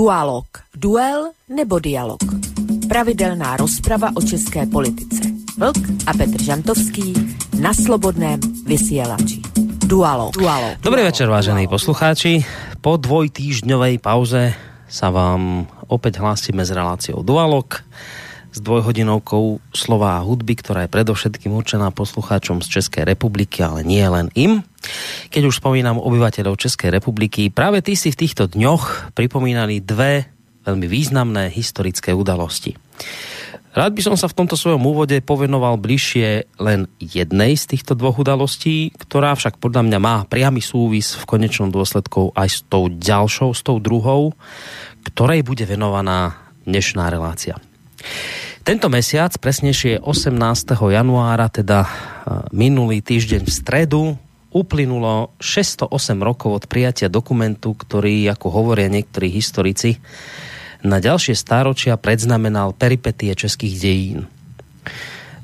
[0.00, 0.48] Dualog.
[0.72, 2.24] Duel nebo dialog.
[2.88, 5.28] Pravidelná rozprava o české politice.
[5.60, 7.12] Vlk a Petr Žantovský
[7.60, 9.44] na slobodném vysielači.
[9.84, 10.32] Dualog.
[10.32, 10.80] Dualog.
[10.80, 12.48] Dobrý večer, vážení poslucháči.
[12.80, 14.56] Po dvojtýždňovej pauze
[14.88, 17.84] sa vám opäť hlásime s reláciou Dualog
[18.50, 24.02] s dvojhodinovkou slova a hudby, ktorá je predovšetkým určená poslucháčom z Českej republiky, ale nie
[24.02, 24.66] len im.
[25.30, 30.26] Keď už spomínam obyvateľov Českej republiky, práve tí si v týchto dňoch pripomínali dve
[30.66, 32.76] veľmi významné historické udalosti.
[33.70, 38.18] Rád by som sa v tomto svojom úvode povenoval bližšie len jednej z týchto dvoch
[38.18, 43.54] udalostí, ktorá však podľa mňa má priamy súvis v konečnom dôsledku aj s tou ďalšou,
[43.54, 44.34] s tou druhou,
[45.06, 47.62] ktorej bude venovaná dnešná relácia.
[48.60, 50.36] Tento mesiac, presnejšie 18.
[50.76, 51.88] januára, teda
[52.52, 54.02] minulý týždeň v stredu,
[54.50, 60.02] uplynulo 608 rokov od prijatia dokumentu, ktorý, ako hovoria niektorí historici,
[60.80, 64.20] na ďalšie stáročia predznamenal peripetie českých dejín.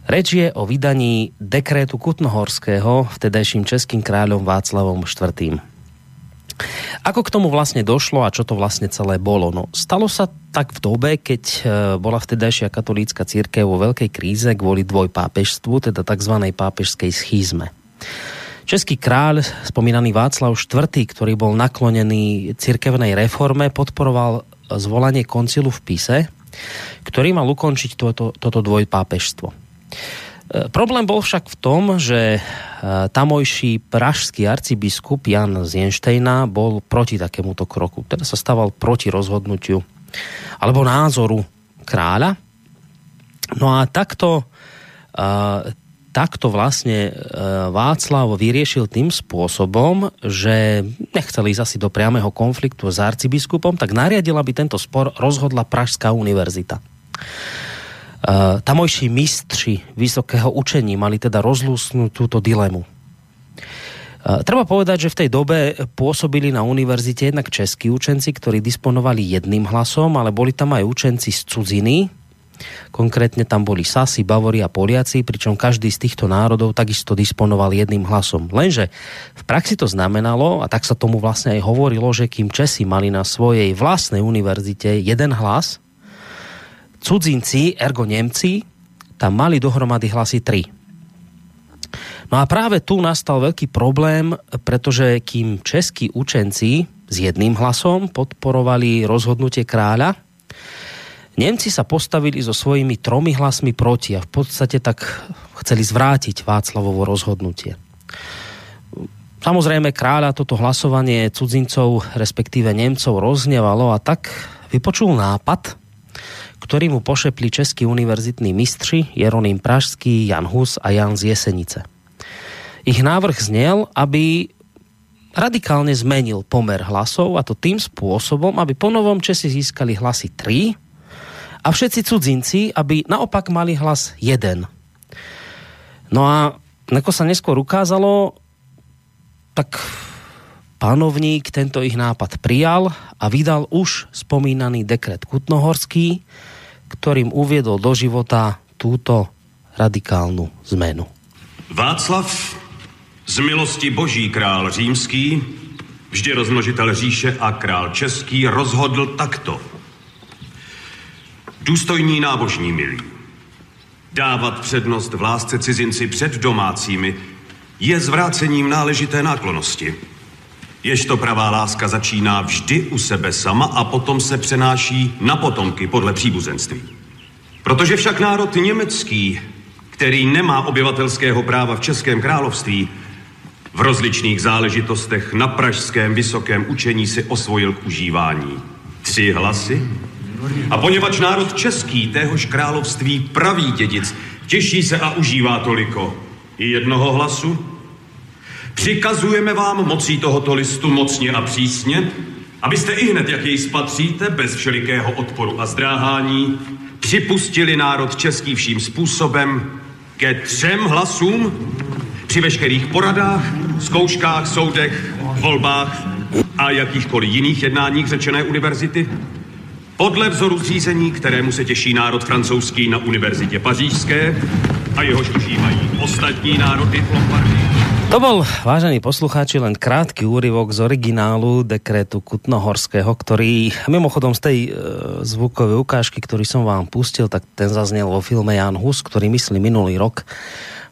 [0.06, 5.58] Reč je o vydaní dekrétu Kutnohorského vtedajším českým kráľom Václavom IV.
[7.04, 9.52] Ako k tomu vlastne došlo a čo to vlastne celé bolo?
[9.52, 11.60] No, stalo sa tak v dobe, keď e,
[12.00, 16.34] bola vtedajšia katolícka církev vo veľkej kríze kvôli dvojpápežstvu, teda tzv.
[16.56, 17.70] pápežskej schizme.
[18.66, 24.42] Český kráľ, spomínaný Václav IV., ktorý bol naklonený cirkevnej reforme, podporoval
[24.74, 26.18] zvolanie koncilu v Pise,
[27.06, 29.48] ktorý mal ukončiť toto, toto dvojpápežstvo.
[30.46, 32.40] E, problém bol však v tom, že e,
[33.10, 38.06] tamojší pražský arcibiskup Jan z Jenštejna bol proti takémuto kroku.
[38.06, 39.82] Teda sa stával proti rozhodnutiu
[40.62, 41.42] alebo názoru
[41.84, 42.38] kráľa.
[43.58, 44.46] No a takto
[46.12, 47.12] takto vlastne
[47.72, 50.84] Václav vyriešil tým spôsobom, že
[51.16, 56.12] nechceli ísť asi do priamého konfliktu s arcibiskupom, tak nariadila, aby tento spor rozhodla Pražská
[56.12, 56.80] univerzita.
[58.26, 62.82] E, tamojší mistři vysokého učení mali teda rozlúsnúť túto dilemu.
[62.82, 62.86] E,
[64.42, 65.56] treba povedať, že v tej dobe
[65.94, 71.30] pôsobili na univerzite jednak českí učenci, ktorí disponovali jedným hlasom, ale boli tam aj učenci
[71.30, 71.96] z cudziny,
[72.88, 78.08] Konkrétne tam boli Sasi, Bavori a Poliaci, pričom každý z týchto národov takisto disponoval jedným
[78.08, 78.48] hlasom.
[78.48, 78.88] Lenže
[79.36, 83.12] v praxi to znamenalo, a tak sa tomu vlastne aj hovorilo, že kým Česi mali
[83.12, 85.84] na svojej vlastnej univerzite jeden hlas,
[87.06, 88.66] cudzinci, ergo Nemci,
[89.14, 90.66] tam mali dohromady hlasy tri.
[92.26, 94.34] No a práve tu nastal veľký problém,
[94.66, 100.18] pretože kým českí učenci s jedným hlasom podporovali rozhodnutie kráľa,
[101.38, 105.04] Nemci sa postavili so svojimi tromi hlasmi proti a v podstate tak
[105.62, 107.76] chceli zvrátiť Václavovo rozhodnutie.
[109.44, 114.32] Samozrejme kráľa toto hlasovanie cudzincov, respektíve Nemcov roznevalo a tak
[114.74, 115.85] vypočul nápad,
[116.66, 121.86] ktorý mu pošepli českí univerzitní mistři Jeroným Pražský, Jan Hus a Jan z Jesenice.
[122.82, 124.50] Ich návrh znel, aby
[125.30, 130.74] radikálne zmenil pomer hlasov a to tým spôsobom, aby ponovom Česi získali hlasy 3
[131.62, 134.66] a všetci cudzinci, aby naopak mali hlas jeden.
[136.10, 136.58] No a
[136.90, 138.38] ako sa neskôr ukázalo,
[139.54, 139.78] tak
[140.82, 146.26] panovník tento ich nápad prijal a vydal už spomínaný dekret Kutnohorský,
[146.88, 149.28] ktorým uviedol do života túto
[149.76, 151.06] radikálnu zmenu.
[151.70, 152.26] Václav,
[153.26, 155.42] z milosti boží král římský,
[156.10, 159.60] vždy rozmnožitel říše a král český rozhodl takto–
[161.66, 162.98] Důstojní nábožní milí.
[164.12, 167.14] Dávat přednost v lásce cizinci před domácími
[167.80, 169.94] je zvrácením náležité náklonosti.
[170.86, 175.86] Jež to pravá láska začíná vždy u sebe sama a potom se přenáší na potomky
[175.86, 176.82] podle příbuzenství.
[177.62, 179.40] Protože však národ německý,
[179.90, 182.88] který nemá obyvatelského práva v Českém království,
[183.74, 188.58] v rozličných záležitostech na pražském vysokém učení si osvojil k užívání.
[189.02, 189.88] Tři hlasy,
[190.70, 194.14] a poněvadž národ český, téhož království pravý dědic,
[194.46, 196.16] těší se a užívá toliko.
[196.58, 197.75] I jednoho hlasu,
[198.76, 202.10] přikazujeme vám mocí tohoto listu mocně a přísně,
[202.62, 206.58] abyste i hned, jak jej spatříte, bez všelikého odporu a zdráhání,
[207.00, 209.80] připustili národ český vším způsobem
[210.16, 211.52] ke třem hlasům
[212.26, 213.44] při veškerých poradách,
[213.80, 216.06] zkouškách, soudech, volbách
[216.58, 219.08] a jakýchkoliv jiných jednáních řečené univerzity,
[219.96, 224.42] podle vzoru zřízení, kterému se těší národ francouzský na Univerzitě Pařížské
[224.96, 227.65] a jehož užívají ostatní národy v Lombardii.
[228.16, 234.58] To bol, vážení poslucháči, len krátky úryvok z originálu dekretu Kutnohorského, ktorý mimochodom z tej
[234.64, 234.68] e,
[235.20, 239.60] zvukovej ukážky, ktorý som vám pustil, tak ten zaznel vo filme Jan Hus, ktorý myslí
[239.60, 240.24] minulý rok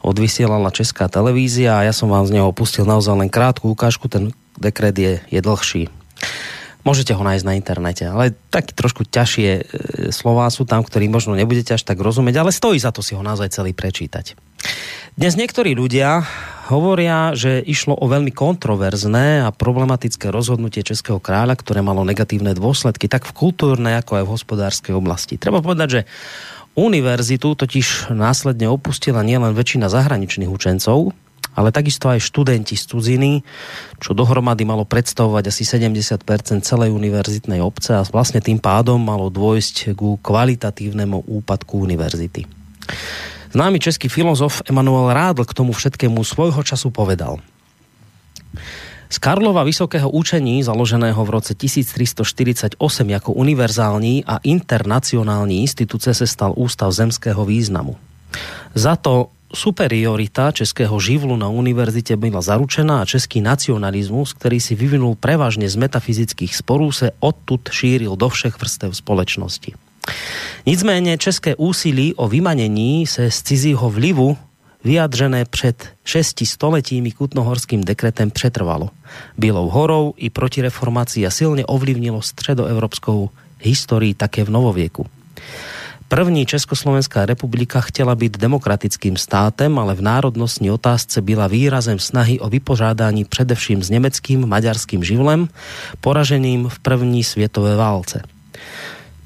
[0.05, 4.37] odvysielala Česká televízia a ja som vám z neho pustil naozaj len krátku ukážku, ten
[4.61, 5.89] dekret je, je dlhší.
[6.85, 9.63] Môžete ho nájsť na internete, ale tak trošku ťažšie e,
[10.13, 13.25] slová sú tam, ktorý možno nebudete až tak rozumieť, ale stojí za to si ho
[13.25, 14.37] naozaj celý prečítať.
[15.15, 16.27] Dnes niektorí ľudia
[16.73, 23.07] hovoria, že išlo o veľmi kontroverzné a problematické rozhodnutie Českého kráľa, ktoré malo negatívne dôsledky
[23.07, 25.37] tak v kultúrnej, ako aj v hospodárskej oblasti.
[25.37, 26.01] Treba povedať, že
[26.75, 31.15] univerzitu totiž následne opustila nielen väčšina zahraničných učencov,
[31.55, 33.33] ale takisto aj študenti z cudziny,
[34.03, 36.27] čo dohromady malo predstavovať asi 70%
[36.67, 42.51] celej univerzitnej obce a vlastne tým pádom malo dôjsť ku kvalitatívnemu úpadku univerzity.
[43.55, 47.39] Známy český filozof Emanuel Rádl k tomu všetkému svojho času povedal.
[49.07, 52.75] Z Karlova vysokého učení, založeného v roce 1348
[53.11, 57.97] jako univerzální a internacionální instituce, se stal ústav zemského významu.
[58.75, 65.15] Za to superiorita českého živlu na univerzite byla zaručená a český nacionalismus, který si vyvinul
[65.15, 69.75] prevažně z metafyzických sporů, se odtud šíril do všech vrstev společnosti.
[70.67, 74.37] Nicméně české úsilí o vymanení se z cizího vlivu
[74.85, 78.91] vyjadřené před šesti stoletími kutnohorským dekretem přetrvalo.
[79.39, 83.31] Bílou horou i proti reformací a silně ovlivnilo středoevropskou
[83.61, 85.07] historii také v novověku.
[86.09, 92.49] První Československá republika chtěla být demokratickým státem, ale v národnostní otázce byla výrazem snahy o
[92.49, 95.49] vypořádání především s německým maďarským živlem,
[96.01, 98.23] poraženým v první světové válce.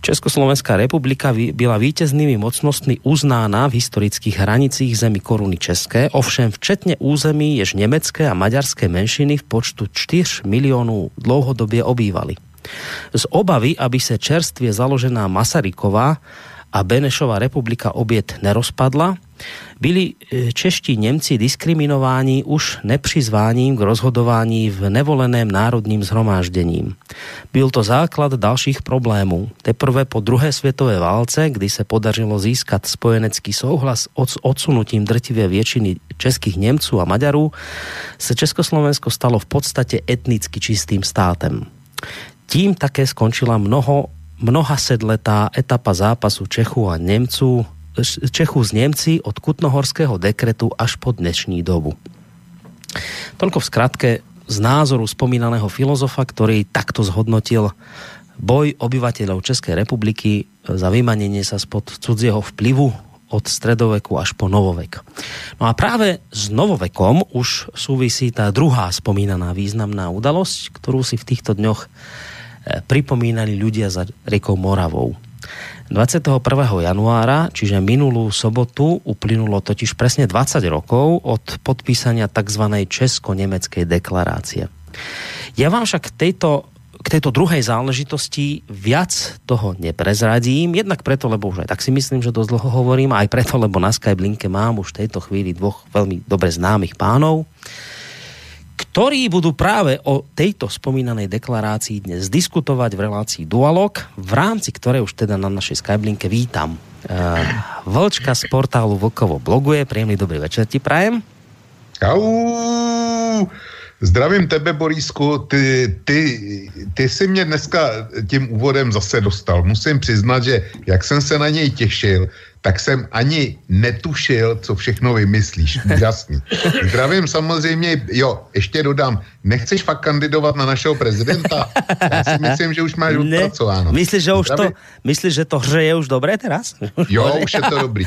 [0.09, 7.57] Československá republika byla vítěznými mocnostmi uznána v historických hranicích zemi koruny České, ovšem včetně území,
[7.57, 12.35] jež německé a maďarské menšiny v počtu 4 milionů dlouhodobě obývali.
[13.17, 16.17] Z obavy, aby se čerstvě založená Masaryková
[16.73, 19.17] a Benešová republika obět nerozpadla,
[19.81, 26.95] byli e, čeští Němci diskriminováni už nepřizváním k rozhodování v nevoleném národním zhromážděním.
[27.53, 29.51] Byl to základ dalších problémů.
[29.63, 35.97] Teprve po druhé světové válce, kdy se podařilo získat spojenecký souhlas s odsunutím drtivé většiny
[36.17, 37.53] českých Němců a Maďarů,
[38.19, 41.67] se Československo stalo v podstatě etnicky čistým státem.
[42.47, 44.07] Tím také skončila mnoho
[44.41, 47.67] mnoha sedletá etapa zápasu Čechu a Němců
[48.07, 51.99] Čechu z Němci od Kutnohorského dekretu až po dnešní dobu.
[53.37, 54.11] Toľko v skratke
[54.49, 57.75] z názoru spomínaného filozofa, ktorý takto zhodnotil
[58.39, 62.95] boj obyvateľov Českej republiky za vymanenie sa spod cudzieho vplyvu
[63.29, 65.05] od stredoveku až po novovek.
[65.61, 71.29] No a práve s novovekom už súvisí tá druhá spomínaná významná udalosť, ktorú si v
[71.29, 75.13] týchto dňoch eh, pripomínali ľudia za rekou Moravou.
[75.89, 76.41] 21.
[76.85, 82.85] januára, čiže minulú sobotu, uplynulo totiž presne 20 rokov od podpísania tzv.
[82.85, 84.69] Česko-nemeckej deklarácie.
[85.57, 86.69] Ja vám však tejto
[86.99, 92.21] k tejto druhej záležitosti viac toho neprezradím, jednak preto, lebo už aj tak si myslím,
[92.21, 95.87] že dosť dlho hovorím, aj preto, lebo na Skyblinke mám už v tejto chvíli dvoch
[95.95, 97.47] veľmi dobre známych pánov,
[98.79, 105.03] ktorí budú práve o tejto spomínanej deklarácii dnes diskutovať v relácii Dualog, v rámci ktorej
[105.03, 106.79] už teda na našej Skyblinke vítam.
[107.07, 107.43] Uh,
[107.83, 109.83] Vlčka z portálu Vlkovo bloguje.
[109.83, 111.19] Príjemný dobrý večer ti prajem.
[111.99, 112.23] Čau.
[113.99, 115.39] Zdravím tebe, Borísku.
[115.51, 116.21] Ty, ty,
[116.95, 119.63] ty jsi mě dneska tím úvodem zase dostal.
[119.67, 122.29] Musím přiznat, že jak jsem se na něj těšil,
[122.61, 125.79] tak jsem ani netušil, co všechno vymyslíš.
[125.95, 126.39] Úžasný.
[126.89, 131.69] Zdravím samozřejmě, jo, ještě dodám, nechceš fakt kandidovat na našeho prezidenta?
[132.13, 133.37] Já si myslím, že už máš ne.
[133.37, 133.93] odpracováno.
[133.93, 134.73] Myslíš, že už Zdravím...
[134.73, 136.75] to, myslíš, že to hře je už dobré teraz?
[137.09, 138.05] jo, už je to dobrý.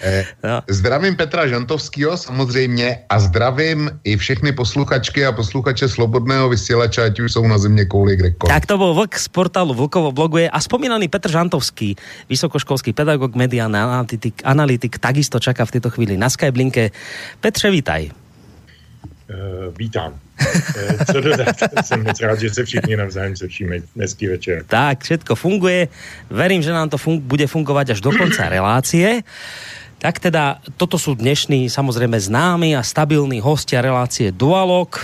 [0.00, 0.62] Eh, no.
[0.70, 7.32] Zdravím Petra Žantovského samozřejmě a zdravím i všechny posluchačky a posluchače Slobodného vysílača, ať už
[7.32, 8.54] jsou na země kouli kdekoliv.
[8.54, 11.96] Tak to byl Vlk z portálu Vlkovo bloguje a spomínaný Petr Žantovský,
[12.28, 16.90] vysokoškolský pedagog, mediálny analytik, analytik takisto čaká v této chvíli na Skyblinke.
[17.40, 18.25] Petře, vítaj.
[19.30, 20.12] Uh, vítám.
[20.12, 21.56] Uh, co dodat?
[21.84, 23.76] Jsem moc rád, že se všichni navzájem slyšíme.
[23.96, 24.64] Dneský večer.
[24.66, 25.88] Tak, všetko funguje.
[26.30, 29.22] Verím, že nám to fun bude fungovat až do konca relácie.
[30.06, 34.86] Tak teda, toto sú dnešní samozrejme známi a stabilní hostia relácie Dualog.
[34.94, 35.02] E,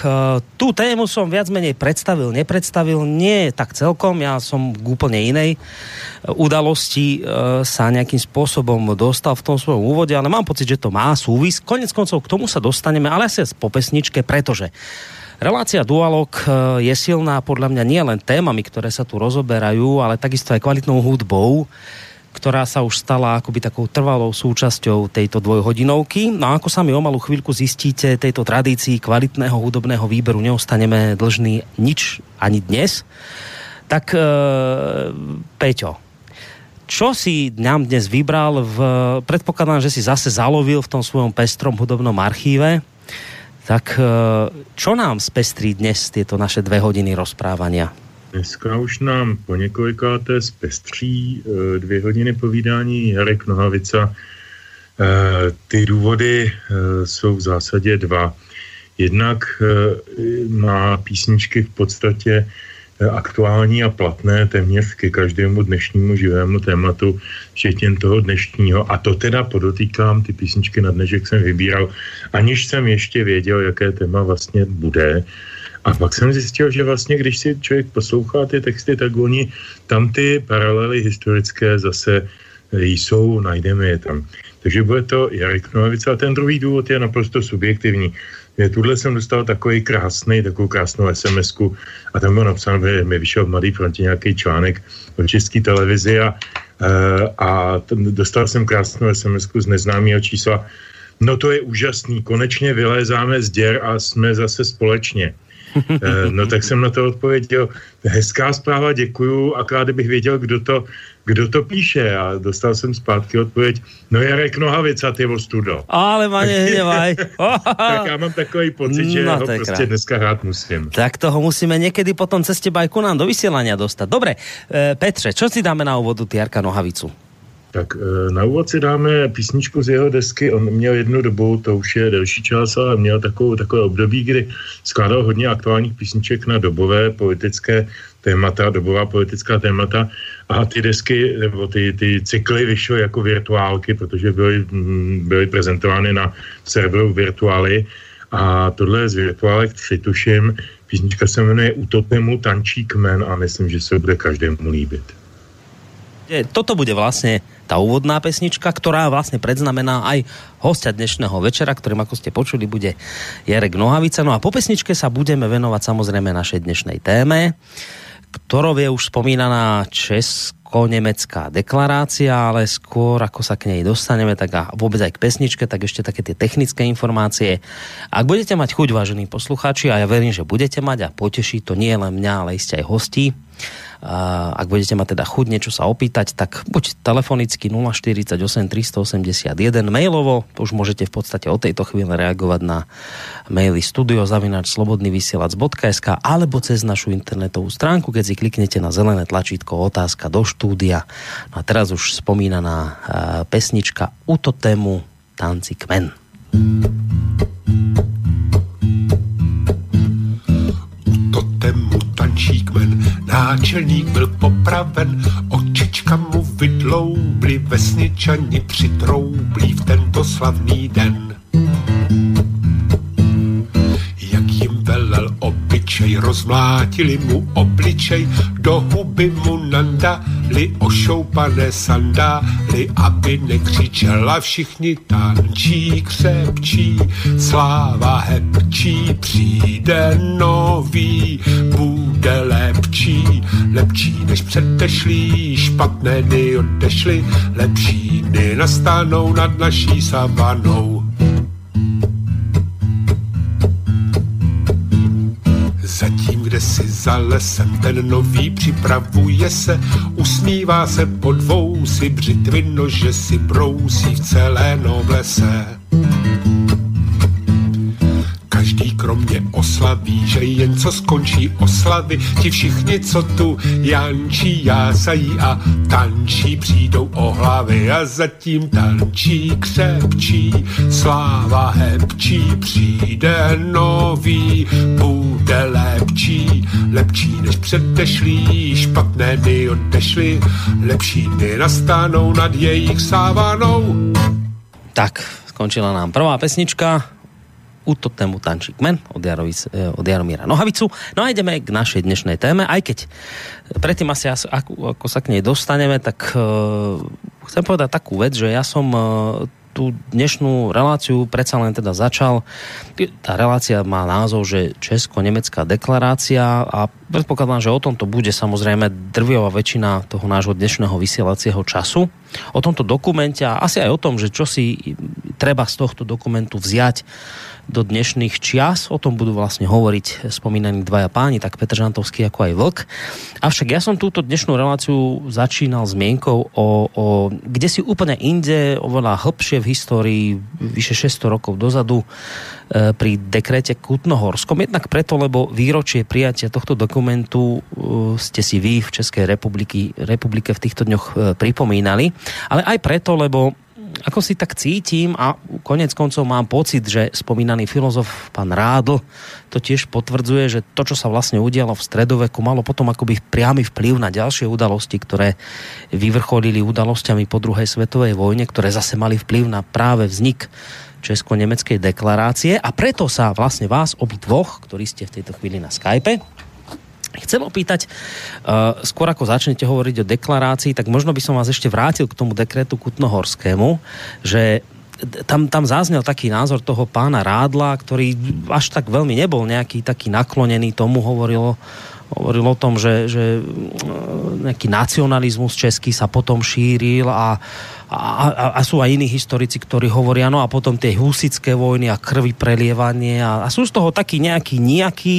[0.55, 5.51] tú tému som viac menej predstavil, nepredstavil, nie tak celkom, ja som k úplne inej
[5.51, 5.59] e,
[6.31, 10.95] udalosti e, sa nejakým spôsobom dostal v tom svojom úvode, ale mám pocit, že to
[10.95, 11.59] má súvis.
[11.59, 14.71] Konec koncov k tomu sa dostaneme, ale asi po pesničke, pretože
[15.43, 16.31] Relácia Dualog
[16.79, 21.03] je silná podľa mňa nie len témami, ktoré sa tu rozoberajú, ale takisto aj kvalitnou
[21.03, 21.67] hudbou
[22.33, 26.33] ktorá sa už stala akoby takou trvalou súčasťou tejto dvojhodinovky.
[26.33, 31.15] No a ako sa mi o malú chvíľku zistíte, tejto tradícii kvalitného hudobného výberu neostaneme
[31.15, 33.05] dlžní nič ani dnes.
[33.87, 34.25] Tak e,
[35.61, 36.01] Peťo,
[36.89, 38.65] čo si nám dnes vybral?
[38.65, 38.77] V,
[39.29, 42.81] predpokladám, že si zase zalovil v tom svojom pestrom hudobnom archíve.
[43.69, 44.03] Tak e,
[44.75, 48.02] čo nám spestrí dnes tieto naše dve hodiny rozprávania?
[48.33, 54.09] Dneska už nám po několikáté zpestří eh, dvě hodiny povídání Jarek Nohavica.
[54.09, 58.35] Eh, ty důvody eh, jsou v zásadě dva.
[58.99, 59.45] Jednak
[60.49, 62.49] má písničky v podstatě
[63.11, 67.21] aktuální a platné téměř ke každému dnešnímu živému tématu,
[67.53, 68.93] včetně toho dnešního.
[68.93, 71.89] A to teda podotýkám, ty písničky na dnešek jsem vybíral,
[72.33, 75.25] aniž jsem ještě věděl, jaké téma vlastně bude.
[75.85, 79.53] A pak jsem zjistil, že vlastně, když si člověk poslouchá ty texty, tak oni
[79.87, 82.29] tam ty paralely historické zase
[82.73, 84.27] eh, jsou, najdeme je tam.
[84.63, 88.15] Takže bude to Jarek Nohavice a ten druhý důvod je naprosto subjektivní.
[88.59, 91.57] Je, tuhle jsem dostal takový krásný, takovou krásnou sms
[92.15, 94.83] a tam bylo napsáno, že mi vyšel v Mladý frontě nějaký článek
[95.17, 96.35] o české televizi a,
[96.81, 100.67] eh, a dostal jsem krásnou sms z neznámého čísla.
[101.21, 105.35] No to je úžasný, konečně vylézáme z děr a jsme zase společně.
[105.77, 107.69] Eh, no tak jsem na to odpověděl,
[108.05, 110.85] hezká zpráva, děkuju, akorát kdybych věděl, kdo to,
[111.25, 115.85] kdo to píše a dostal jsem zpátky odpověď, no Jarek Nohavica, ty studo.
[115.89, 117.17] Ale ma nehnevaj.
[117.77, 119.89] tak já mám takový pocit, že no, ho prostě krát.
[119.89, 120.91] dneska hrát musím.
[120.91, 124.09] Tak toho musíme někdy potom ceste bajku nám do vysielania dostat.
[124.09, 124.37] Dobre,
[124.71, 127.22] e, Petře, čo si dáme na úvodu ty Jarka Nohavicu?
[127.73, 130.53] Tak eh, na úvod si dáme písničku z jeho desky.
[130.53, 134.49] On měl jednu dobu, to už je delší čas, ale měl takovou, takové období, kdy
[134.85, 137.89] skládal hodně aktuálních písniček na dobové politické
[138.21, 140.09] témata, dobová politická témata
[140.49, 146.13] a ty desky, nebo ty, ty cykly vyšly jako virtuálky, protože byly, mm, byly prezentovány
[146.13, 146.33] na
[146.65, 147.87] serveru Virtuály
[148.33, 153.69] a tohle je z virtuálek, si tuším, písnička se jmenuje Utopemu tančí kmen a myslím,
[153.69, 155.03] že se bude každému líbit.
[156.53, 160.29] Toto bude vlastně tá úvodná pesnička, ktorá vlastne predznamená aj
[160.61, 162.95] hostia dnešného večera, ktorým, ako ste počuli, bude
[163.49, 164.23] Jarek Nohavica.
[164.27, 167.57] No a po pesničke sa budeme venovať samozrejme našej dnešnej téme,
[168.33, 174.63] ktorou je už spomínaná česko-nemecká deklarácia, ale skôr ako sa k nej dostaneme, tak a
[174.73, 177.61] vôbec aj k pesničke, tak ešte také tie technické informácie.
[178.09, 181.77] Ak budete mať chuť, vážení poslucháči, a ja verím, že budete mať a poteší to
[181.77, 183.37] nie len mňa, ale iste aj hostí,
[184.03, 188.35] ak budete mať teda chuť niečo sa opýtať, tak buď telefonicky 048
[188.67, 189.55] 381,
[189.87, 192.91] mailovo, už môžete v podstate od tejto chvíle reagovať na
[193.47, 200.43] maily studiozavinač.slobodnyvysielac.sk alebo cez našu internetovú stránku, keď si kliknete na zelené tlačítko otázka do
[200.43, 201.07] štúdia.
[201.55, 202.99] No a teraz už spomínaná
[203.55, 205.07] pesnička Utotému
[205.39, 206.11] Tanci kmen.
[206.51, 208.02] Utotému
[213.43, 221.37] Náčelník byl popraven, očička mu vydloubli, vesničani přitroublí v tento slavný den.
[225.93, 228.29] Obyčej, rozmlátili mu obličej,
[228.65, 236.97] do huby mu nandali ošoupané sandály, aby nekřičela všichni tančí, křepčí,
[237.39, 241.41] sláva hepčí, přijde nový,
[241.77, 251.05] bude lepší, lepší než předešlý, špatné dny odešly, lepší dny nastanou nad naší savanou.
[256.53, 259.81] Kde si za lesem, ten nový připravuje se,
[260.17, 265.67] usmívá se po dvou si břitvy nože si brousí v celé noblese.
[269.83, 275.61] Oslaví, že jen co skončí oslavy, ti všichni, co tu jančí, jásají a
[275.91, 280.55] tančí, přijdou o hlavy a zatím tančí, křepčí,
[280.91, 284.67] sláva hepčí, přijde nový,
[284.99, 290.41] bude lepší, lepší než předešlý, špatné dny odešly,
[290.87, 294.13] lepší dny nastanou nad jejich sávanou.
[294.93, 297.05] Tak, skončila nám prvá pesnička
[298.17, 300.87] tému tančí kmen od, Jarovic, eh, od Jaromíra Nohavicu.
[301.19, 302.99] No a ideme k našej dnešnej téme, aj keď
[303.83, 307.01] predtým asi, ako, ako sa k nej dostaneme, tak uh,
[307.49, 309.03] chcem povedať takú vec, že ja som uh,
[309.73, 312.45] tú dnešnú reláciu predsa len teda začal.
[313.25, 319.53] Tá relácia má názov, že Česko-Nemecká deklarácia a predpokladám, že o tomto bude samozrejme drvivá
[319.53, 322.09] väčšina toho nášho dnešného vysielacieho času.
[322.57, 324.97] O tomto dokumente a asi aj o tom, že čo si
[325.37, 327.05] treba z tohto dokumentu vziať
[327.71, 328.91] do dnešných čias.
[328.91, 332.79] O tom budú vlastne hovoriť spomínaní dvaja páni, tak Petr Žantovský ako aj Vlk.
[333.39, 339.23] Avšak ja som túto dnešnú reláciu začínal zmienkou o, o kde si úplne inde, oveľa
[339.23, 340.25] hlbšie v histórii,
[340.59, 342.03] vyše 600 rokov dozadu,
[342.73, 344.65] pri dekrete Kutnohorskom.
[344.65, 350.57] Jednak preto, lebo výročie prijatia tohto dokumentu e, ste si vy v Českej republiky, republike
[350.57, 352.09] v týchto dňoch e, pripomínali,
[352.49, 353.53] ale aj preto, lebo
[354.01, 359.05] ako si tak cítim a konec koncov mám pocit, že spomínaný filozof pán Rádl
[359.53, 363.61] to tiež potvrdzuje, že to, čo sa vlastne udialo v stredoveku, malo potom akoby priamy
[363.69, 365.37] vplyv na ďalšie udalosti, ktoré
[365.93, 370.49] vyvrcholili udalosťami po druhej svetovej vojne, ktoré zase mali vplyv na práve vznik
[371.03, 376.23] Česko-nemeckej deklarácie a preto sa vlastne vás dvoch, ktorí ste v tejto chvíli na Skype,
[377.13, 377.93] Chcem opýtať,
[378.49, 382.17] uh, skôr ako začnete hovoriť o deklarácii, tak možno by som vás ešte vrátil k
[382.17, 383.77] tomu dekretu Kutnohorskému,
[384.25, 384.65] že
[385.27, 388.15] tam, tam zaznel taký názor toho pána Rádla, ktorý
[388.49, 391.59] až tak veľmi nebol nejaký taký naklonený tomu, hovorilo,
[392.13, 393.41] hovoril o tom, že, že
[394.45, 397.41] nejaký nacionalizmus český sa potom šíril a,
[397.89, 401.97] a, a sú aj iní historici, ktorí hovoria, no a potom tie husické vojny a
[401.97, 405.19] krvi prelievanie a, a sú z toho taký nejaký nejaký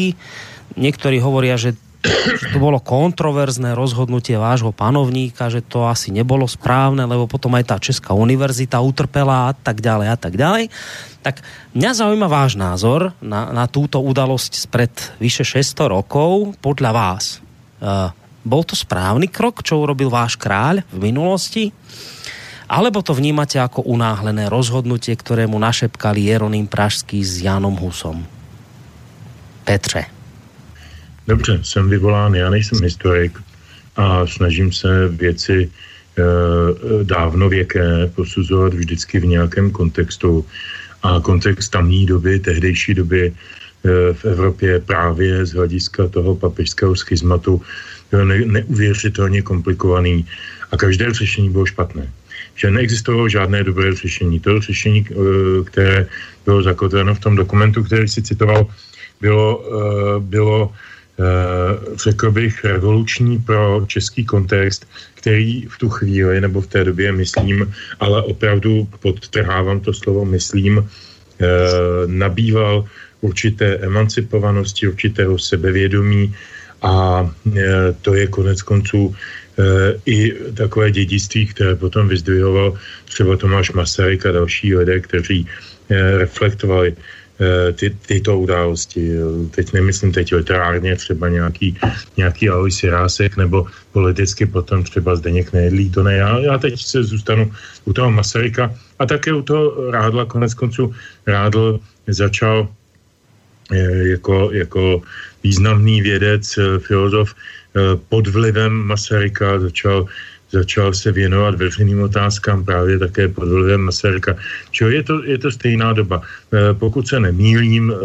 [0.73, 7.07] Niektorí hovoria, že že to bolo kontroverzné rozhodnutie vášho panovníka, že to asi nebolo správne,
[7.07, 10.67] lebo potom aj tá Česká univerzita utrpela a tak ďalej a tak ďalej.
[11.24, 11.39] Tak
[11.72, 14.91] mňa zaujíma váš názor na, na túto udalosť spred
[15.24, 17.39] vyše 600 rokov podľa vás.
[17.79, 18.12] Uh,
[18.43, 21.72] bol to správny krok, čo urobil váš kráľ v minulosti?
[22.67, 28.27] Alebo to vnímate ako unáhlené rozhodnutie, ktorému našepkali Jeroným Pražský s Janom Husom?
[29.63, 30.12] Petře.
[31.27, 33.39] Dobře, jsem vyvolán, já nejsem historik
[33.95, 36.23] a snažím se věci e,
[37.03, 40.45] dávnověké posuzovat vždycky v nějakém kontextu.
[41.03, 43.33] A kontext tamní doby, tehdejší doby e,
[44.13, 47.62] v Evropě právě z hlediska toho papežského schizmatu
[48.12, 50.27] byl ne, neuvěřitelně komplikovaný
[50.71, 52.12] a každé řešení bylo špatné.
[52.55, 54.39] Že neexistovalo žádné dobré řešení.
[54.39, 55.13] To řešení, e,
[55.63, 56.07] které
[56.45, 58.67] bylo zakotveno v tom dokumentu, který si citoval,
[59.21, 59.63] bylo,
[60.19, 60.92] bylo Eh,
[62.04, 67.73] řekl bych, revoluční pro český kontext, který v tu chvíli nebo v té době myslím,
[67.99, 71.47] ale opravdu podtrhávám to slovo myslím, eh,
[72.08, 72.86] nabýval
[73.21, 76.36] určité emancipovanosti, určitého sebevědomí
[76.82, 79.15] a eh, to je konec konců
[80.06, 82.73] i takové dědictví, které potom vyzdvihoval
[83.06, 85.45] třeba Tomáš Masaryk a další lidé, kteří
[85.93, 87.22] reflektovali Eh,
[87.73, 89.12] ty, tyto události.
[89.51, 91.77] Teď nemyslím teď literárně, třeba nějaký,
[92.17, 96.15] nějaký Alois Jirásek, nebo politicky potom třeba Zdeněk Nejedlý, to ne.
[96.15, 97.51] Já, já teď se zůstanu
[97.86, 100.93] u toho Masaryka a také u toho Rádla, konec konců
[101.27, 102.67] Rádl začal
[103.71, 105.01] eh, jako, jako
[105.43, 107.36] významný vědec, eh, filozof
[108.10, 110.06] pod vlivem Masaryka začal
[110.54, 114.36] začal se věnovat veřejným otázkám právě také pod vlivem Masaryka.
[114.72, 116.22] Čo je to, je to stejná doba.
[116.22, 117.96] E, pokud se nemýlím, e,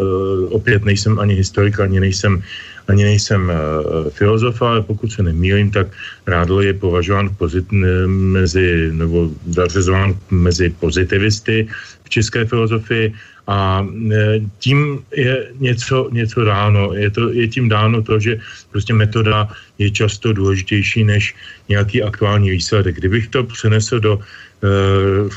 [0.49, 2.41] opět nejsem ani historik, ani nejsem,
[2.87, 3.55] ani nejsem e,
[4.09, 5.87] filozof, ale pokud se nemýlím, tak
[6.27, 7.65] Rádl je považován pozit,
[8.05, 11.67] mezi, nebo zařazován mezi pozitivisty
[12.03, 13.13] v české filozofii
[13.49, 16.93] a e, tím je něco, něco dáno.
[16.93, 18.37] Je, to, je tím dáno to, že
[18.71, 19.49] prostě metoda
[19.81, 21.35] je často důležitější než
[21.69, 22.95] nějaký aktuální výsledek.
[22.95, 24.69] Kdybych to přenesl do e,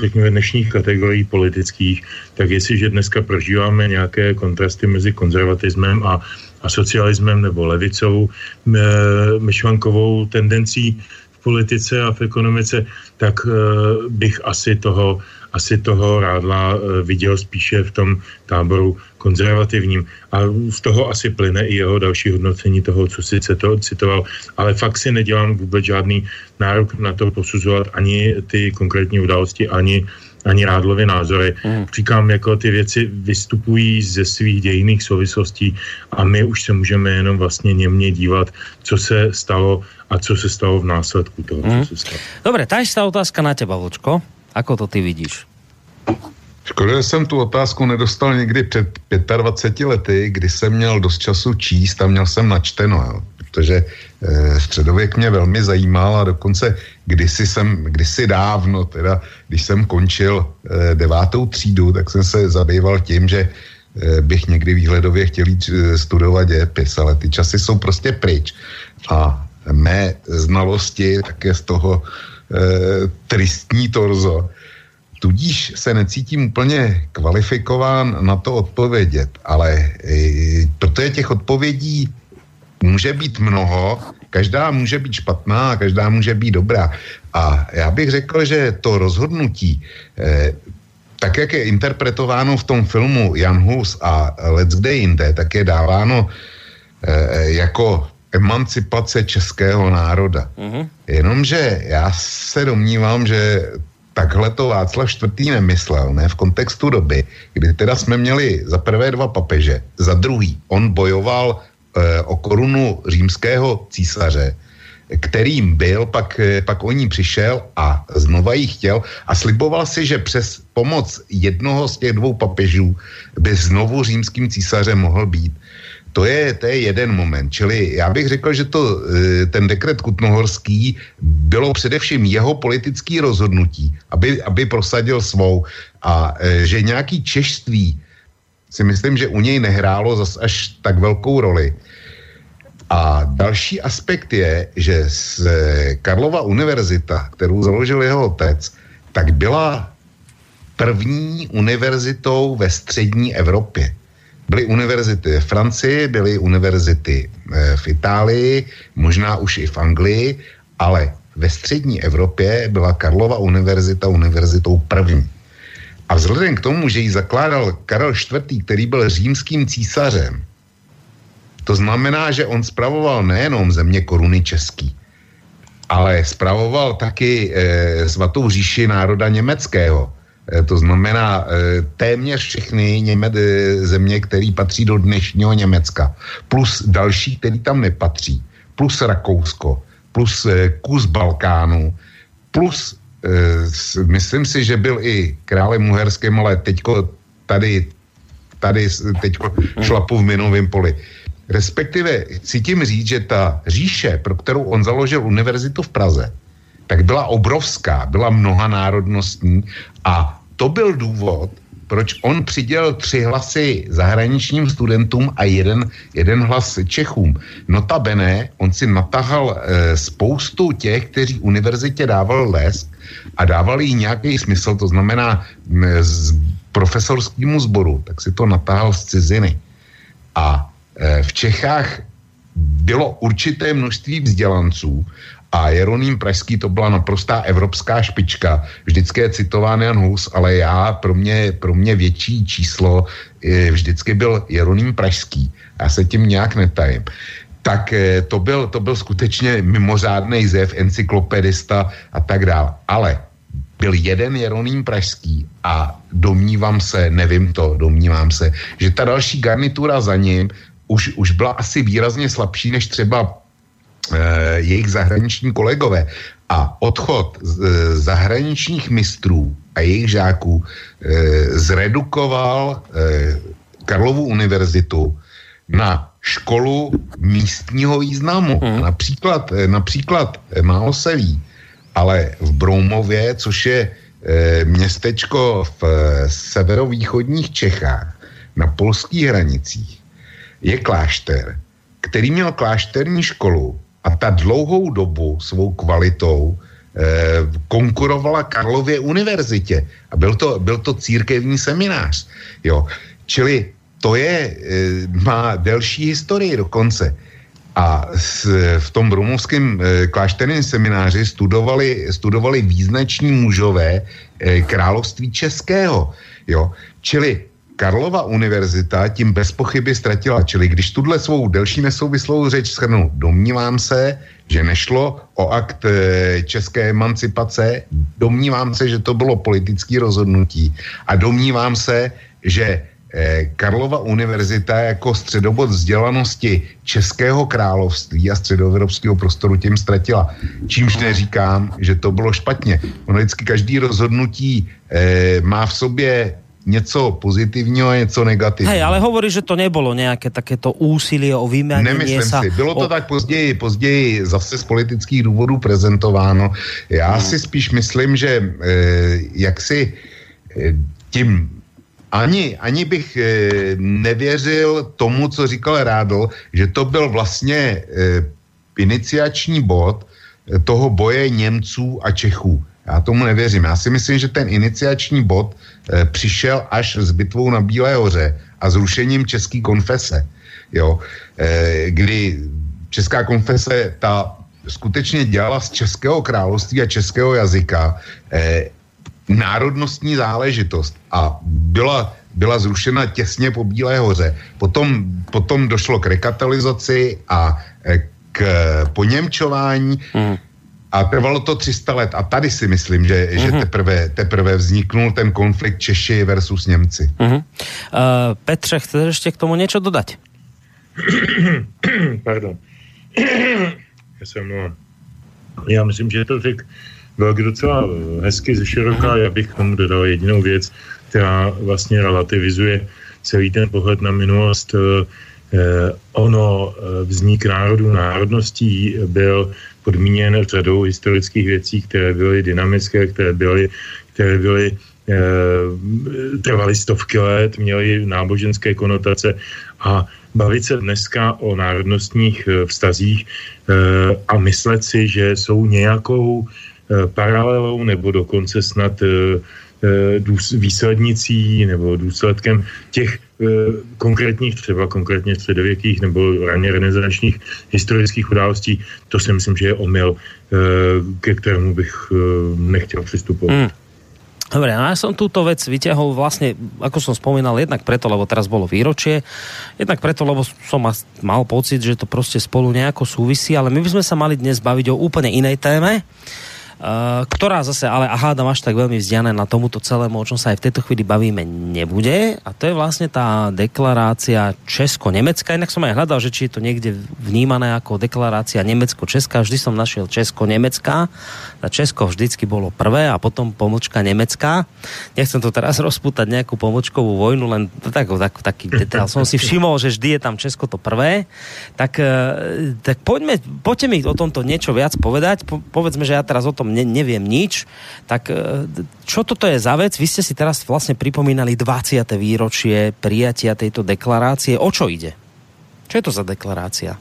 [0.02, 6.20] řekněme, dnešních kategorií politických, tak jestliže dneska prožíváme nějaké kontrasty mezi konzervatismem a,
[6.62, 8.80] a socialismem nebo levicovou e,
[9.40, 11.00] myšlankovou tendencí
[11.42, 13.34] politice a v ekonomice, tak
[14.08, 15.20] bych asi toho
[15.52, 18.08] asi toho Rádla eh, viděl spíše v tom
[18.46, 20.06] táboru konzervativním.
[20.32, 24.24] A z toho asi plyne i jeho další hodnocení toho, co si to citoval.
[24.56, 26.26] Ale fakt si nedělám vůbec žádný
[26.60, 30.06] nárok na to posuzovat ani ty konkrétní události, ani
[30.44, 31.54] ani Rádlovy názory.
[31.64, 31.86] Mm.
[31.94, 35.76] Říkám, jako ty věci vystupují ze svých dějiných souvislostí
[36.12, 38.50] a my už se můžeme jenom vlastně němě dívat,
[38.82, 41.86] co se stalo a co se stalo v následku toho, mm.
[41.86, 42.18] co se stalo.
[42.44, 44.22] Dobre, tá istá otázka na teba, Vlčko.
[44.52, 45.48] Ako to ty vidíš?
[46.64, 48.88] Škoda, že jsem tu otázku nedostal někdy před
[49.36, 53.22] 25 lety, kdy jsem měl dost času číst a měl jsem načteno, jo.
[53.52, 59.84] Protože e, středověk mě velmi zajímal a dokonce kdysi jsem, kdysi dávno, teda když jsem
[59.84, 65.48] končil e, devátou třídu, tak jsem se zabýval tím, že e, bych někdy výhledově chtěl
[65.48, 68.56] jít studovat dějepis, ale ty časy jsou prostě pryč.
[69.12, 69.36] A
[69.68, 72.08] mé znalosti také z toho e,
[73.28, 74.48] tristní torzo.
[75.20, 82.08] Tudíž se necítím úplně kvalifikován na to odpovědět, ale e, protože těch odpovědí
[82.82, 86.92] může být mnoho, každá může být špatná a každá může být dobrá.
[87.34, 89.82] A já bych řekl, že to rozhodnutí,
[90.18, 90.52] e,
[91.20, 95.64] tak jak je interpretováno v tom filmu Jan Hus a Let's Kde jinde, tak je
[95.64, 96.28] dáváno
[97.02, 100.50] e, jako emancipace českého národa.
[100.58, 100.88] Mm-hmm.
[101.06, 103.70] Jenomže já se domnívám, že
[104.12, 105.52] takhle to Václav IV.
[105.52, 110.58] nemyslel, ne v kontextu doby, kdy teda jsme měli za prvé dva papeže, za druhý
[110.68, 111.60] on bojoval
[112.24, 114.56] o korunu římského císaře,
[115.20, 120.06] kterým byl, pak, e, pak o ní přišel a znova ji chtěl a sliboval si,
[120.06, 122.96] že přes pomoc jednoho z těch dvou papežů
[123.38, 125.52] by znovu římským císařem mohl být.
[126.12, 127.50] To je, to je jeden moment.
[127.50, 133.96] Čili já bych řekl, že to, e, ten dekret Kutnohorský bylo především jeho politický rozhodnutí,
[134.10, 135.64] aby, aby prosadil svou
[136.02, 138.00] a že nějaký češtví
[138.72, 141.76] si myslím, že u něj nehrálo zas až tak velkou roli.
[142.88, 145.40] A další aspekt je, že z
[146.02, 148.72] Karlova univerzita, kterou založil jeho otec,
[149.12, 149.92] tak byla
[150.76, 153.94] první univerzitou ve střední Evropě.
[154.48, 160.28] Byly univerzity v Francii, byly univerzity eh, v Itálii, možná už i v Anglii,
[160.78, 165.28] ale ve střední Evropě byla Karlova univerzita univerzitou první.
[166.12, 170.44] A vzhledem k tomu, že ji zakládal Karel IV., který byl římským císařem,
[171.64, 174.92] to znamená, že on spravoval nejenom země koruny český,
[175.88, 180.12] ale spravoval taky e, svatou říši národa německého.
[180.52, 186.14] Eh, to znamená eh, téměř všechny Něme- eh, země, které patří do dnešního Německa,
[186.48, 188.42] plus další, který tam nepatří,
[188.74, 190.46] plus Rakousko, plus
[190.82, 191.94] kus Balkánu,
[192.50, 192.98] plus
[194.06, 197.08] myslím si, že byl i králem Uherským, ale teďko
[197.46, 197.86] tady,
[198.58, 198.88] tady
[199.20, 200.96] teďko šlapu v minovém poli.
[201.48, 206.32] Respektive chci tím říct, že ta říše, pro kterou on založil univerzitu v Praze,
[206.86, 209.64] tak byla obrovská, byla mnohanárodnostní
[210.04, 211.50] a to byl důvod,
[211.92, 217.36] proč on přidělil tři hlasy zahraničním studentům a jeden, jeden hlas Čechům.
[217.68, 222.88] Notabene, on si natahal e, spoustu těch, kteří univerzitě dával lesk
[223.36, 226.32] a dával jí nějaký smysl, to znamená e, z
[226.72, 229.60] profesorskému sboru, tak si to natahal z ciziny.
[230.32, 232.08] A e, v Čechách
[232.88, 235.04] bylo určité množství vzdělanců
[235.52, 238.64] a Jeroným Pražský to byla naprostá evropská špička.
[238.84, 243.06] Vždycky je citován Jan Hus, ale já, pro mě, pro mě větší číslo
[243.70, 245.52] vždycky byl Jeroným Pražský.
[245.80, 247.04] Já se tím nějak netajím
[247.62, 252.74] tak eh, to byl, to byl skutečně mimořádný zev, encyklopedista a tak dále.
[252.88, 253.18] Ale
[253.78, 260.00] byl jeden Jeroným Pražský a domnívám se, nevím to, domnívám se, že ta další garnitura
[260.00, 260.50] za ním
[260.86, 263.41] už, už byla asi výrazně slabší než třeba
[264.56, 266.06] jejich zahraniční kolegové
[266.48, 271.08] a odchod eh, zahraničních mistrů a jejich žáků eh,
[271.58, 272.82] zredukoval
[273.84, 275.18] Karlovu univerzitu
[275.68, 278.60] na školu místního významu.
[278.62, 278.80] Hmm.
[278.80, 281.40] Například, například málo se ví,
[281.94, 283.90] ale v Broumově, což je
[284.64, 285.84] městečko v
[286.26, 288.14] severovýchodních Čechách
[288.56, 289.98] na polských hranicích,
[290.62, 291.58] je klášter,
[292.00, 297.00] který měl klášterní školu a ta dlouhou dobu svou kvalitou eh,
[297.68, 299.86] konkurovala Karlově univerzitě.
[300.10, 302.26] A byl to, byl to církevní seminář.
[302.64, 302.86] Jo.
[303.26, 303.70] Čili
[304.02, 307.14] to je, eh, má delší historii dokonce.
[307.76, 308.44] A s,
[308.78, 314.04] v tom brumovském e, klášterném semináři studovali, studovali význační mužové
[314.40, 316.12] e, království českého.
[316.46, 316.70] Jo?
[317.00, 320.42] Čili Karlova univerzita tím bez pochyby ztratila.
[320.42, 326.42] Čili když tuhle svou delší nesouvislou řeč shrnu, domnívám se, že nešlo o akt e,
[326.44, 327.82] české emancipace,
[328.18, 330.74] domnívám se, že to bylo politické rozhodnutí
[331.06, 332.12] a domnívám se,
[332.44, 332.82] že
[333.14, 340.28] e, Karlova univerzita jako středobod vzdělanosti Českého království a středoevropského prostoru tím ztratila.
[340.66, 342.80] Čímž neříkám, že to bylo špatně.
[343.06, 346.34] Ono vždycky každý rozhodnutí e, má v sobě
[346.66, 348.72] něco pozitivního a něco negativního.
[348.72, 352.40] Hej, ale hovorí, že to nebylo nějaké takéto úsilí o vyměnění Nemyslím sa.
[352.42, 352.50] si.
[352.50, 352.88] Bylo to o...
[352.88, 356.52] tak později, později zase z politických důvodů prezentováno.
[356.90, 357.26] Já hmm.
[357.26, 358.42] si spíš myslím, že e,
[359.34, 359.94] jak si
[360.56, 360.74] e,
[361.10, 361.50] tím
[362.12, 363.26] ani, ani bych e,
[363.78, 367.82] nevěřil tomu, co říkal Rádl, že to byl vlastně e,
[368.78, 370.06] iniciační bod
[370.64, 372.64] toho boje Němců a Čechů.
[372.86, 373.64] Já tomu nevěřím.
[373.64, 375.56] Já si myslím, že ten iniciační bod
[375.92, 380.26] e, přišel až s bitvou na Bílé hoře a zrušením České konfese.
[380.72, 380.98] Jo,
[381.38, 382.38] e, kdy
[382.90, 384.36] Česká konfese ta
[384.68, 388.00] skutečně dělala z Českého království a českého jazyka
[388.32, 388.70] e,
[389.28, 394.34] národnostní záležitost a byla, byla zrušena těsně po Bílé hoře.
[394.58, 397.58] Potom, potom došlo k rekatalizaci a
[398.32, 398.42] k
[398.92, 400.00] poněmčování.
[400.12, 400.36] Hmm.
[400.92, 402.10] A trvalo to 300 let.
[402.14, 403.40] A tady si myslím, že, uh-huh.
[403.40, 403.60] že Mhm.
[403.60, 407.10] teprve, teprve vzniknul ten konflikt Češi versus Němci.
[407.18, 407.34] Uh-huh.
[407.36, 407.42] Uh,
[408.44, 410.10] Petře, chceš ještě k tomu něco dodat?
[412.24, 412.58] Pardon.
[414.20, 414.74] Já se omlouvám.
[415.68, 416.64] Já myslím, že to řekl
[417.18, 417.84] Velk docela
[418.22, 419.16] hezky ze široká.
[419.16, 420.72] Já bych k tomu dodal jedinou věc,
[421.08, 422.88] která vlastně relativizuje
[423.22, 424.74] celý ten pohled na minulost.
[424.74, 425.04] Eh,
[426.12, 429.52] ono, eh, vznik národů, národností byl
[429.84, 433.68] podmíněn řadou historických věcí, které byly dynamické, které byly,
[434.14, 434.76] které byly
[435.08, 435.18] eh,
[436.42, 439.34] trvaly stovky let, měly náboženské konotace.
[439.80, 446.46] A bavit se dneska o národnostních eh, vztazích eh, a myslet si, že jsou nějakou
[446.46, 449.40] eh, paralelou nebo dokonce snad eh,
[449.82, 453.22] eh, důs- výslednicí nebo důsledkem těch eh,
[453.98, 460.16] konkrétních, třeba konkrétně středověkých nebo raně renesančních historických událostí, to si myslím, že je omyl,
[460.16, 460.56] eh,
[461.20, 462.16] ke kterému bych eh,
[462.56, 463.56] nechtěl přistupovat.
[463.56, 463.70] Mm.
[464.52, 468.44] Dobre, no ja som túto vec vyťahol vlastne, ako som spomínal, jednak preto, lebo teraz
[468.52, 469.24] bolo výročie,
[469.80, 470.84] jednak preto, lebo som
[471.24, 474.60] mal pocit, že to proste spolu nejako súvisí, ale my by sme sa mali dnes
[474.60, 476.04] baviť o úplne inej téme,
[477.30, 480.50] ktorá zase, ale a hádam až tak veľmi vzdiané na tomuto celému, o čom sa
[480.50, 482.42] aj v tejto chvíli bavíme, nebude.
[482.42, 485.54] A to je vlastne tá deklarácia Česko-Nemecka.
[485.54, 489.46] Inak som aj hľadal, že či je to niekde vnímané ako deklarácia Nemecko-Česká.
[489.46, 491.06] Vždy som našiel Česko-Nemecká.
[491.62, 494.66] A Česko vždycky bolo prvé a potom pomlčka Nemecká.
[495.14, 497.62] Nechcem to teraz rozputať nejakú pomlčkovú vojnu, len
[497.94, 499.06] tak, tak, taký detail.
[499.06, 501.30] Som si všimol, že vždy je tam Česko to prvé.
[501.78, 505.46] Tak, eh, tak poďme, poďte mi o tomto niečo viac povedať.
[505.46, 507.68] Po, povedzme, že ja teraz o tom ne, neviem nič.
[508.08, 508.64] Tak eh,
[509.04, 509.92] čo toto je za vec?
[510.00, 512.00] Vy ste si teraz vlastne pripomínali 20.
[512.16, 514.56] výročie prijatia tejto deklarácie.
[514.56, 515.12] O čo ide?
[515.86, 516.96] Čo je to za deklarácia?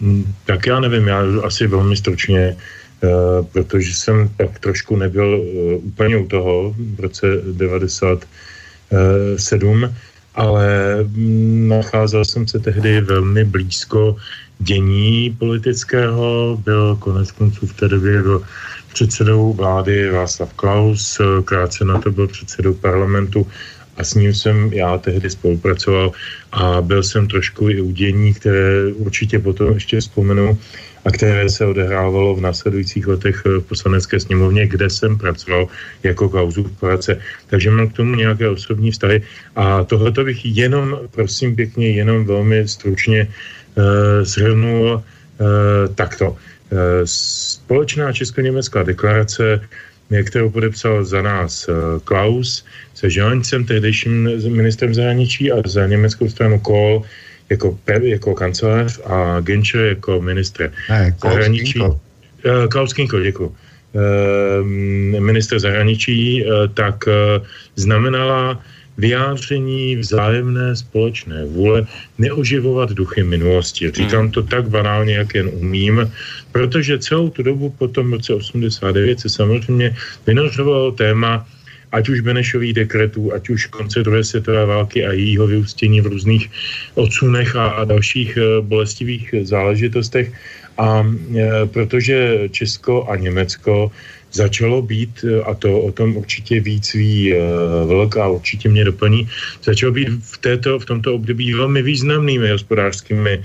[0.00, 3.08] Mm, Tak já nevím, já asi velmi stručně, eh,
[3.52, 5.40] protože jsem tak trošku nebyl eh,
[5.76, 9.94] úplně u toho v roce 97,
[10.34, 14.16] ale mm, nacházel jsem se tehdy velmi blízko
[14.58, 18.42] dění politického, byl konec konců v té době byl
[18.92, 23.46] předsedou vlády Václav Klaus, krátce na to byl předsedou parlamentu
[23.96, 26.12] a s ním jsem já tehdy spolupracoval
[26.52, 30.58] a byl jsem trošku i u dění, které určitě potom ještě vzpomenu
[31.04, 35.68] a které se odehrávalo v následujících letech v poslanecké sněmovně, kde jsem pracoval
[36.02, 37.20] jako Klausův poradce.
[37.46, 39.22] Takže mám k tomu nějaké osobní vztahy
[39.56, 43.28] a tohle bych jenom, prosím pěkně, jenom velmi stručně
[44.22, 45.02] zhrnul
[45.38, 46.36] uh, takto.
[46.74, 49.60] Eh, Společná česko-německá deklarace,
[50.10, 51.72] eh, kterou podepsal za nás eh,
[52.04, 57.02] Klaus se Želencem, tehdejším ministrem zahraničí a za německou stranu Kohl
[57.50, 61.80] jako, jako kancelář a Genscher jako ministr Ne, Klaus zahraničí.
[62.44, 63.54] Eh, Klaus Kinkel, děkuji.
[65.18, 67.40] Minister zahraničí, eh, tak eh,
[67.76, 68.58] znamenala
[68.98, 71.86] vyjádření vzájemné společné vůle
[72.18, 73.90] neoživovat duchy minulosti.
[73.90, 76.12] Říkám to tak banálně, jak jen umím,
[76.52, 81.46] protože celou tu dobu po tom roce 89 se samozřejmě vynořovalo téma
[81.94, 86.50] ať už Benešových dekretů, ať už konce druhé světové války a jejího vyústění v různých
[86.94, 90.32] odsunech a, a dalších e, bolestivých záležitostech.
[90.78, 93.94] A e, protože Česko a Německo
[94.34, 97.38] začalo být, e, a to o tom určitě víc ví e,
[97.86, 99.28] Vlk a určitě mě doplní,
[99.62, 103.44] začalo být v, této, v tomto období velmi významnými hospodářskými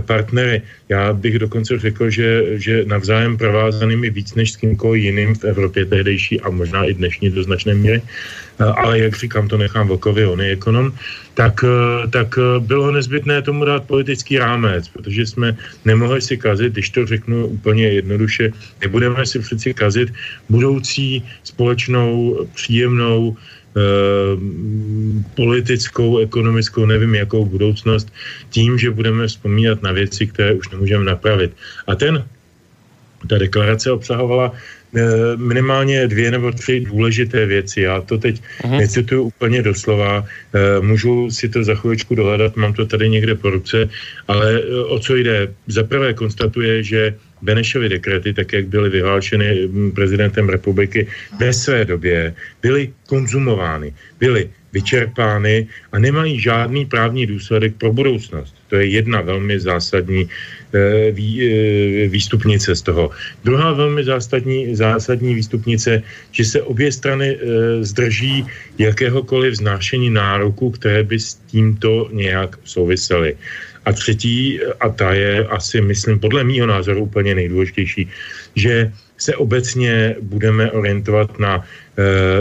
[0.00, 0.62] partnery.
[0.88, 5.84] Já bych dokonce řekl, že, že navzájem provázanými víc než s kýmkoliv jiným v Evropě
[5.84, 8.02] tehdejší a možná i dnešní do značné míry.
[8.02, 10.92] E, Ale jak říkám, to nechám Vlkovi, on je ekonom,
[11.34, 16.90] tak, e, tak bylo nezbytné tomu dát politický rámec, protože jsme nemohli si kazit, když
[16.90, 20.08] to řeknu úplně jednoduše, nebudeme si přeci kazit
[20.48, 23.36] budoucí společnou, příjemnou
[25.34, 28.12] politickou, ekonomickou, nevím jakou budoucnost,
[28.50, 31.52] tím, že budeme vzpomínat na věci, které už nemůžeme napravit.
[31.86, 32.24] A ten,
[33.28, 34.52] ta deklarace obsahovala
[34.94, 37.80] Eh, minimálně dvě nebo tři důležité věci.
[37.80, 38.78] Já to teď uh-huh.
[38.78, 43.50] necituju úplně doslova, eh, můžu si to za chvíličku dohledat, mám to tady někde po
[43.50, 43.88] ruce,
[44.28, 45.52] ale eh, o co jde?
[45.66, 51.06] Za prvé konstatuje, že Benešovy dekrety, tak jak byly vyhlášeny hm, prezidentem republiky
[51.40, 58.54] ve své době, byly konzumovány, byly vyčerpány a nemají žádný právní důsledek pro budoucnost.
[58.68, 60.28] To je jedna velmi zásadní
[60.68, 63.10] Eh, vý, eh, výstupnice z toho.
[63.44, 67.40] Druhá velmi zásadní, zásadní výstupnice, že se obě strany eh,
[67.80, 68.44] zdrží
[68.78, 73.36] jakéhokoliv znášení nároku, které by s tímto nějak souvisely.
[73.88, 78.08] A třetí, a ta je asi, myslím, podle mýho názoru úplně nejdůležitější,
[78.54, 81.64] že se obecně budeme orientovat na,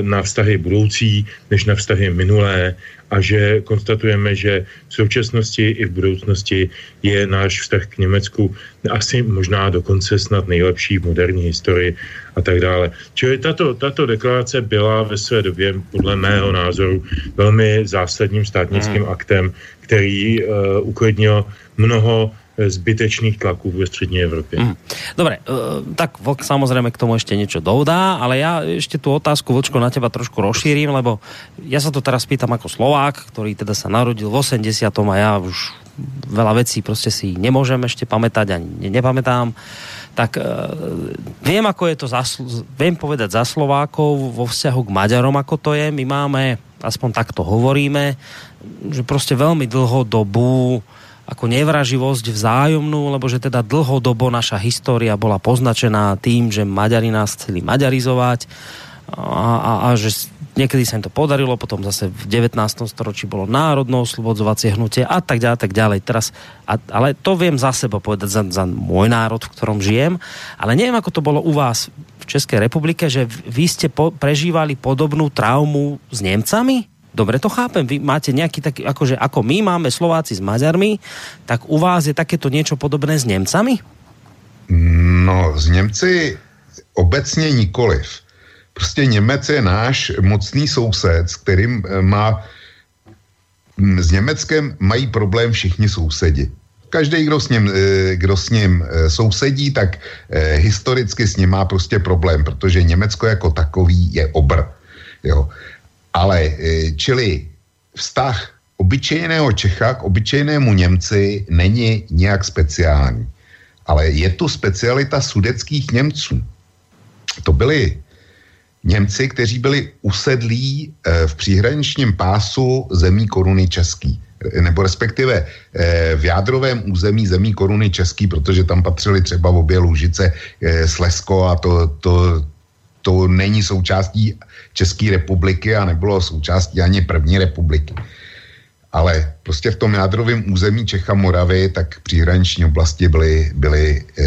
[0.01, 2.75] na vztahy budoucí, než na vztahy minulé
[3.11, 6.69] a že konstatujeme, že v současnosti i v budoucnosti
[7.03, 8.55] je náš vztah k Německu
[8.91, 11.95] asi možná dokonce snad nejlepší v moderní historii
[12.35, 12.91] a tak dále.
[13.13, 17.03] Čili tato, tato deklarace byla ve své době podle mého názoru
[17.35, 19.11] velmi zásadním státnickým hmm.
[19.11, 21.45] aktem, který uh, uklidnil
[21.77, 24.59] mnoho zbytečných tlaků ve střední Evropě.
[24.59, 24.75] Mm.
[25.17, 29.53] Dobre, uh, tak Vlk samozrejme k tomu ešte niečo doudá, ale ja ešte tú otázku,
[29.53, 31.21] Vlčko, na teba trošku rozšírim, lebo
[31.61, 34.89] ja sa to teraz pýtam ako Slovák, ktorý teda sa narodil v 80.
[34.89, 35.77] a ja už
[36.29, 38.57] veľa vecí prostě si nemôžem ešte pamätať a
[38.89, 39.57] nepamätám
[40.17, 40.73] tak uh,
[41.45, 42.25] viem, ako je to za,
[42.73, 45.93] viem povedať za Slovákov vo vzťahu k Maďarom, ako to je.
[45.93, 48.17] My máme, aspoň takto hovoríme,
[48.89, 50.81] že prostě veľmi dlhodobú
[51.27, 57.35] ako nevraživosť vzájomnú, lebo že teda dlhodobo naša história bola poznačená tým, že Maďari nás
[57.35, 58.47] chceli maďarizovať
[59.11, 62.55] a, a, a že niekedy sa im to podarilo, potom zase v 19.
[62.89, 65.99] storočí bolo národno oslobodzovacie hnutie a tak ďalej, tak ďalej.
[66.01, 66.31] Teraz,
[66.63, 70.17] a, ale to viem za seba povedať, za, za môj národ, v ktorom žijem,
[70.57, 74.75] ale neviem, ako to bolo u vás v Českej republike, že vy ste po, prežívali
[74.75, 76.96] podobnú traumu s Nemcami?
[77.17, 81.01] Dobre to chápem, vy máte nejaký taký, akože ako my máme Slováci s Maďarmi,
[81.49, 83.81] tak u vás je takéto niečo podobné s Němcami?
[85.25, 86.37] No, s Němci
[86.93, 88.05] obecně nikoliv.
[88.77, 92.45] Prostě Němec je náš mocný soused, s kterým eh, má
[93.81, 96.51] hm, s Německem mají problém všichni sousedi.
[96.89, 99.97] Každý, kdo s ním, eh, kdo s ním eh, sousedí, tak
[100.61, 104.69] historicky s ním má prostě problém, protože Německo jako takový je obr.
[105.23, 105.49] Jo.
[106.13, 107.47] Ale e, čili
[107.95, 113.27] vztah obyčejného Čecha k obyčejnému Němci není nějak speciální.
[113.85, 116.43] Ale je tu specialita sudeckých Němců.
[117.43, 117.97] To byli
[118.83, 124.21] Němci, kteří byli usedlí e, v příhraničním pásu zemí koruny český.
[124.61, 130.33] Nebo respektive e, v jádrovém území zemí koruny český, protože tam patřili třeba obě Lužice,
[130.85, 132.45] Slesko a to, to,
[133.07, 134.35] to není součástí
[134.73, 137.95] České republiky a nebylo součástí ani první republiky.
[138.91, 144.23] Ale prostě v tom jádrovém území Čecha Moravy, tak příhraniční oblasti byly, byly e,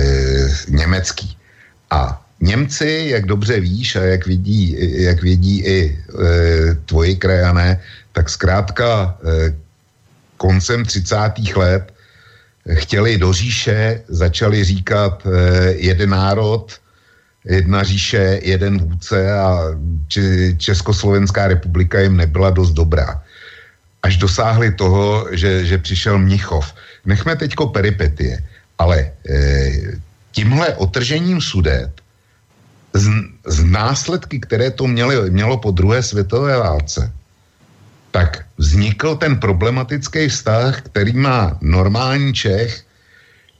[0.69, 1.37] německý.
[1.91, 7.81] A Němci, jak dobře víš a jak vidí, jak vidí i e, tvoji krajané,
[8.13, 9.53] tak zkrátka e,
[10.41, 11.53] koncem 30.
[11.57, 11.93] let
[12.75, 15.29] chtěli do říše, začali říkat e,
[15.77, 16.81] jeden národ,
[17.45, 19.59] jedna říše, jeden vůdce a
[20.57, 23.23] Československá republika jim nebyla dost dobrá.
[24.03, 26.75] Až dosáhli toho, že, že přišel Mnichov.
[27.05, 28.45] Nechme teďko peripetie,
[28.79, 29.41] ale e,
[30.33, 31.91] tímhle otržením sudet
[32.93, 33.09] z,
[33.47, 37.13] z následky, které to měly, mělo po druhé světové válce,
[38.11, 42.83] tak vznikl ten problematický vztah, který má normální Čech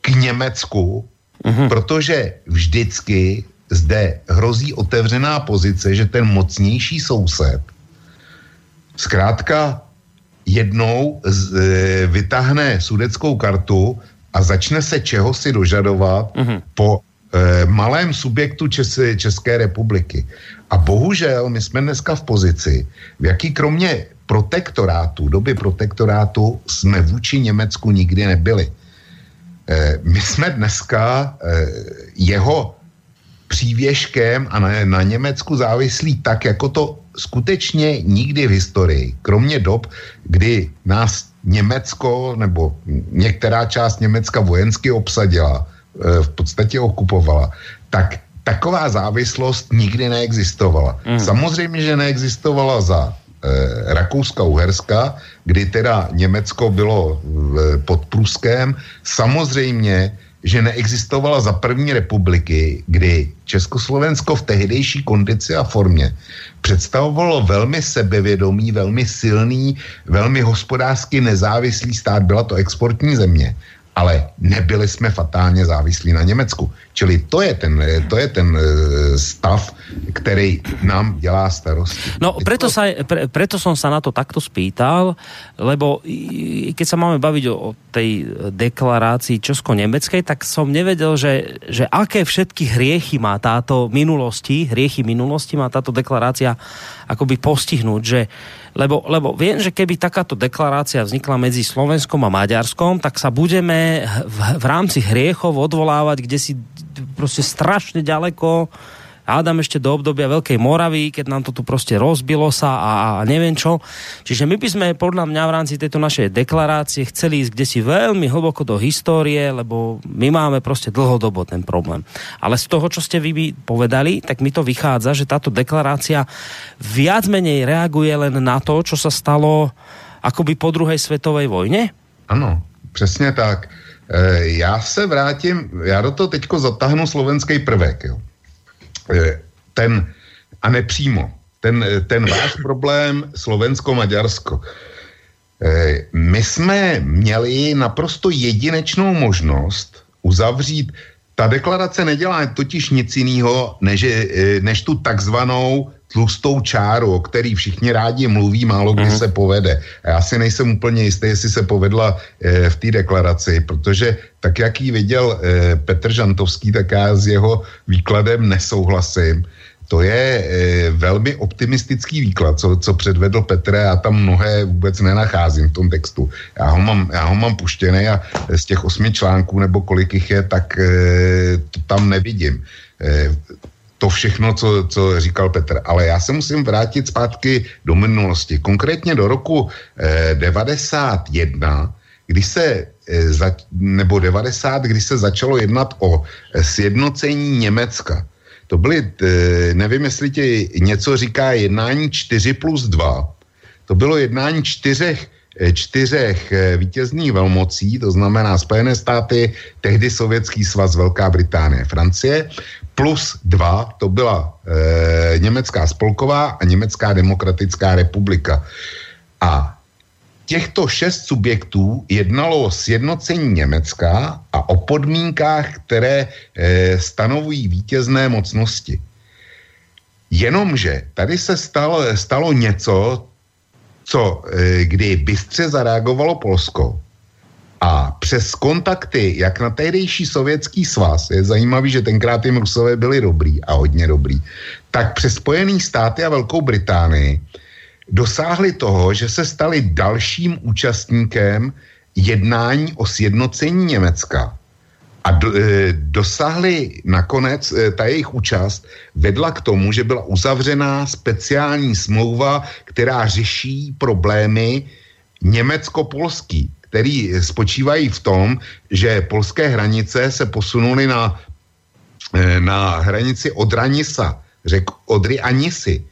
[0.01, 1.09] k Německu,
[1.45, 1.69] uh-huh.
[1.69, 7.63] protože vždycky zde hrozí otevřená pozice, že ten mocnější soused
[8.97, 9.83] zkrátka
[10.47, 13.99] jednou z, e, vytáhne sudeckou kartu
[14.35, 16.63] a začne se čeho si dožadovat mm-hmm.
[16.75, 20.27] po e, malém subjektu Čes, České republiky.
[20.71, 22.87] A bohužel my jsme dneska v pozici,
[23.21, 28.67] v jaký kromě protektorátu, doby protektorátu, jsme vůči Německu nikdy nebyli.
[28.67, 31.67] E, my jsme dneska e,
[32.15, 32.80] jeho
[33.51, 36.85] přívěškem a na, na Německu závislí tak, jako to
[37.19, 39.91] skutečně nikdy v historii, kromě dob,
[40.25, 42.79] kdy nás Německo nebo
[43.11, 47.51] některá část Německa vojensky obsadila, e, v podstatě okupovala,
[47.91, 51.01] tak taková závislost nikdy neexistovala.
[51.03, 51.21] Mm.
[51.21, 60.15] Samozřejmě, že neexistovala za e, Rakouska-Uherska, kdy teda Německo bylo e, pod Pruskem, samozřejmě
[60.45, 66.17] že neexistovala za první republiky, kdy Československo v tehdejší kondici a formě
[66.61, 69.77] představovalo velmi sebevědomý, velmi silný,
[70.07, 72.23] velmi hospodářsky nezávislý stát.
[72.23, 73.57] Byla to exportní země
[74.01, 76.73] ale nebyli jsme fatálně závislí na Německu.
[76.97, 78.63] Čili to je ten, to je ten eh,
[79.19, 79.61] stav,
[80.13, 82.01] který nám dělá starost.
[82.21, 85.21] No, preto, sa, pre, preto som sa na to takto spýtal,
[85.61, 86.01] lebo
[86.73, 88.25] keď sa máme baviť o, o tej
[88.55, 95.61] deklarácii česko-nemeckej, tak som nevedel, že, že aké všetky hriechy má táto minulosti, hriechy minulosti
[95.61, 96.57] má táto deklarácia
[97.11, 98.21] akoby postihnúť, že
[98.71, 104.07] lebo, lebo viem, že keby takáto deklarácia vznikla medzi Slovenskom a Maďarskom, tak sa budeme
[104.07, 106.53] v, v rámci hriechov odvolávať kde si
[107.17, 108.69] prostě strašne ďaleko
[109.31, 113.25] hádam ešte do obdobia Veľkej Moravy, keď nám to tu prostě rozbilo sa a, a
[113.25, 113.79] neviem čo.
[114.27, 117.79] Čiže my by sme podľa mňa v rámci tejto našej deklarácie chceli ísť kde si
[117.79, 122.03] veľmi hlboko do histórie, lebo my máme prostě dlhodobo ten problém.
[122.41, 126.27] Ale z toho, čo ste vy povedali, tak mi to vychádza, že táto deklarácia
[126.81, 129.71] viac menej reaguje len na to, čo sa stalo
[130.21, 131.95] akoby po druhej svetovej vojne?
[132.29, 132.63] Ano,
[132.93, 133.69] přesně tak.
[134.11, 138.05] E, já se vrátím, já do toho teďko zatáhnu slovenský prvek.
[138.05, 138.17] Jo.
[139.11, 139.41] Eh,
[139.75, 140.07] ten,
[140.63, 144.61] a nepřímo, ten, eh, ten váš problém Slovensko-Maďarsko.
[145.63, 150.93] Eh, my jsme měli naprosto jedinečnou možnost uzavřít,
[151.35, 154.05] ta deklarace nedělá totiž nic jiného, než,
[154.61, 159.19] než tu takzvanou tlustou čáru, o který všichni rádi mluví, málo kdy mm-hmm.
[159.19, 159.83] se povede.
[160.05, 164.59] A já si nejsem úplně jistý, jestli se povedla e, v té deklaraci, protože tak,
[164.59, 169.45] jak ji viděl e, Petr Žantovský, tak já s jeho výkladem nesouhlasím.
[169.91, 175.69] To je e, velmi optimistický výklad, co, co předvedl Petr, já tam mnohé vůbec nenacházím
[175.69, 176.31] v tom textu.
[176.59, 178.23] Já ho mám, já ho mám puštěný a
[178.55, 180.87] z těch osmi článků, nebo kolik jich je, tak e,
[181.71, 182.63] to tam nevidím.
[183.03, 183.35] E,
[184.01, 185.81] to všechno, co, co říkal Petr.
[185.85, 188.59] Ale já se musím vrátit zpátky do minulosti.
[188.59, 189.69] Konkrétně do roku
[190.01, 191.95] eh, 91,
[192.27, 198.25] kdy se eh, za, nebo 90, kdy se začalo jednat o eh, sjednocení Německa.
[198.71, 200.49] To byly, eh, nevím, jestli ti
[200.81, 203.29] něco říká jednání 4 plus 2.
[203.85, 205.27] To bylo jednání čtyřech
[205.61, 212.47] eh, čtyřech eh, vítězných velmocí, to znamená Spojené státy, tehdy Sovětský svaz, Velká Británie, Francie,
[213.01, 218.61] plus dva, to byla e, Německá spolková a Německá demokratická republika.
[219.41, 219.79] A
[220.47, 229.01] těchto šest subjektů jednalo o sjednocení Německa a o podmínkách, které e, stanovují vítězné mocnosti.
[230.31, 233.25] Jenomže tady se stalo, stalo něco,
[234.05, 237.01] co, e, kdy bystře zareagovalo Polsko,
[237.81, 243.21] a přes kontakty, jak na tehdejší sovětský svaz, je zajímavý, že tenkrát jim Rusové byli
[243.21, 244.43] dobrý a hodně dobrý,
[244.91, 247.41] tak přes Spojený státy a Velkou Británii
[248.13, 251.73] dosáhli toho, že se stali dalším účastníkem
[252.17, 254.57] jednání o sjednocení Německa.
[255.25, 261.07] A do, e, dosáhli nakonec, e, ta jejich účast vedla k tomu, že byla uzavřená
[261.07, 264.85] speciální smlouva, která řeší problémy
[265.43, 268.59] německo-polský který spočívají v tom,
[268.91, 271.39] že polské hranice se posunuly na,
[272.35, 274.35] eh, na hranici od Ranisa,
[274.67, 276.03] řek Odry Anisy,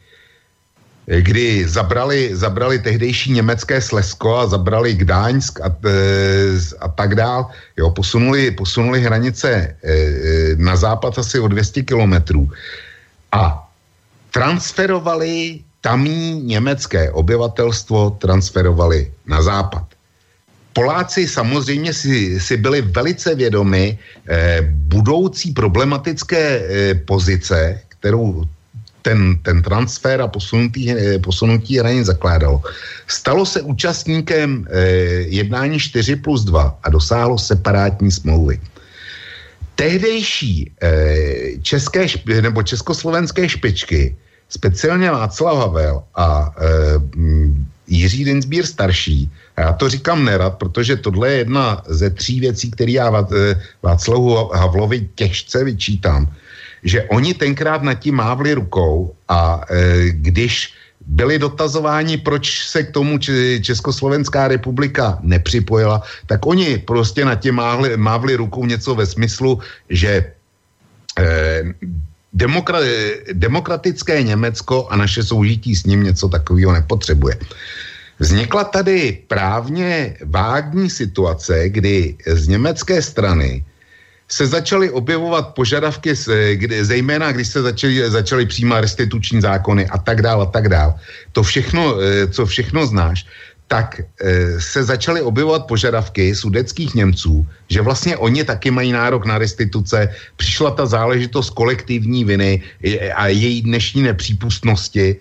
[1.08, 7.50] kdy zabrali, zabrali tehdejší německé Slesko a zabrali Gdaňsk a, eh, a tak dál.
[7.76, 12.46] Jo, posunuli, posunuli hranice eh, na západ asi o 200 kilometrů
[13.32, 13.66] a
[14.30, 19.97] transferovali tamní německé obyvatelstvo, transferovali na západ.
[20.78, 28.46] Poláci samozřejmě si, si byli velice vědomi eh, budoucí problematické eh, pozice, kterou
[29.02, 32.62] ten, ten transfer a posunutí, eh, posunutí hranic zakládalo.
[33.10, 34.78] Stalo se účastníkem eh,
[35.34, 38.62] jednání 4 plus 2 a dosáhlo separátní smlouvy.
[39.74, 42.06] Tehdejší eh, české
[42.40, 44.14] nebo československé špičky,
[44.48, 47.02] speciálně Václav Havel a eh,
[47.88, 52.70] Jiří Dinsbír starší, a já to říkám nerad, protože tohle je jedna ze tří věcí,
[52.70, 56.28] které já eh, Václavu Havlovi těžce vyčítám,
[56.82, 60.74] že oni tenkrát nad tím mávli rukou a e, když
[61.06, 63.18] byli dotazováni, proč se k tomu
[63.60, 69.58] Československá republika nepřipojila, tak oni prostě nad tím mávli, mávli rukou něco ve smyslu,
[69.90, 70.32] že
[71.18, 71.62] e,
[72.38, 72.78] demokra,
[73.32, 77.34] demokratické Německo a naše soužití s ním něco takového nepotřebuje.
[78.18, 83.64] Vznikla tady právně vágní situace, kdy z německé strany
[84.28, 86.12] se začaly objevovat požadavky,
[86.54, 90.94] kdy, zejména když se začaly, začaly přijímat restituční zákony a tak dál a tak dál.
[91.32, 93.24] To všechno, eh, co všechno znáš,
[93.68, 94.04] tak e,
[94.60, 100.08] se začaly objevovat požadavky sudeckých Němců, že vlastně oni taky mají nárok na restituce.
[100.36, 102.62] Přišla ta záležitost kolektivní viny
[103.14, 105.16] a její dnešní nepřípustnosti,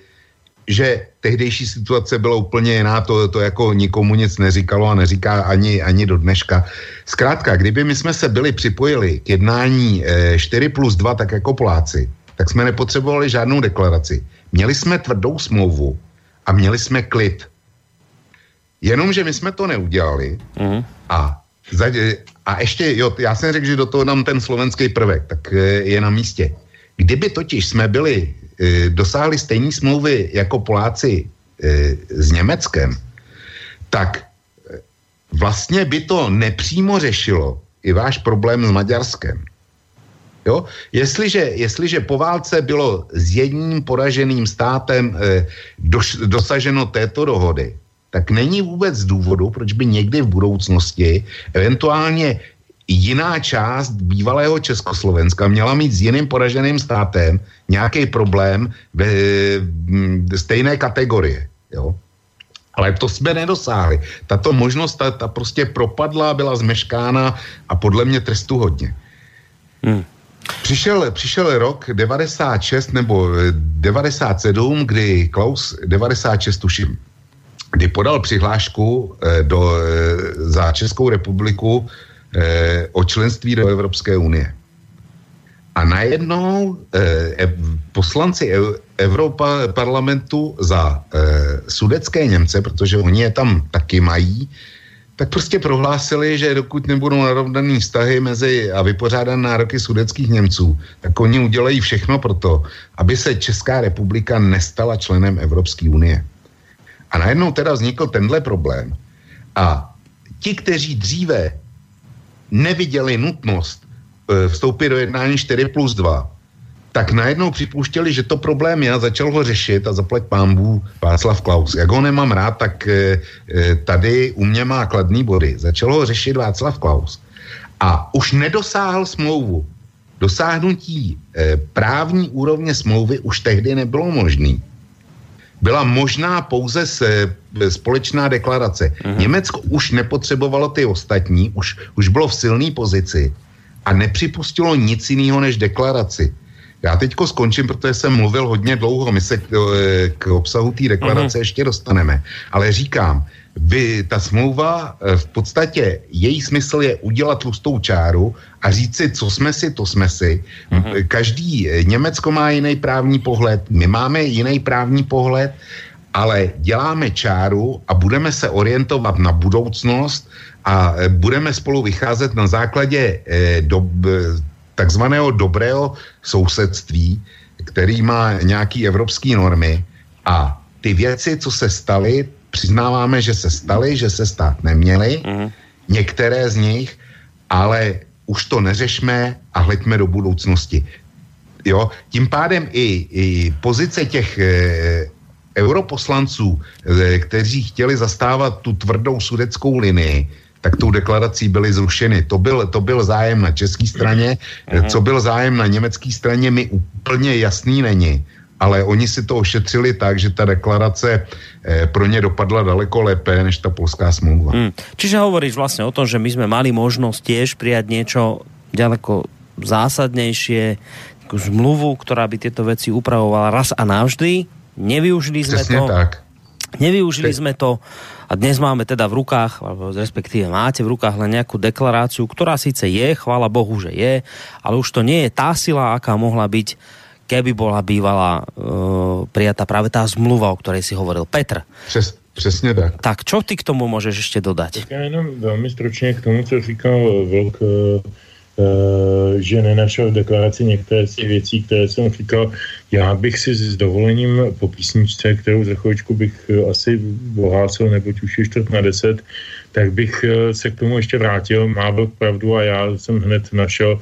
[0.68, 5.82] že tehdejší situace byla úplně jiná, to, to jako nikomu nic neříkalo a neříká ani,
[5.84, 6.66] ani do dneška.
[7.06, 11.54] Zkrátka, kdyby my jsme se byli připojili k jednání e, 4 plus 2, tak jako
[11.54, 14.24] Poláci, tak jsme nepotřebovali žádnou deklaraci.
[14.52, 16.00] Měli jsme tvrdou smlouvu
[16.45, 17.48] a měli jsme klid
[18.82, 20.86] Jenomže my jsme to neudělali mm.
[21.10, 21.42] a,
[22.46, 25.58] a ještě, jo, já jsem řekl, že do toho dám ten slovenský prvek, tak e,
[25.90, 26.56] je na místě.
[26.98, 32.98] Kdyby totiž jsme byli, e, dosáhli stejné smlouvy jako Poláci e, s Německem,
[33.90, 34.24] tak
[35.32, 39.44] vlastně by to nepřímo řešilo i váš problém s Maďarskem.
[40.46, 40.66] Jo?
[40.92, 45.18] Jestliže, jestliže po válce bylo s jedním poraženým státem
[45.80, 47.76] doš, dosaženo této dohody,
[48.10, 52.39] tak není vůbec důvodu, proč by někdy v budoucnosti eventuálně
[52.88, 61.47] jiná část bývalého Československa měla mít s jiným poraženým státem nějaký problém ve stejné kategorie.
[61.72, 61.95] Jo?
[62.74, 64.01] Ale to jsme nedosáhli.
[64.28, 67.36] Tato možnost, ta, ta prostě propadla, byla zmeškána
[67.70, 68.95] a podle mě trestu hodně.
[69.84, 70.05] Hmm.
[70.62, 76.97] Přišel, přišel rok 96 nebo 97, kdy Klaus, 96 tuším,
[77.72, 79.82] kdy podal přihlášku eh, do, eh,
[80.36, 81.88] za Českou republiku
[82.36, 84.53] eh, o členství do Evropské unie.
[85.78, 87.53] A najednou eh,
[87.91, 88.49] poslanci
[88.97, 94.49] Evropa parlamentu za eh, sudecké Němce, protože oni je tam taky mají,
[95.15, 101.20] tak prostě prohlásili, že dokud nebudou narovnaný vztahy mezi a vypořádané nároky sudeckých Němců, tak
[101.20, 102.63] oni udělají všechno pro to,
[102.97, 106.26] aby se Česká republika nestala členem Evropské unie.
[107.18, 108.93] A najednou teda vznikl tenhle problém.
[109.57, 109.89] A
[110.39, 111.57] ti, kteří dříve
[112.53, 116.30] neviděli nutnost e, vstoupit do jednání 4 plus 2,
[116.91, 121.41] tak najednou připouštěli, že to problém je a začal ho řešit a zaplať pámbu Václav
[121.41, 121.74] Klaus.
[121.74, 123.18] Jak ho nemám rád, tak e,
[123.49, 125.57] e, tady u mě má kladný body.
[125.57, 127.18] Začal ho řešit Václav Klaus.
[127.82, 129.65] A už nedosáhl smlouvu.
[130.22, 131.18] Dosáhnutí
[131.74, 134.57] právní úrovně smlouvy už tehdy nebylo možné
[135.62, 137.36] byla možná pouze se,
[137.70, 138.93] společná deklarace.
[138.93, 139.18] Uh-huh.
[139.18, 143.34] Německo už nepotřebovalo ty ostatní, už, už bylo v silné pozici
[143.86, 146.34] a nepřipustilo nic jiného než deklaraci.
[146.84, 149.49] Já teďko skončím, protože jsem mluvil hodně dlouho, my se k,
[150.18, 151.41] k obsahu té deklarace uh-huh.
[151.41, 153.26] ještě dostaneme, ale říkám,
[153.60, 159.12] by ta smlouva eh, v podstatě, její smysl je udělat tlustou čáru a říct si,
[159.12, 160.43] co jsme si, to jsme si.
[160.72, 161.08] Mm-hmm.
[161.08, 165.53] Každý, eh, Německo má jiný právní pohled, my máme jiný právní pohled,
[166.14, 170.30] ale děláme čáru a budeme se orientovat na budoucnost
[170.66, 173.22] a budeme spolu vycházet na základě
[173.62, 173.86] do,
[174.76, 177.22] takzvaného dobrého sousedství,
[177.66, 179.86] který má nějaký evropské normy
[180.26, 185.52] a ty věci, co se staly, přiznáváme, že se staly, že se stát neměly, mm-hmm.
[185.88, 186.89] některé z nich,
[187.50, 190.86] ale už to neřešme a hleďme do budoucnosti.
[191.66, 194.50] Jo, tím pádem i, i pozice těch e,
[195.58, 200.30] europoslanců, e, kteří chtěli zastávat tu tvrdou sudeckou linii,
[200.62, 202.24] tak tou deklarací byly zrušeny.
[202.24, 204.88] To byl, to byl zájem na české straně, mm-hmm.
[204.88, 208.26] co byl zájem na německé straně, mi úplně jasný není
[208.60, 211.26] ale oni si to ošetřili tak, že ta deklarace
[211.66, 214.51] eh, pro ně dopadla daleko lépe než ta polská smlouva.
[214.51, 214.72] Hmm.
[214.95, 218.22] Čiže hovoríš vlastně o tom, že my jsme mali možnost tiež prijať niečo
[218.74, 219.26] ďaleko
[219.58, 220.78] zásadnejšie,
[221.34, 224.47] zmluvu, ktorá by tieto veci upravovala raz a navždy.
[224.78, 225.88] Nevyužili sme Přesně to.
[225.88, 226.12] tak.
[226.80, 227.80] Nevyužili sme to
[228.28, 229.64] a dnes máme teda v rukách,
[229.95, 234.20] respektíve máte v rukách len nejakú deklaráciu, ktorá síce je, chvála Bohu, že je,
[234.62, 236.76] ale už to nie je tá sila, aká mohla byť
[237.28, 241.28] keby bola bývala uh, prijatá práve tá zmluva, o ktorej si hovoril.
[241.28, 241.62] Petr.
[241.88, 243.02] Přes, přesně tak.
[243.02, 244.72] Tak čo ty k tomu môžeš ještě dodat?
[244.72, 248.02] Tak já jenom velmi stručně k tomu, co říkal Vlk, uh,
[249.38, 252.52] že nenašel v deklaraci některé z těch věcí, které jsem říkal.
[252.92, 257.02] Já bych si s dovolením po písničce, kterou za chvíličku bych asi
[257.38, 259.22] ohlásil, nebo už je čtvrt na deset,
[259.72, 261.68] tak bych se k tomu ještě vrátil.
[261.68, 264.00] Má byl pravdu a já jsem hned našel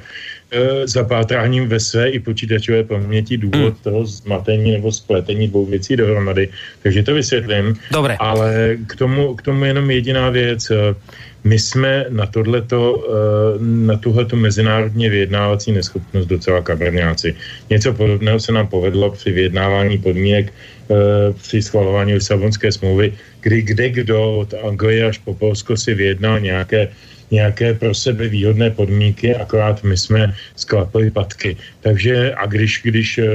[0.50, 3.82] e, zapátráním ve své i počítačové paměti důvod hmm.
[3.82, 6.48] toho zmatení nebo spletení dvou věcí dohromady.
[6.82, 7.74] Takže to vysvětlím.
[7.92, 8.16] Dobre.
[8.18, 10.70] Ale k tomu, k tomu jenom jediná věc.
[10.70, 10.94] E,
[11.44, 13.12] my jsme na tohleto, e,
[13.62, 17.34] na tuhleto mezinárodně vyjednávací neschopnost docela kabrňáci.
[17.70, 20.52] Něco podobného se nám povedlo při vyjednávání podmínek
[21.42, 26.88] při schvalování Lisabonské smlouvy, kdy kde kdo od Anglie až po Polsko si vyjednal nějaké
[27.30, 31.56] nějaké pro sebe výhodné podmínky, akorát my jsme sklapili patky.
[31.80, 33.26] Takže a když, když eh,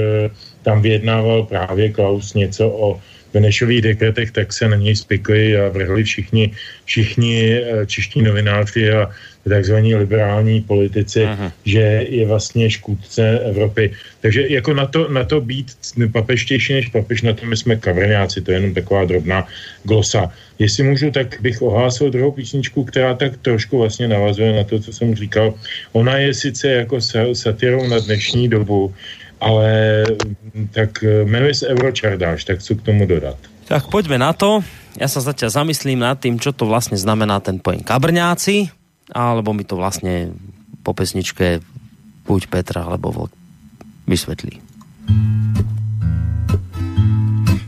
[0.64, 3.02] tam vyjednával právě Klaus něco o
[3.34, 6.52] Benešových dekretech, tak se na něj spikli a vrhli všichni,
[6.86, 9.10] všichni eh, čeští novináři a
[9.50, 11.52] takzvaní liberální politici, Aha.
[11.66, 13.92] že je vlastně škůdce Evropy.
[14.22, 15.68] Takže jako na to, na to být
[16.12, 19.48] papeštější než papež, na to my jsme kavrňáci, to je jenom taková drobná
[19.84, 20.32] glosa.
[20.60, 24.94] Jestli můžu, tak bych ohlásil druhou písničku, která tak trošku vlastně navazuje na to, co
[24.94, 25.54] jsem říkal.
[25.92, 27.02] Ona je sice jako
[27.34, 28.94] satirou na dnešní dobu,
[29.42, 30.04] ale
[30.72, 33.38] tak eh, jmenuje se Euročardáš, tak co k tomu dodat?
[33.66, 34.62] Tak poďme na to.
[35.00, 38.81] Ja sa zatiaľ zamyslím nad tým, čo to vlastne znamená ten pojem kabrňáci,
[39.12, 40.32] alebo mi to vlastne
[40.82, 41.62] po pesničke
[42.26, 43.32] buď Petra alebo Vlk
[44.08, 44.62] vysvetlí.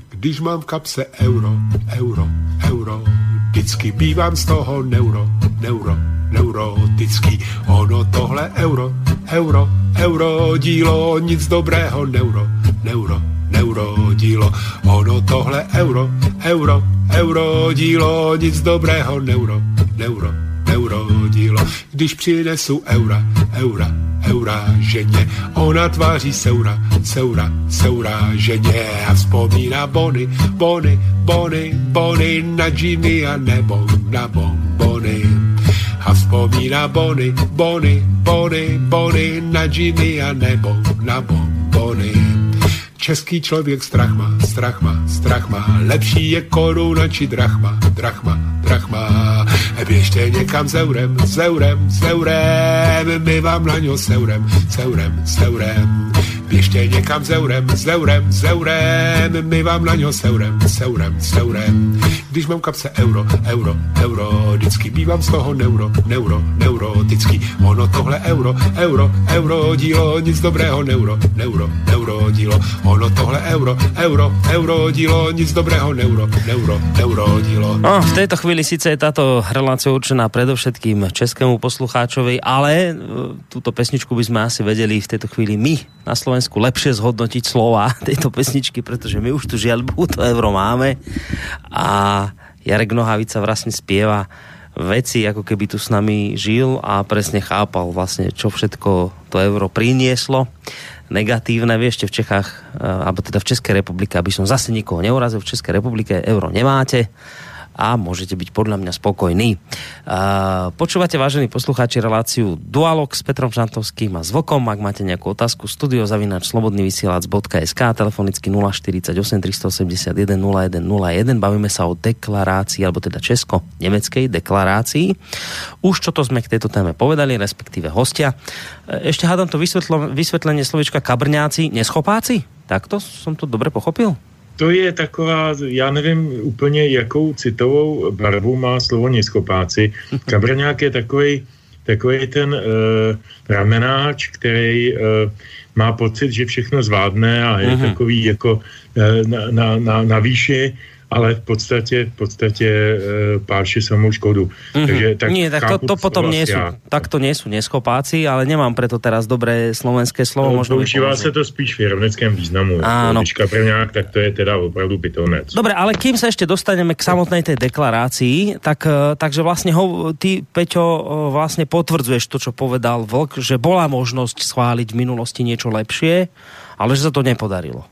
[0.10, 1.52] Když mám v kapse euro,
[2.00, 2.28] euro,
[2.68, 3.04] euro,
[3.52, 5.28] vždycky bývám z toho neuro,
[5.60, 5.96] neuro,
[6.32, 7.40] neurotický.
[7.68, 8.94] Ono tohle euro,
[9.28, 9.70] euro,
[10.00, 12.48] euro dílo, nic dobrého, neuro,
[12.84, 13.22] neuro,
[13.52, 14.52] neuro dílo.
[14.88, 16.10] Ono tohle euro,
[16.44, 19.62] euro, euro dílo, nic dobrého, neuro,
[19.98, 20.32] neuro,
[20.66, 21.68] neuro dílo.
[21.92, 23.92] Když přinesu eura, eura,
[24.26, 32.70] eura ženě, ona tváří seura, seura, seura ženě a vzpomíná bony, bony, bony, bony na
[32.70, 35.24] džiny a nebo na bombony
[36.06, 42.12] a vzpomíná bony, bony, bony, bony na džiny a nebo na bombony.
[42.98, 49.23] Český člověk strach má, strach má, strach má, lepší je koruna či drachma, drachma, drachma.
[49.88, 54.78] Běžte někam s eurem, s eurem, s eurem, my vám na ňo s eurem, s
[54.80, 56.12] eurem, s eurem.
[56.48, 60.82] Běžte někam s eurem, s eurem, s eurem, my vám na ňo s eurem, s
[60.82, 62.00] eurem, s eurem.
[62.34, 67.42] Když mám kapse euro, euro, euro, vždycky bývám z toho neuro, neuro, neurotický.
[67.62, 72.60] Ono tohle euro, euro, euro dílo, nic dobrého neuro, neuro, neuro dílo.
[72.84, 77.78] Ono tohle euro, euro, euro dílo, nic dobrého neuro, neuro, neuro dílo.
[77.78, 82.92] No, v této chvíli sice je táto relácia určená predovšetkým českému poslucháčovi, ale e,
[83.46, 85.78] túto pesničku by sme asi vedeli v tejto chvíli my
[86.10, 90.98] na Slovensku lepšie zhodnotiť slova tejto pesničky, pretože my už tu žiaľ to euro máme
[91.70, 92.23] a
[92.64, 94.28] Jarek Nohavica vlastne spieva
[94.74, 99.70] veci, ako keby tu s nami žil a presne chápal vlastne, čo všetko to euro
[99.70, 100.50] prinieslo
[101.14, 101.78] negatívne.
[101.78, 105.44] Vy ešte v Čechách, eh, alebo teda v Českej republike, aby som zase nikoho neurazil,
[105.44, 107.14] v Českej republike euro nemáte
[107.74, 109.58] a môžete byť podľa mňa spokojní.
[110.06, 114.66] Uh, počúvate, vážení poslucháči, reláciu Dualog s Petrom Žantovským a Zvokom.
[114.70, 121.42] Ak máte nejakú otázku, studiozavinač slobodnyvysielac.sk telefonicky 048 381 0101.
[121.42, 125.08] Bavíme sa o deklarácii, alebo teda česko-nemeckej deklarácii.
[125.82, 128.38] Už čo to sme k tejto téme povedali, respektíve hostia.
[128.86, 129.58] E, ešte hádam to
[130.14, 132.46] vysvetlenie slovička kabrňáci, neschopáci?
[132.70, 134.16] Takto som to dobre pochopil?
[134.56, 139.94] To je taková, já nevím úplně, jakou citovou barvu má slovo niskopáci.
[140.26, 141.44] Kabrňák je takový
[141.86, 142.62] takový ten uh,
[143.50, 145.00] ramenáč, který uh,
[145.76, 147.90] má pocit, že všechno zvládne a je uh-huh.
[147.90, 150.74] takový jako uh, na, na, na, na výši
[151.14, 154.50] ale v podstatě, v podstatě e, páši samou škodu.
[154.50, 154.88] Mm-hmm.
[154.88, 156.58] Takže, tak Nie, tak to, to potom nie sú,
[156.90, 160.52] tak to nie sú neschopáci, ale nemám preto teraz dobré slovenské slovo.
[160.52, 162.82] No, možno používá se to spíš v rovnickém významu.
[162.82, 163.22] Áno.
[163.22, 165.54] Když kaprňák, tak to je teda opravdu pitonec.
[165.54, 170.12] Dobre, ale kým sa ešte dostaneme k samotnej tej deklarácii, tak, e, takže vlastne ho,
[170.18, 171.02] ty, Peťo, e,
[171.32, 176.30] vlastne potvrdzuješ to, čo povedal Vlk, že bola možnosť schváliť v minulosti niečo lepšie,
[176.78, 177.86] ale že sa to nepodarilo.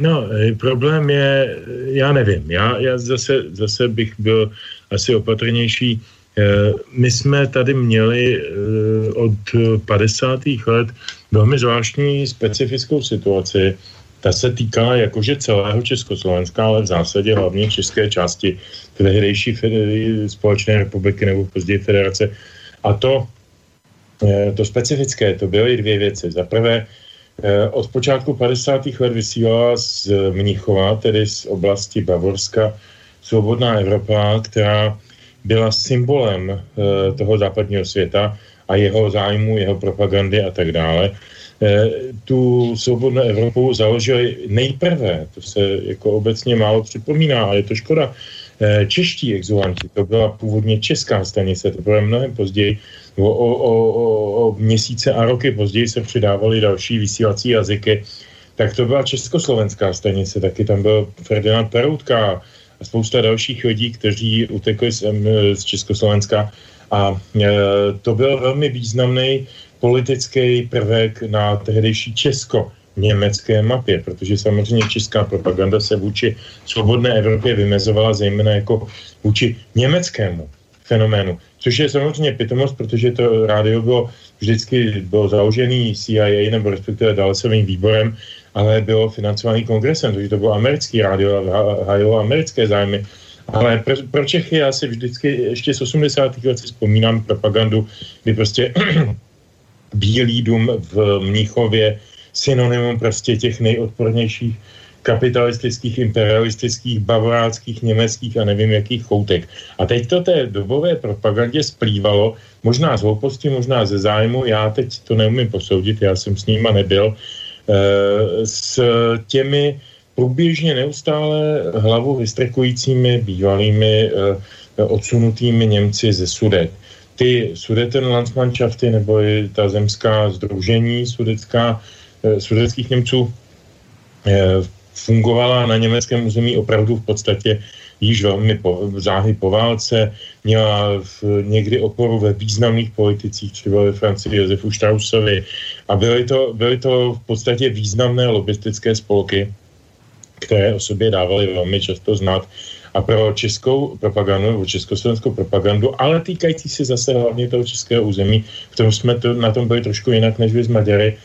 [0.00, 1.56] No, eh, problém je,
[1.92, 4.50] já nevím, já, já zase, zase bych byl
[4.90, 6.00] asi opatrnější.
[6.38, 9.36] Eh, my jsme tady měli eh, od
[9.84, 10.40] 50.
[10.66, 10.88] let
[11.32, 13.76] velmi zvláštní specifickou situaci.
[14.20, 18.58] Ta se týká jakože celého Československa, ale v zásadě hlavně české části
[18.96, 19.56] tehdejší
[20.28, 22.30] společné republiky nebo později federace.
[22.84, 23.28] A to,
[24.56, 26.30] to specifické, to byly dvě věci.
[26.30, 26.99] Za prvé, Eh,
[27.70, 28.86] od počátku 50.
[29.00, 32.74] let vysílala z Mnichova, tedy z oblasti Bavorska,
[33.22, 34.98] Svobodná Evropa, která
[35.44, 36.60] byla symbolem eh,
[37.12, 38.38] toho západního světa
[38.68, 41.10] a jeho zájmu, jeho propagandy a tak dále,
[42.24, 48.14] tu svobodnou Evropu založili nejprve, to se jako obecně málo připomíná, ale je to škoda,
[48.86, 52.78] čeští exulanti, to byla původně česká stanice, to bylo mnohem později,
[53.16, 53.74] o, o, o,
[54.48, 58.04] o měsíce a roky později se přidávaly další vysílací jazyky,
[58.56, 62.42] tak to byla československá stanice, taky tam byl Ferdinand Peroutka
[62.80, 65.04] a spousta dalších lidí, kteří utekli z,
[65.54, 66.52] z Československa.
[66.90, 67.48] A e,
[68.02, 69.46] to byl velmi významný
[69.80, 76.36] politický prvek na tehdejší Česko německé mapě, protože samozřejmě česká propaganda se vůči
[76.66, 78.86] svobodné Evropě vymezovala zejména jako
[79.24, 80.48] vůči německému
[80.84, 81.38] fenoménu.
[81.58, 87.66] Což je samozřejmě pitomost, protože to rádio bylo vždycky bylo založený CIA nebo respektive Dalesovým
[87.66, 88.16] výborem,
[88.54, 93.06] ale bylo financovaný kongresem, takže to bylo americký rádio a hájilo americké zájmy.
[93.48, 96.44] Ale pro, pro Čechy já si vždycky ještě z 80.
[96.44, 97.86] let si vzpomínám propagandu,
[98.22, 98.74] kdy prostě
[99.94, 101.98] Bílý dům v Mnichově
[102.32, 104.56] synonymum prostě těch nejodpornějších
[105.02, 109.48] kapitalistických, imperialistických, bavoráckých, německých a nevím jakých choutek.
[109.78, 114.98] A teď to té dobové propagandě splývalo, možná z hlouposti, možná ze zájmu, já teď
[115.08, 118.80] to neumím posoudit, já jsem s nima nebyl, e, s
[119.26, 119.80] těmi
[120.14, 126.70] průběžně neustále hlavu vystrekujícími bývalými e, odsunutými Němci ze Sudet.
[127.16, 131.80] Ty Sudetenlandsmannschafty nebo i ta zemská združení sudecká,
[132.38, 133.32] sudeckých Němců
[134.60, 137.62] v fungovala na německém území opravdu v podstatě
[138.00, 140.12] již velmi po, záhy po válce,
[140.44, 145.44] měla v, někdy oporu ve významných politicích, třeba ve Francii Josefu Straussovi
[145.88, 149.52] a byly to, byly to v podstatě významné lobistické spolky,
[150.40, 152.48] které o sobě dávaly velmi často znát
[152.94, 158.44] a pro českou propagandu, nebo československou propagandu, ale týkající se zase hlavně toho českého území,
[158.70, 161.16] v tom jsme to, na tom byli trošku jinak než vy z Maďary,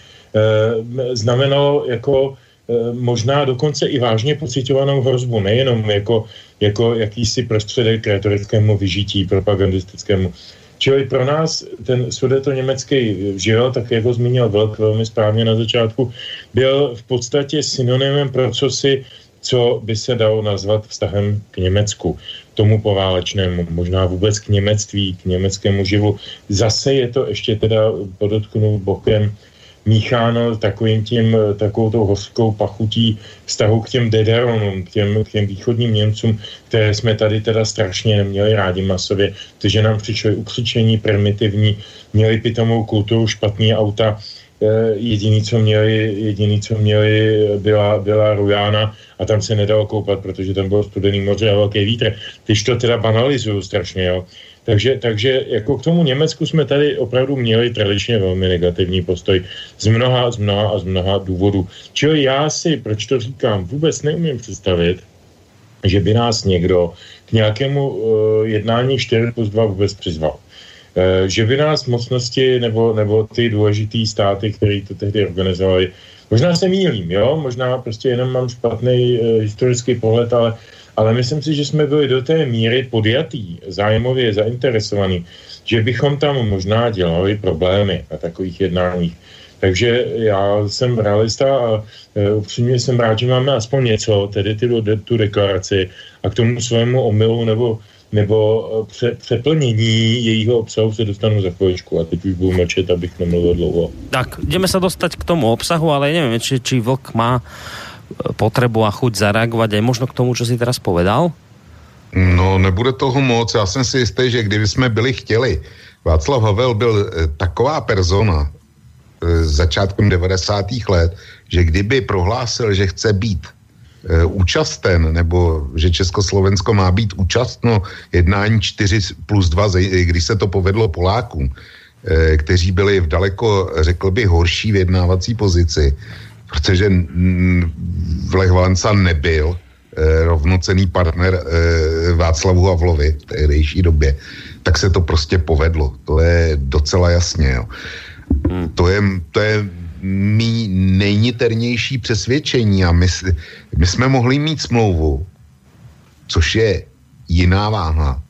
[1.14, 6.26] znamenalo jako Eh, možná dokonce i vážně pocitovanou hrozbu, nejenom jako,
[6.60, 10.34] jako jakýsi prostředek retorickému vyžití propagandistickému.
[10.78, 16.12] Čili pro nás ten sudeto-německý živel, tak jak ho zmínil Vlk velmi správně na začátku,
[16.54, 19.06] byl v podstatě synonymem pro cosi,
[19.42, 22.18] co by se dalo nazvat vztahem k Německu,
[22.54, 26.18] tomu poválečnému, možná vůbec k němectví, k německému živu.
[26.50, 29.32] Zase je to ještě teda podotknu bokem
[29.86, 35.30] mícháno takovým tím, eh, takovou tou hořkou pachutí vztahu k těm Dederonům, k těm, k
[35.32, 40.98] těm východním Němcům, které jsme tady teda strašně neměli rádi masově, protože nám přišli ukřičení,
[40.98, 41.78] primitivní,
[42.14, 44.18] měli pitomou kulturu, špatný auta,
[44.62, 47.14] eh, jediný, co měli, jediný, co měli,
[47.62, 51.86] byla, byla Rujána a tam se nedalo koupat, protože tam bylo studený moře a velký
[51.86, 52.16] vítr.
[52.46, 54.26] Když to teda banalizuju strašně, jo.
[54.66, 59.43] Takže, takže jako k tomu Německu jsme tady opravdu měli tradičně velmi negativní postoj
[59.78, 61.68] z mnoha, z mnoha a z mnoha důvodů.
[61.93, 64.97] Čili já si, proč to říkám, vůbec neumím představit,
[65.84, 66.93] že by nás někdo
[67.26, 68.01] k nějakému uh,
[68.47, 70.34] jednání 4 plus 2 vůbec přizval.
[70.34, 75.91] Uh, že by nás mocnosti nebo, nebo ty důležitý státy, které to tehdy organizovali,
[76.32, 80.57] možná se mýlím, jo, možná prostě jenom mám špatný uh, historický pohled, ale
[80.98, 85.26] ale myslím si, že jsme byli do té míry podjatý, zájmově zainteresovaný,
[85.64, 89.18] že bychom tam možná dělali problémy na takových jednáních.
[89.60, 91.84] Takže já jsem realista a
[92.16, 94.70] e, upřímně jsem rád, že máme aspoň něco, tedy ty,
[95.04, 95.89] tu deklaraci
[96.24, 97.80] a k tomu svému omylu nebo,
[98.12, 102.89] nebo e, pře, přeplnění jejího obsahu se dostanu za chvíličku a teď už budu mlčet,
[102.89, 103.91] abych nemluvil dlouho.
[104.10, 107.41] Tak, jdeme se dostat k tomu obsahu, ale nevím, či, či Vlk má
[108.38, 111.32] potrebu a chuť zareagovat aj možno k tomu, co si teraz povedal?
[112.16, 113.53] No, nebude toho moc.
[113.53, 115.62] Já jsem si jistý, že kdyby jsme byli chtěli,
[116.06, 120.66] Václav Havel byl e, taková persona e, začátkem 90.
[120.89, 121.18] let,
[121.49, 127.82] že kdyby prohlásil, že chce být e, účasten, nebo že Československo má být účastno
[128.14, 131.49] jednání 4 plus 2, když se to povedlo Polákům,
[132.38, 135.97] kteří byli v daleko, řekl bych, horší vyjednávací pozici,
[136.56, 136.88] protože
[138.34, 144.16] Lech Valenca nebyl eh, rovnocený partner eh, Václavu Havlovi v tehdejší době,
[144.64, 145.93] tak se to prostě povedlo.
[146.08, 147.60] To je docela jasně.
[147.60, 147.66] Jo.
[148.49, 148.70] Hmm.
[148.70, 149.01] To je,
[149.32, 149.66] to je
[150.01, 153.08] mý nejniternější přesvědčení a my,
[153.78, 155.28] my jsme mohli mít smlouvu,
[156.28, 156.72] což je
[157.28, 158.22] jiná váha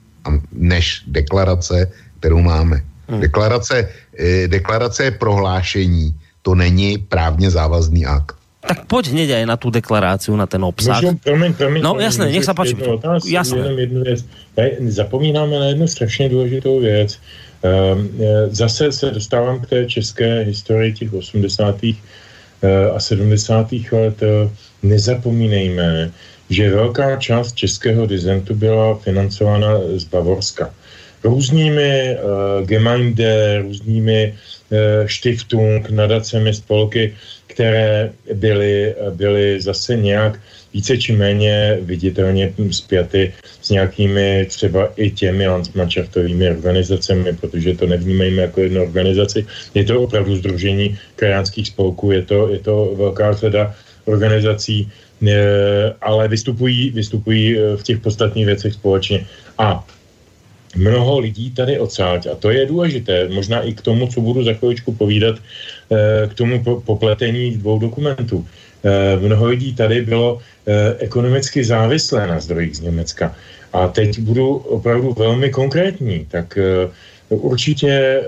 [0.52, 2.82] než deklarace, kterou máme.
[3.08, 3.22] Hmm.
[3.22, 6.10] Deklarace, eh, deklarace je prohlášení,
[6.46, 8.38] to není právně závazný akt.
[8.66, 11.02] Tak pojď hneď aj na tu deklaráciu, na ten obsah.
[11.02, 12.74] Můžu, promiň, promiň, no promiň, jasné, nech sa páči.
[13.30, 13.62] Jasné.
[13.62, 14.20] Jenom jednu věc.
[14.90, 17.20] Zapomínáme na jednu strašně důležitou věc.
[17.62, 18.10] Ehm,
[18.50, 21.78] zase se dostávám k té české historii těch 80.
[22.62, 23.70] Eh, a 70.
[23.94, 24.18] let.
[24.82, 26.12] Nezapomínejme,
[26.50, 30.74] že velká část českého dizentu byla financována z Bavorska.
[31.24, 34.55] Různými uh, Gemeinde, různými uh,
[35.08, 37.14] Stiftung, nadacemi, spolky,
[37.48, 40.40] které byly, byly zase nějak
[40.74, 48.42] více či méně viditelně zpěty s nějakými třeba i těmi landsmanšaftovými organizacemi, protože to nevnímejme
[48.42, 49.46] jako jednu organizaci.
[49.74, 54.92] Je to opravdu združení krajánských spolků, je to, je to velká řada organizací,
[56.02, 59.26] ale vystupují, vystupují eh, v těch podstatných věcech společně.
[59.58, 59.88] A
[60.76, 64.54] mnoho lidí tady odsáď, a to je důležité, možná i k tomu, co budu za
[64.54, 68.46] chvíličku povídat, eh, k tomu popletení dvou dokumentů.
[68.86, 70.40] Eh, mnoho lidí tady bylo
[70.98, 73.36] ekonomicky závislé na zdrojích z Německa.
[73.74, 76.26] A teď budu opravdu velmi konkrétní.
[76.26, 76.58] Tak
[77.30, 78.24] určitě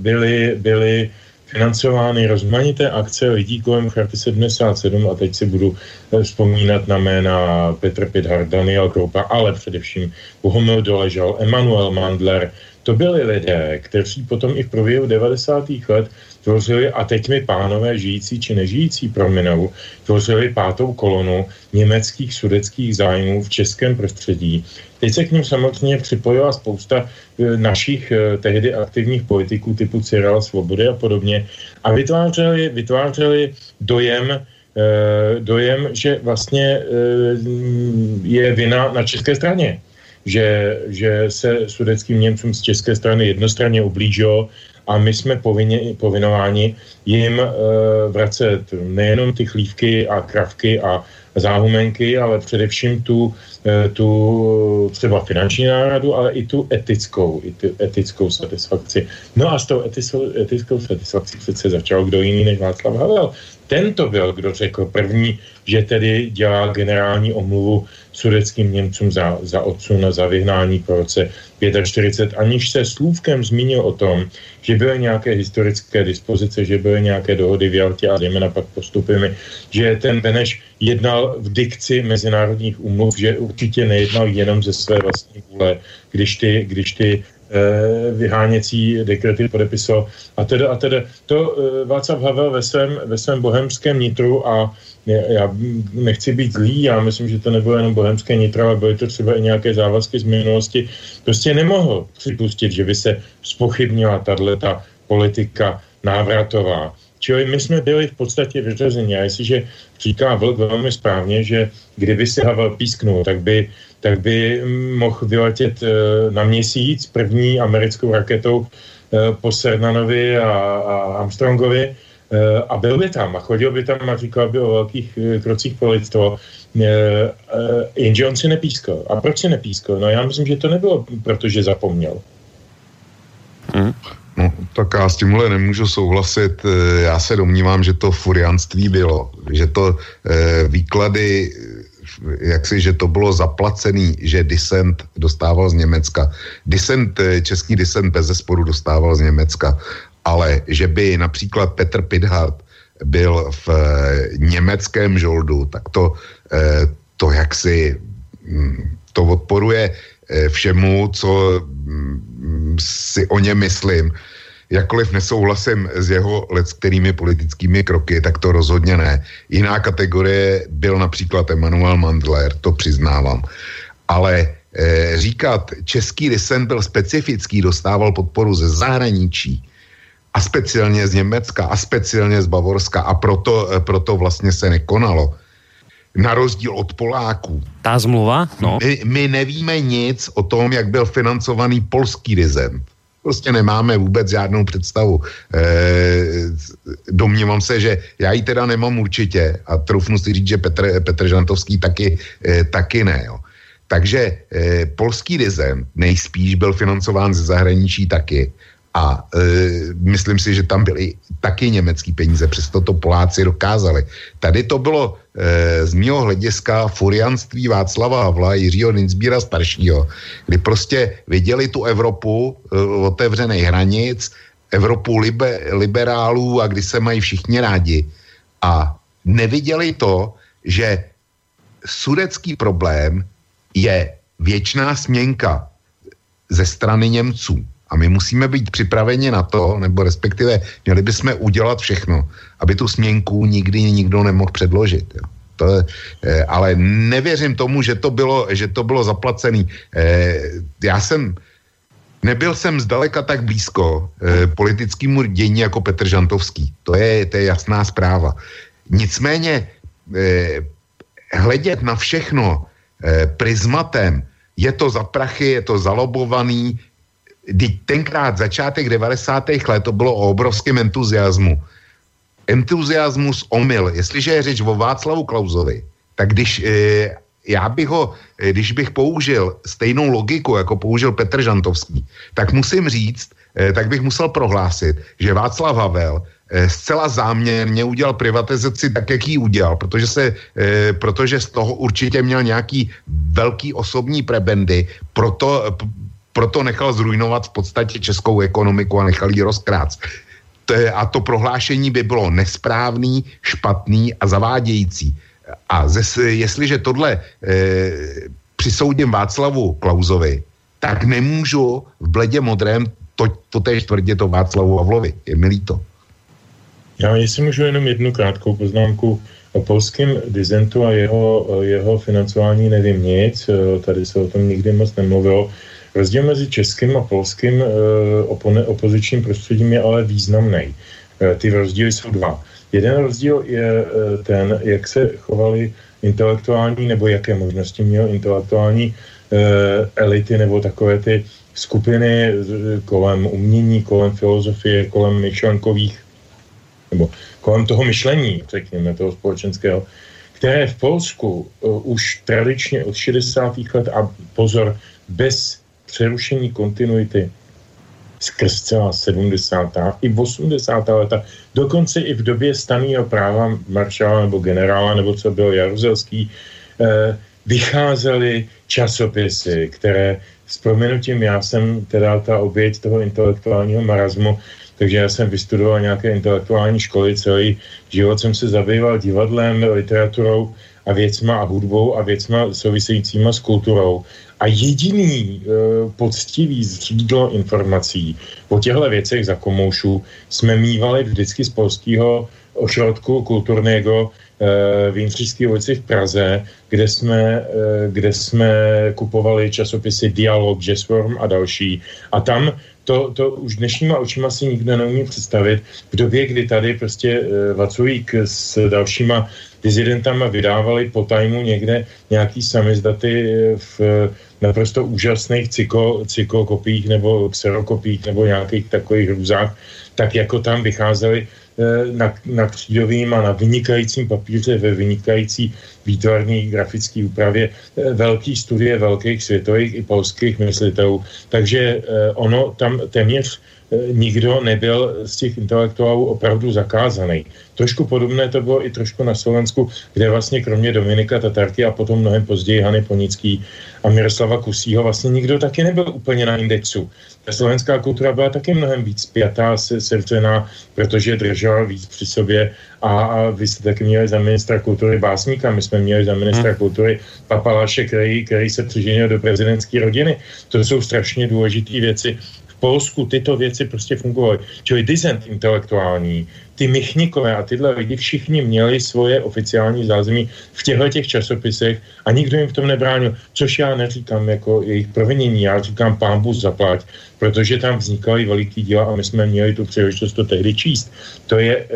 [0.00, 1.10] byly, byly
[1.46, 5.76] financovány rozmanité akce lidí kolem Charty 77 a teď si budu
[6.12, 12.52] eh, vzpomínat na jména Petr Pidhar, Daniel Kroupa, ale především Bohumil Doležal, Emanuel Mandler.
[12.82, 15.68] To byli lidé, kteří potom i v průběhu 90.
[15.88, 16.10] let
[16.46, 19.74] tvořili, a teď mi pánové žijící či nežijící prominou,
[20.06, 21.42] tvořili pátou kolonu
[21.74, 24.62] německých sudeckých zájmů v českém prostředí.
[25.02, 30.38] Teď se k ním samozřejmě připojila spousta e, našich e, tehdy aktivních politiků typu Cyril
[30.38, 31.50] Svobody a podobně
[31.82, 33.50] a vytvářeli, vytvářeli
[33.82, 34.42] dojem, e,
[35.42, 36.78] dojem, že vlastně
[38.22, 39.82] je vina na české straně.
[40.26, 44.50] Že, že se sudeckým Němcům z české strany jednostranně ublížilo
[44.86, 46.76] a my jsme povinni, povinováni
[47.06, 47.46] jim e,
[48.08, 53.34] vracet nejenom ty chlívky a kravky a záhumenky, ale především tu,
[53.92, 59.06] tu třeba finanční náradu, ale i tu etickou, i tu etickou satisfakci.
[59.36, 63.32] No a s tou etickou, etickou satisfakcí přece začal kdo jiný než Václav Havel.
[63.66, 70.06] Tento byl, kdo řekl první, že tedy dělá generální omluvu sudeckým Němcům za, za odsun
[70.06, 71.30] a za vyhnání po roce
[71.84, 74.24] 45, aniž se slůvkem zmínil o tom,
[74.62, 79.12] že byly nějaké historické dispozice, že byly nějaké dohody v Jaltě a zejména pak postupy,
[79.70, 85.42] že ten Beneš jednal v dikci mezinárodních úmluv, že určitě nejednal jenom ze své vlastní
[85.50, 85.80] vůle,
[86.12, 90.06] když ty, když ty Eh, vyháněcí dekrety podepisoval.
[90.36, 94.74] A teda, a teda to eh, Václav Havel ve svém, ve svém bohemském nitru a
[95.06, 95.54] já
[95.92, 99.38] nechci být zlý, já myslím, že to nebylo jenom bohemské nitro, ale byly to třeba
[99.38, 100.88] i nějaké závazky z minulosti,
[101.24, 106.94] prostě nemohl připustit, že by se spochybnila tato politika návratová.
[107.26, 109.18] Čili my jsme byli v podstatě vyřazeni.
[109.18, 109.66] A jestliže
[109.98, 113.70] říká Vlk velmi správně, že kdyby si Havel písknul, tak by
[114.00, 114.62] tak by
[114.94, 115.90] mohl vyletět eh,
[116.30, 120.52] na měsíc první americkou raketou eh, po Sernanovi a,
[120.86, 124.86] a Armstrongovi eh, a byl by tam a chodil by tam a říkal by o
[124.86, 126.38] velkých krocích pro lidstvo.
[127.96, 129.02] Jenže on si nepískal.
[129.10, 129.98] A proč si nepískal?
[129.98, 132.22] No já myslím, že to nebylo, protože zapomněl.
[133.74, 133.94] Hmm.
[134.36, 136.62] No, tak já s tímhle nemůžu souhlasit.
[137.02, 139.30] Já se domnívám, že to furianství bylo.
[139.52, 141.52] Že to eh, výklady
[142.40, 146.30] jak si, že to bylo zaplacený, že disent dostával z Německa.
[146.66, 149.78] Disent, eh, český disent bez zesporu dostával z Německa,
[150.24, 152.64] ale že by například Petr Pidhart
[153.04, 153.68] byl v
[154.38, 156.12] německém žoldu, tak to,
[157.16, 158.00] to jaksi
[158.48, 159.92] hm, to odporuje
[160.48, 164.12] všemu, co hm, si o něm myslím
[164.70, 169.24] jakkoliv nesouhlasím s jeho let kterými politickými kroky, tak to rozhodně ne.
[169.48, 173.42] Jiná kategorie byl například Emanuel Mandler, to přiznávám.
[174.08, 179.62] Ale e, říkat, český disen byl specifický, dostával podporu ze zahraničí,
[180.34, 185.34] a speciálně z Německa, a speciálně z Bavorska, a proto, e, proto vlastně se nekonalo.
[186.16, 187.62] Na rozdíl od Poláků.
[187.82, 188.48] Ta zmluva?
[188.60, 188.78] No.
[188.82, 192.82] My, my nevíme nic o tom, jak byl financovaný polský dizent
[193.26, 195.18] prostě nemáme vůbec žádnou představu.
[195.18, 195.60] E,
[197.10, 201.26] domnívám se, že já ji teda nemám určitě a trufnu si říct, že Petr, Petr
[201.26, 203.26] Žantovský taky, e, taky ne.
[203.26, 203.42] Jo.
[203.90, 204.20] Takže
[204.54, 208.54] e, polský dizem nejspíš byl financován ze zahraničí taky
[208.96, 209.38] a e,
[210.00, 211.12] myslím si, že tam byly
[211.44, 214.08] taky německý peníze, přesto to Poláci dokázali.
[214.40, 220.08] Tady to bylo e, z mého hlediska furianství Václava Havla, Jiřího Ninsbíra staršího,
[220.46, 222.80] kdy prostě viděli tu Evropu e,
[223.12, 224.32] otevřených hranic,
[224.72, 228.08] Evropu libe, liberálů a kdy se mají všichni rádi.
[228.64, 228.96] A
[229.28, 230.34] neviděli to,
[230.64, 231.04] že
[231.84, 233.28] sudecký problém
[233.76, 234.08] je
[234.40, 235.68] věčná směnka
[236.48, 237.75] ze strany Němců.
[237.88, 242.28] A my musíme být připraveni na to, nebo respektive měli bychom udělat všechno,
[242.60, 245.06] aby tu směnku nikdy nikdo nemohl předložit.
[245.14, 245.22] Jo.
[245.56, 245.82] To,
[246.22, 246.76] eh, ale
[247.08, 249.68] nevěřím tomu, že to bylo, že to bylo zaplacený.
[249.96, 251.34] Eh, já jsem,
[252.22, 256.74] nebyl jsem zdaleka tak blízko eh, politickému dění jako Petr Žantovský.
[256.82, 258.36] To je, to je jasná zpráva.
[258.90, 259.68] Nicméně
[261.34, 262.66] hledět na všechno
[263.36, 264.22] prismatem,
[264.54, 266.78] je to za prachy, je to zalobovaný,
[267.84, 269.48] tenkrát začátek 90.
[269.68, 271.62] let to bylo o obrovském entuziasmu
[272.46, 273.90] entuziasmus omyl.
[273.94, 275.84] Jestliže je řeč o Václavu Klauzovi,
[276.14, 277.16] tak když e,
[277.48, 282.88] já bych ho, e, když bych použil stejnou logiku, jako použil Petr Žantovský, tak musím
[282.88, 286.22] říct, e, tak bych musel prohlásit, že Václav Havel
[286.66, 290.34] zcela záměrně udělal privatizaci tak, jak ji udělal, protože, se,
[291.02, 292.90] protože z toho určitě měl nějaký
[293.34, 295.74] velký osobní prebendy, proto,
[296.36, 299.88] proto nechal zrujnovat v podstatě českou ekonomiku a nechal ji rozkrát
[300.94, 305.16] a to prohlášení by bylo nesprávný, špatný a zavádějící.
[305.68, 307.20] A zes, jestliže tohle e,
[308.56, 310.42] přisoudím Václavu Klauzovi,
[310.80, 315.14] tak nemůžu v bledě modrém to, to též tvrdit o Václavu Havlovi.
[315.26, 315.80] Je mi líto.
[316.98, 319.22] Já jestli můžu jenom jednu krátkou poznámku
[319.52, 323.50] o polském dizentu a jeho, jeho financování nevím nic,
[323.84, 325.50] tady se o tom nikdy moc nemluvilo.
[325.96, 327.66] Rozdíl mezi českým a polským e,
[328.28, 330.74] opone, opozičním prostředím je ale významný.
[331.20, 332.44] E, ty rozdíly jsou dva.
[332.72, 333.84] Jeden rozdíl je e,
[334.22, 335.72] ten, jak se chovali
[336.02, 338.94] intelektuální, nebo jaké možnosti měl intelektuální
[339.96, 341.24] elity, nebo takové ty
[341.54, 342.32] skupiny
[342.84, 345.98] kolem umění, kolem filozofie, kolem myšlenkových,
[346.90, 349.86] nebo kolem toho myšlení, řekněme, toho společenského,
[350.32, 353.58] které v Polsku uh, už tradičně od 60.
[353.74, 354.78] let a pozor,
[355.08, 357.30] bez přerušení kontinuity
[358.20, 359.76] skrz celá 70.
[360.02, 360.88] i 80.
[360.88, 361.22] leta,
[361.54, 366.30] dokonce i v době staného práva maršála nebo generála, nebo co byl Jaruzelský,
[366.80, 374.38] eh, vycházely časopisy, které s proměnutím, já jsem teda ta oběť toho intelektuálního marazmu,
[374.78, 377.58] takže já jsem vystudoval nějaké intelektuální školy, celý
[377.88, 380.54] život jsem se zabýval divadlem, literaturou
[380.86, 384.04] a věcma a hudbou a věcma souvisejícíma s kulturou.
[384.40, 385.48] A jediný e,
[385.96, 388.16] poctivý zřídlo informací
[388.48, 395.48] o těchto věcech za komoušů jsme mývali vždycky z polského ošrodku kulturného e, v Jindřišské
[395.48, 397.44] ulici v Praze, kde jsme, e,
[397.88, 398.50] kde jsme
[398.94, 401.82] kupovali časopisy Dialog, Jazzworm a další.
[402.12, 402.52] A tam
[402.84, 405.62] to, to už dnešníma očima si nikdo neumí představit.
[405.92, 409.30] V době, kdy tady prostě e, Vaculík s dalšíma
[409.62, 413.12] dizidentama vydávali po tajmu někde nějaký samizdaty
[413.56, 413.80] v
[414.40, 419.56] naprosto úžasných cyko, cyklokopích nebo kserokopích nebo nějakých takových růzách,
[419.94, 425.54] tak jako tam vycházeli eh, na, na křídovým a na vynikajícím papíře ve vynikající
[425.86, 431.04] výtvarní grafické úpravě eh, velký studie velkých světových i polských myslitelů.
[431.28, 433.40] Takže eh, ono tam téměř
[433.92, 437.26] nikdo nebyl z těch intelektuálů opravdu zakázaný.
[437.54, 441.98] Trošku podobné to bylo i trošku na Slovensku, kde vlastně kromě Dominika Tatarky a potom
[441.98, 443.44] mnohem později Hany Ponický
[443.84, 446.90] a Miroslava Kusího vlastně nikdo taky nebyl úplně na indexu.
[447.24, 452.54] Ta slovenská kultura byla taky mnohem víc spjatá, se, sevřená, protože držela víc při sobě
[452.82, 456.50] a, a vy jste taky měli za ministra kultury básníka, my jsme měli za ministra
[456.50, 456.58] hmm.
[456.58, 460.16] kultury Papaláše, který, který se přiženil do prezidentské rodiny.
[460.48, 462.18] To jsou strašně důležité věci.
[462.66, 464.38] Polsku tyto věci prostě fungovaly.
[464.66, 466.26] Čili dizent intelektuální,
[466.58, 472.10] ty Michnikové a tyhle lidi všichni měli svoje oficiální zázemí v těchto těch časopisech a
[472.10, 476.82] nikdo jim v tom nebránil, což já neříkám jako jejich provinění, já říkám pámbu zaplať,
[477.18, 480.92] protože tam vznikaly veliký díla a my jsme měli tu příležitost to tehdy číst.
[481.26, 481.66] To je e,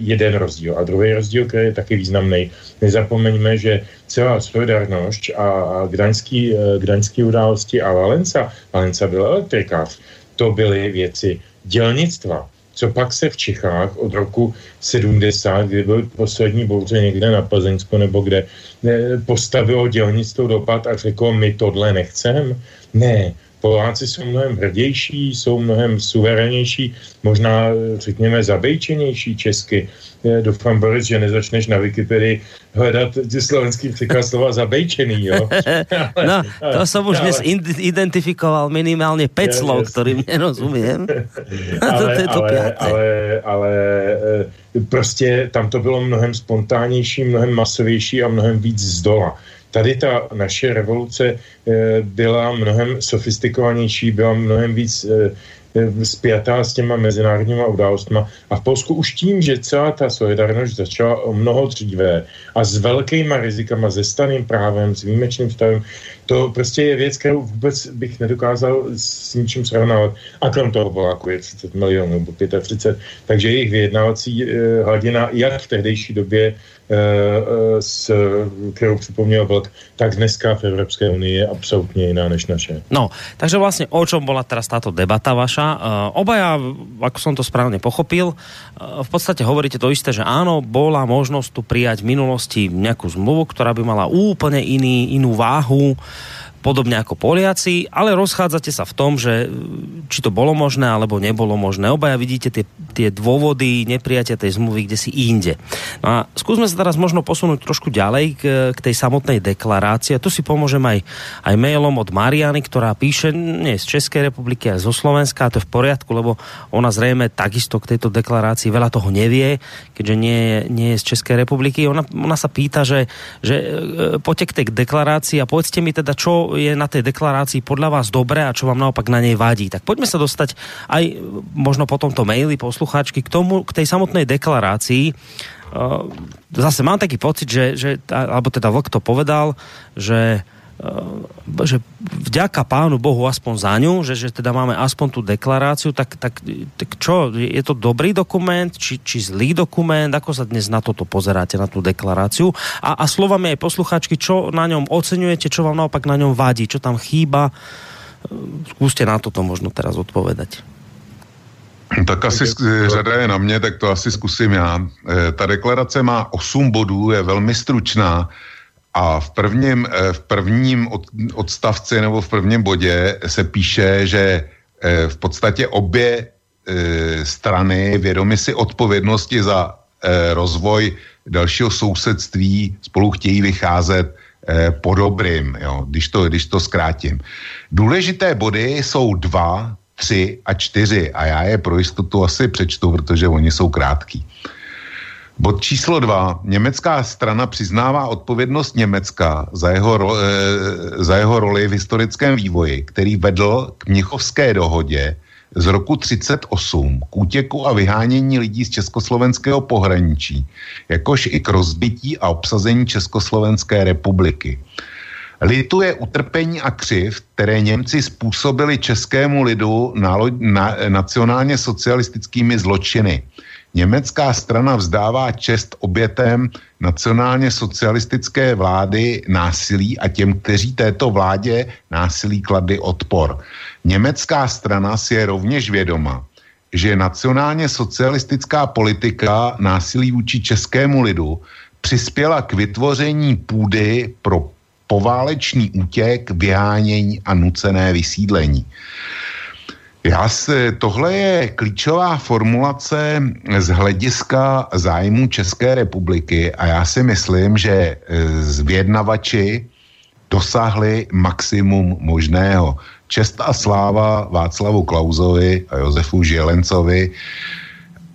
[0.00, 0.78] jeden rozdíl.
[0.78, 2.50] A druhý rozdíl, který je taky významný.
[2.80, 9.98] Nezapomeňme, že celá solidarnost a, a gdaňský, e, gdaňský události a Valenca, Valenca byl elektrikář,
[10.42, 16.66] to byly věci dělnictva, co pak se v Čechách od roku 70, kdy byl poslední
[16.66, 18.46] bouře někde na Plzeňsku nebo kde,
[19.26, 22.58] postavilo dělnictvo dopad a řeklo, my tohle nechcem?
[22.94, 29.88] Ne, Poláci jsou mnohem hrdější, jsou mnohem suverénější, možná řekněme zabejčenější česky.
[30.42, 32.42] Doufám, Boris, že nezačneš na Wikipedii
[32.74, 35.48] hledat slovenský překlad slova zabejčený, jo?
[36.16, 37.38] ale, no, to ale, som už ale, dnes
[37.78, 41.06] identifikoval minimálně pět slov, kterým nerozumím.
[41.80, 43.04] ale, to to ale, ale,
[43.44, 43.70] ale
[44.76, 49.38] e, prostě tam to bylo mnohem spontánnější, mnohem masovější a mnohem víc z dola.
[49.72, 51.36] Tady ta naše revoluce e,
[52.02, 55.32] byla mnohem sofistikovanější, byla mnohem víc e,
[56.02, 58.28] spjatá s těma mezinárodníma událostma.
[58.50, 62.76] A v Polsku už tím, že celá ta solidarnost začala o mnoho dříve a s
[62.76, 65.82] velkýma rizikama, se staným právem, s výjimečným stavem,
[66.26, 70.14] to prostě je věc, kterou vůbec bych nedokázal s ničím srovnávat.
[70.40, 75.60] A krom toho Poláku je 30 milionů nebo 35, takže jejich vyjednávací eh, hladina, jak
[75.60, 76.81] v tehdejší době Eh, eh,
[77.80, 78.10] s,
[78.74, 82.82] kterou připomněl Vlk, tak dneska v Evropské unii je absolutně jiná než naše.
[82.90, 85.66] No, takže vlastně o čom byla teraz táto debata vaša?
[85.76, 86.60] Uh, obaja,
[87.00, 88.34] ako som to správně pochopil,
[89.02, 93.48] v podstatě hovoríte to isté, že áno, bola možnosť tu prijať v minulosti nejakú zmluvu,
[93.52, 95.94] ktorá by mala úplne iný, inú váhu,
[96.62, 99.50] podobne ako Poliaci, ale rozchádzate sa v tom, že
[100.06, 101.90] či to bolo možné, alebo nebolo možné.
[101.90, 102.62] Obaja vidíte tie,
[102.92, 105.56] tie dôvody neprijatia tej zmluvy, kde si inde.
[106.04, 108.42] No a skúsme sa teraz možno posunúť trošku ďalej k,
[108.76, 110.16] k tej samotnej deklarácii.
[110.16, 111.00] A tu si pomôžem aj,
[111.42, 115.48] aj mailom od Mariany, ktorá píše nie z Českej republiky, ale zo Slovenska.
[115.48, 116.36] A to je v poriadku, lebo
[116.68, 119.58] ona zrejme takisto k tejto deklarácii veľa toho nevie,
[119.96, 121.88] keďže nie, nie je z Českej republiky.
[121.88, 123.08] Ona, ona sa pýta, že,
[123.40, 123.66] že e,
[124.20, 128.12] poďte k tej deklarácii a povedzte mi teda, čo je na tej deklarácii podľa vás
[128.12, 129.72] dobré a čo vám naopak na nej vadí.
[129.72, 130.54] Tak poďme sa dostať
[130.92, 131.02] aj
[131.56, 135.14] možno po tomto maili poslucháčky k tomu, k tej samotnej deklarácii.
[136.50, 139.54] Zase mám taký pocit, že, že alebo teda Vlk to povedal,
[139.94, 140.42] že
[140.82, 145.94] Eh, že vďaka pánu Bohu aspoň za ňu, že, že teda máme aspoň tú deklaráciu,
[145.94, 146.42] tak, tak,
[146.74, 151.06] tak čo, je to dobrý dokument, či, či zlý dokument, ako sa dnes na toto
[151.06, 152.50] pozeráte, na tú deklaráciu
[152.82, 156.66] a, a slovami aj posluchačky, čo na ňom oceňujete, čo vám naopak na ňom vadí,
[156.66, 160.71] čo tam chýba, eh, skúste na toto možno teraz odpovedať.
[162.06, 162.44] Tak asi
[162.86, 164.80] řada je na mě, tak to asi zkusím já.
[165.08, 168.28] Eh, ta deklarace má 8 bodů, je velmi stručná
[168.94, 174.44] a v prvním, eh, v prvním od, odstavci nebo v prvním bodě se píše, že
[174.82, 179.78] eh, v podstatě obě eh, strany vědomi si odpovědnosti za
[180.34, 180.98] rozvoj
[181.30, 184.10] dalšího sousedství spolu chtějí vycházet
[184.82, 187.22] po dobrým, jo, když, to, když to zkrátím.
[187.70, 193.28] Důležité body jsou dva, tři a čtyři a já je pro jistotu asi přečtu, protože
[193.28, 194.26] oni jsou krátký.
[195.38, 196.40] Bod číslo dva.
[196.44, 200.24] Německá strana přiznává odpovědnost Německa za jeho, e,
[201.04, 205.16] za jeho roli v historickém vývoji, který vedl k Mnichovské dohodě
[205.54, 210.46] z roku 38 k útěku a vyhánění lidí z československého pohraničí,
[210.88, 214.58] jakož i k rozbití a obsazení Československé republiky.
[215.42, 223.22] Lituje utrpení a křiv, které Němci způsobili českému lidu na, nacionálně socialistickými zločiny–
[223.74, 232.42] Německá strana vzdává čest obětem nacionálně socialistické vlády násilí a těm, kteří této vládě násilí
[232.42, 233.38] kladli odpor.
[233.84, 236.24] Německá strana si je rovněž vědoma,
[236.72, 241.40] že nacionálně socialistická politika násilí vůči českému lidu
[241.80, 244.50] přispěla k vytvoření půdy pro
[244.92, 248.60] poválečný útěk, vyhánění a nucené vysídlení.
[250.04, 253.22] Já si, tohle je klíčová formulace
[253.58, 257.96] z hlediska zájmu České republiky a já si myslím, že e,
[258.42, 259.64] z vědnavači
[260.28, 262.76] dosáhli maximum možného.
[263.08, 267.16] Čest a sláva Václavu Klauzovi a Josefu Želencovi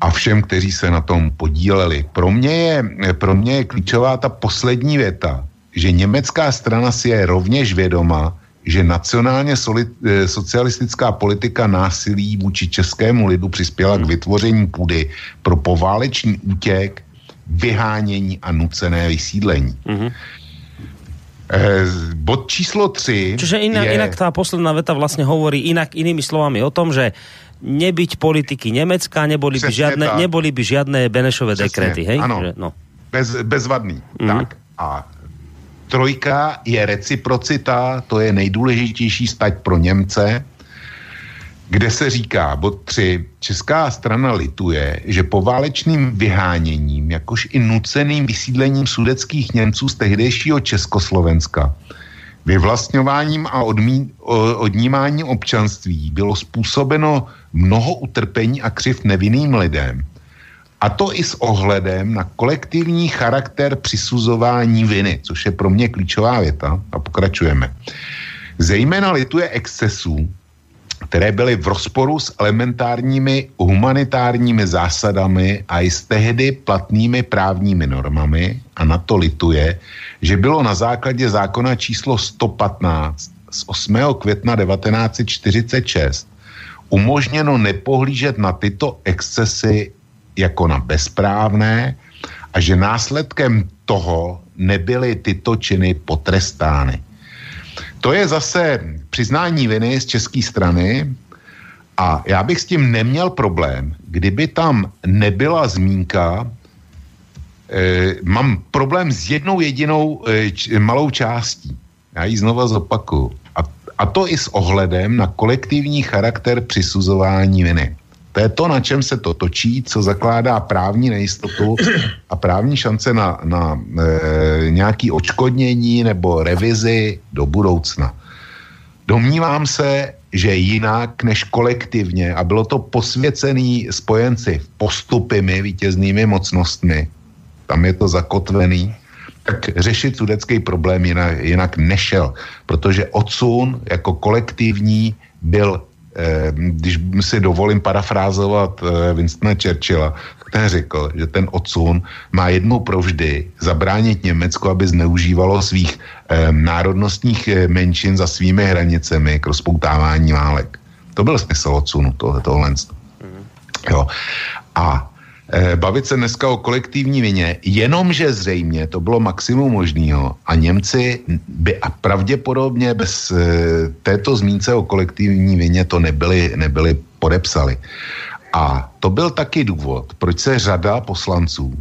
[0.02, 2.06] a všem, kteří se na tom podíleli.
[2.14, 2.78] Pro mě je,
[3.18, 5.48] pro mě je klíčová ta poslední věta,
[5.78, 8.34] že německá strana si je rovněž vědoma,
[8.66, 15.10] že nacionálně soli, eh, socialistická politika násilí vůči českému lidu přispěla k vytvoření půdy
[15.46, 17.06] pro poválečný útěk,
[17.48, 19.78] vyhánění a nucené vysídlení.
[19.86, 20.12] Mm-hmm.
[22.28, 23.94] bod číslo 3 Čiže inak, je...
[23.96, 27.16] inak tá posledná veta vlastně hovorí inak inými slovami o tom, že
[27.64, 32.20] nebyť politiky Německa, neboli by, žiadne, neboli by žiadne Benešové Přesně, dekrety, hej?
[32.20, 32.76] Ano, že, no.
[33.12, 34.04] Bez, bezvadný.
[34.20, 34.28] Mm-hmm.
[34.28, 35.08] Tak a
[35.88, 40.46] Trojka je reciprocita, to je nejdůležitější stať pro Němce,
[41.70, 48.26] kde se říká, bod 3, česká strana lituje, že po válečným vyháněním, jakož i nuceným
[48.26, 51.76] vysídlením sudeckých Němců z tehdejšího Československa
[52.48, 54.12] Vyvlastňováním a odmí,
[54.56, 60.04] odnímáním občanství bylo způsobeno mnoho utrpení a křiv nevinným lidem.
[60.82, 66.40] A to i s ohledem na kolektivní charakter přisuzování viny, což je pro mě klíčová
[66.40, 66.82] věta.
[66.92, 67.74] A pokračujeme.
[68.58, 70.30] Zejména lituje excesů,
[71.10, 78.62] které byly v rozporu s elementárními humanitárními zásadami a i s tehdy platnými právními normami
[78.76, 79.80] a na to lituje,
[80.22, 83.98] že bylo na základě zákona číslo 115 z 8.
[84.20, 86.28] května 1946
[86.90, 89.92] umožněno nepohlížet na tyto excesy
[90.38, 91.96] jako na bezprávné
[92.54, 97.02] a že následkem toho nebyly tyto činy potrestány.
[98.02, 101.16] To je zase přiznání viny z české strany
[101.98, 106.52] a já bych s tím neměl problém, kdyby tam nebyla zmínka,
[107.70, 111.78] e, mám problém s jednou jedinou e, č, malou částí.
[112.16, 113.32] Já ji znova zopakuju.
[113.56, 113.62] A,
[113.98, 117.96] a to i s ohledem na kolektivní charakter přisuzování viny.
[118.38, 121.76] To je to, na čem se to točí, co zakládá právní nejistotu
[122.30, 128.14] a právní šance na, na e, nějaký očkodnění nebo revizi do budoucna.
[129.08, 137.10] Domnívám se, že jinak než kolektivně, a bylo to posvěcený spojenci postupymi, vítěznými mocnostmi,
[137.66, 138.94] tam je to zakotvený,
[139.50, 142.34] tak řešit sudecký problém jinak, jinak nešel,
[142.66, 145.87] protože odsun jako kolektivní byl
[146.52, 150.14] když si dovolím parafrázovat eh, Winstona Churchilla,
[150.52, 156.00] ten řekl, že ten odsun má jednou provždy zabránit Německu, aby zneužívalo svých
[156.30, 160.80] eh, národnostních menšin za svými hranicemi k rozpoutávání válek.
[161.14, 162.70] To byl smysl odsunu tohle, tohle.
[162.70, 162.76] Mm.
[163.90, 164.08] Jo.
[164.76, 165.17] A Eh,
[165.76, 171.80] bavit se dneska o kolektivní vině, jenomže zřejmě to bylo maximum možného a Němci by
[171.80, 173.36] a pravděpodobně bez e,
[174.04, 177.78] této zmínce o kolektivní vině to nebyli, nebyli podepsali.
[178.54, 181.74] A to byl taky důvod, proč se řada poslanců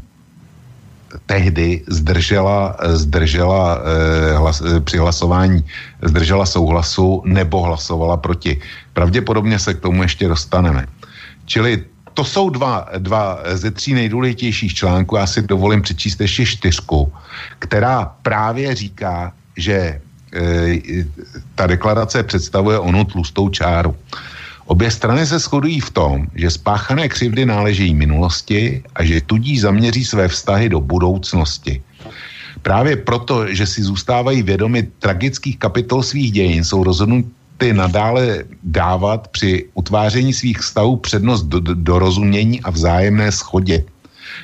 [1.26, 5.64] tehdy zdržela, zdržela e, hlas, při hlasování,
[6.02, 8.60] zdržela souhlasu nebo hlasovala proti.
[8.92, 10.86] Pravděpodobně se k tomu ještě dostaneme.
[11.46, 15.16] Čili to jsou dva, dva ze tří nejdůležitějších článků.
[15.16, 17.12] Já si dovolím přečíst ještě čtyřku,
[17.58, 20.00] která právě říká, že e,
[21.54, 23.92] ta deklarace představuje onu tlustou čáru.
[24.66, 30.04] Obě strany se shodují v tom, že spáchané křivdy náležejí minulosti a že tudíž zaměří
[30.04, 31.82] své vztahy do budoucnosti.
[32.62, 39.28] Právě proto, že si zůstávají vědomi tragických kapitol svých dějin, jsou rozhodnutí ty nadále dávat
[39.28, 43.84] při utváření svých stavů přednost do, do, do rozumění a vzájemné schodě.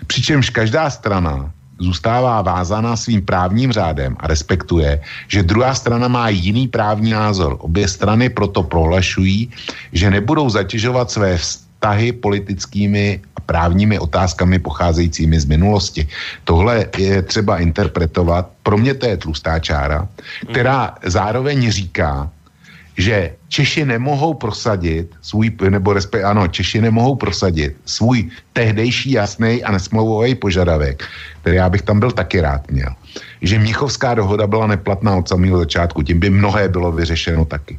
[0.06, 6.68] Přičemž každá strana zůstává vázaná svým právním řádem a respektuje, že druhá strana má jiný
[6.68, 7.56] právní názor.
[7.60, 9.50] Obě strany proto prohlašují,
[9.92, 16.08] že nebudou zatěžovat své vztahy politickými a právními otázkami pocházejícími z minulosti.
[16.44, 18.50] Tohle je třeba interpretovat.
[18.62, 20.08] Pro mě to je tlustá čára,
[20.50, 22.30] která zároveň říká,
[22.98, 29.72] že Češi nemohou prosadit svůj, nebo respekt, ano, Češi nemohou prosadit svůj tehdejší jasný a
[29.72, 31.04] nesmlouvavý požadavek,
[31.40, 32.94] který já bych tam byl taky rád měl.
[33.42, 37.78] Že Mnichovská dohoda byla neplatná od samého začátku, tím by mnohé bylo vyřešeno taky.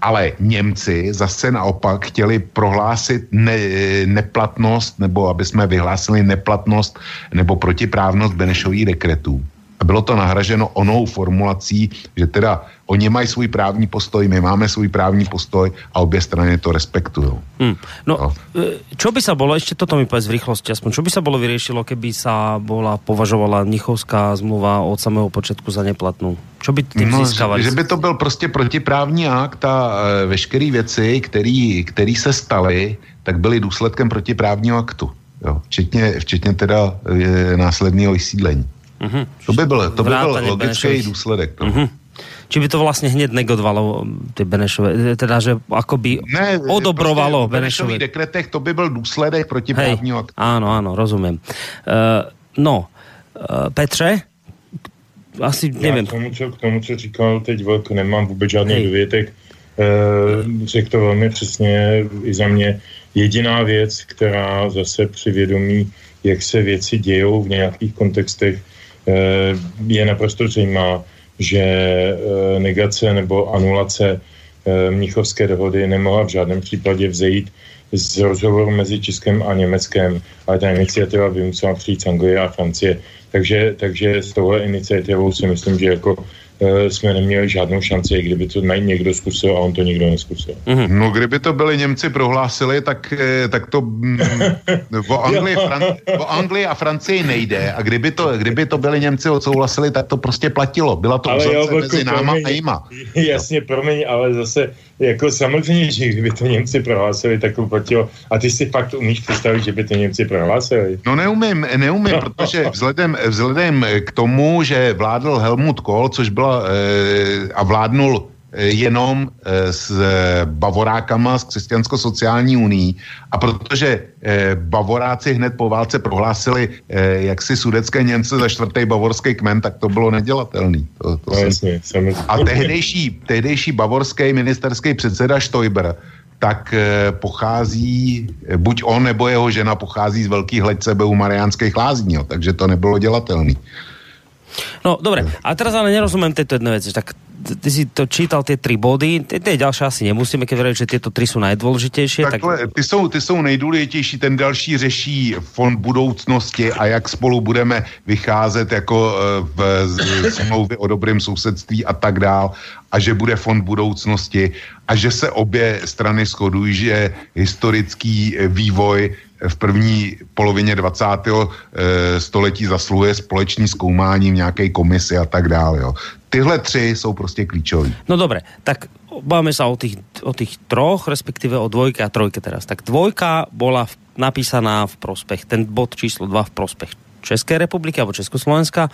[0.00, 3.58] Ale Němci zase naopak chtěli prohlásit ne,
[4.06, 6.98] neplatnost, nebo aby jsme vyhlásili neplatnost
[7.34, 9.44] nebo protiprávnost Benešových dekretů.
[9.80, 14.68] A bylo to nahraženo onou formulací, že teda Oni mají svůj právní postoj, my máme
[14.68, 17.30] svůj právní postoj a obě strany to respektují.
[17.60, 17.76] Hmm.
[18.06, 18.34] No, no,
[18.98, 21.38] čo by sa bolo, ešte toto mi povedz v rýchlosti aspoň, čo by sa bolo
[21.38, 26.34] vyriešilo, keby sa bola považovala Nichovská zmluva od samého počátku za neplatnou?
[26.58, 27.62] Čo by tým no, získavali?
[27.62, 31.22] Že by to byl prostě protiprávní akt a e, veškeré věci,
[31.86, 35.10] které se staly, tak byly důsledkem protiprávního aktu.
[35.46, 38.66] Jo, včetně, včetně teda e, následného vysídlení.
[39.00, 39.26] Uh-huh.
[39.46, 41.60] To by byl, to by byl logický důsledek.
[41.60, 41.88] Uh-huh
[42.50, 44.02] či by to vlastne hneď negodovalo
[44.34, 47.94] ty Benešové, teda, že akoby ne, odobrovalo prostě Benešové.
[47.94, 50.34] V dekretech to by byl důsledek protiprávního aktu.
[50.34, 51.38] Áno, áno, rozumím.
[51.38, 52.26] Uh,
[52.58, 52.90] no,
[53.38, 54.26] uh, Petře,
[55.40, 56.06] asi nevím.
[56.06, 58.84] k tomu, co, k tomu, co říkal teď Vlk, nemám vůbec žádný Hej.
[58.84, 59.32] dovětek.
[59.78, 59.86] Uh,
[60.66, 62.80] řekl to velmi přesně i za mě.
[63.14, 65.92] Jediná věc, která zase při vědomí,
[66.24, 68.62] jak se věci dějou v nějakých kontextech,
[69.86, 71.04] je naprosto zřejmá
[71.40, 72.16] že e,
[72.60, 77.52] negace nebo anulace e, Mnichovské dohody nemohla v žádném případě vzejít
[77.92, 82.48] z rozhovoru mezi Českem a Německem, ale ta iniciativa by musela přijít z Anglie a
[82.48, 83.00] Francie.
[83.32, 86.39] Takže, takže s touhle iniciativou si myslím, že jako Eh,
[86.88, 90.54] jsme neměli žádnou šanci, kdyby to někdo zkusil a on to nikdo neskusil.
[90.66, 90.88] Mm-hmm.
[90.88, 94.18] No kdyby to byli Němci prohlásili, tak, eh, tak to mm,
[95.08, 99.30] o, Anglii, Fran- o Anglii a Francii nejde a kdyby to, kdyby to byli Němci
[99.30, 100.96] odsouhlasili, tak to prostě platilo.
[100.96, 102.88] Byla to ale jo, mezi náma a jima.
[103.14, 104.70] Jasně, promiň, ale zase
[105.00, 108.08] jako samozřejmě, že kdyby to Němci prohlásili, tak to platilo.
[108.30, 110.98] A ty si fakt umíš představit, že by to Němci prohlásili?
[111.06, 112.20] No neumím, neumím, no.
[112.20, 119.30] protože vzhledem, vzhledem k tomu, že vládl Helmut Kohl, což byla e, a vládnul jenom
[119.44, 119.92] e, s
[120.44, 122.94] bavorákama z křesťansko-sociální unii
[123.30, 124.02] a protože
[124.54, 129.88] bavoráci hned po válce prohlásili e, jaksi sudecké Němce za čtvrtý bavorský kmen, tak to
[129.88, 130.88] bylo nedělatelný.
[130.98, 131.80] To, to no, jasně,
[132.28, 135.96] a tehdejší, tehdejší bavorský ministerský předseda Stoiber
[136.38, 136.74] tak
[137.10, 142.24] pochází, buď on nebo jeho žena pochází z velkých hleď sebe u Mariánských lázní, jo,
[142.24, 143.56] takže to nebylo dělatelný.
[144.84, 145.26] No, dobre.
[145.44, 146.90] A teraz ale nerozumiem tejto jednej veci.
[146.90, 151.08] Tak ty si to čítal tie tri body, tie ďalšie asi nemusíme, keď že tieto
[151.08, 152.22] tri sú najdôležitější.
[152.28, 152.72] Takhle, tak...
[152.74, 158.72] ty, jsou, ty jsou nejdůležitější, ten další řeší fond budoucnosti a jak spolu budeme vycházet
[158.72, 162.52] jako eh, v smlouvy o dobrém sousedství a tak dál
[162.92, 164.52] a že bude fond budoucnosti
[164.88, 169.16] a že se obě strany shodují, že historický eh, vývoj
[169.48, 171.04] v první polovině 20.
[171.04, 175.80] Eh, století zasluhuje společný zkoumání v nějaké komisi a tak dále.
[175.80, 175.94] Jo.
[176.30, 177.92] Tyhle tři jsou prostě klíčové.
[178.08, 178.86] No dobré, tak
[179.22, 179.92] bavíme se o těch,
[180.22, 180.32] o
[180.66, 182.66] troch, respektive o dvojke a trojke teraz.
[182.66, 183.86] Tak dvojka bola
[184.16, 186.90] napísaná v prospech, ten bod číslo 2 v prospech
[187.20, 188.88] České republiky alebo Československa,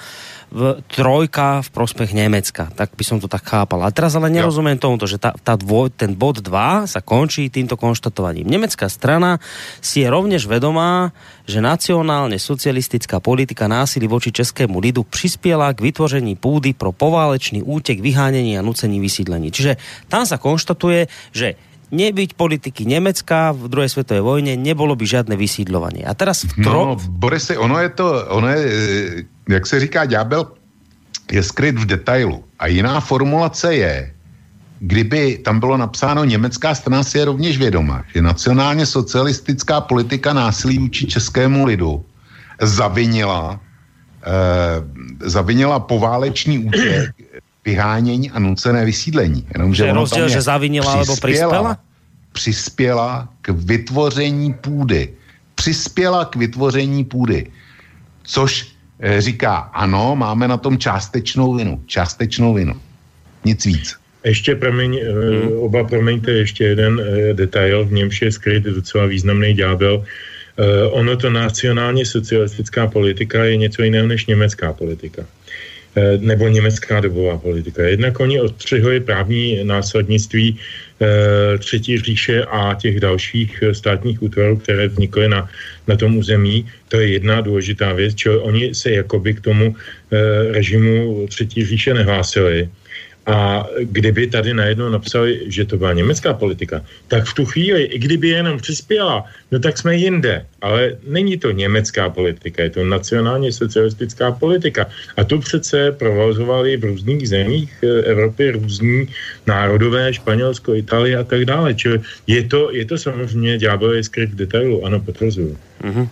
[0.51, 2.70] v trojka v prospech Německa.
[2.74, 3.82] Tak by som to tak chápal.
[3.82, 7.74] A teraz ale nerozumiem tomu, že tá, tá dvoj, ten bod 2 sa končí týmto
[7.74, 8.47] konštatovaním.
[8.47, 9.43] Nemecká strana
[9.82, 11.11] si je rovněž vedomá,
[11.47, 17.98] že nacionálne socialistická politika násilí voči českému lidu přispěla k vytvoření půdy pro poválečný útek,
[18.01, 19.51] vyhánění a nucení vysídlení.
[19.51, 19.77] Čiže
[20.07, 21.59] tam sa konštatuje, že
[21.91, 26.05] nebyť politiky Německa v druhé světové vojně, nebolo by žádné vysídlování.
[26.05, 26.73] A teraz v tro...
[26.73, 28.63] No, Borisy, ono je to, ono je,
[29.49, 30.47] jak se říká, ďábel
[31.33, 32.45] je skryt v detailu.
[32.59, 34.13] A jiná formulace je,
[34.79, 40.79] kdyby tam bylo napsáno, německá strana si je rovněž vědoma, že nacionálně socialistická politika násilí
[40.79, 42.05] vůči českému lidu
[42.61, 43.61] zavinila,
[44.27, 47.11] eh, zavinila poválečný útěk
[47.67, 49.47] vyhánění a nucené vysídlení.
[49.55, 51.79] Jenomže že rozdíl, že zavinila nebo přispěla?
[52.33, 55.09] Přispěla k vytvoření půdy.
[55.55, 57.51] Přispěla k vytvoření půdy.
[58.23, 58.69] Což
[59.01, 61.83] e, říká, ano, máme na tom částečnou vinu.
[61.87, 62.75] Částečnou vinu.
[63.45, 63.97] Nic víc.
[64.25, 65.59] Ještě, promiň, hmm.
[65.59, 70.05] oba promiňte, ještě jeden e, detail, v němž je skryt docela významný ďábel.
[70.05, 75.27] E, ono to nacionálně socialistická politika je něco jiného než německá politika.
[75.97, 77.82] Eh, nebo německá dobová politika.
[77.82, 80.56] Jednak oni odstřihuje právní následnictví
[81.01, 85.48] eh, Třetí říše a těch dalších eh, státních útvarů, které vznikly na,
[85.89, 86.68] na tom území.
[86.89, 89.74] To je jedna důležitá věc, čili oni se jakoby k tomu
[90.51, 92.68] režimu Třetí říše nehlásili.
[93.27, 97.98] A kdyby tady najednou napsali, že to byla německá politika, tak v tu chvíli, i
[97.98, 100.47] kdyby jenom přispěla, no tak jsme jinde.
[100.62, 104.86] Ale není to německá politika, je to nacionálně socialistická politika.
[105.16, 109.09] A to přece provozovali v různých zemích eh, Evropy různí
[109.47, 111.74] národové, Španělsko, Itálie a tak dále.
[111.74, 115.59] Čili je to, je to samozřejmě ďábel skryt v detailu, ano, potvrzuju.
[115.82, 116.09] Mm-hmm.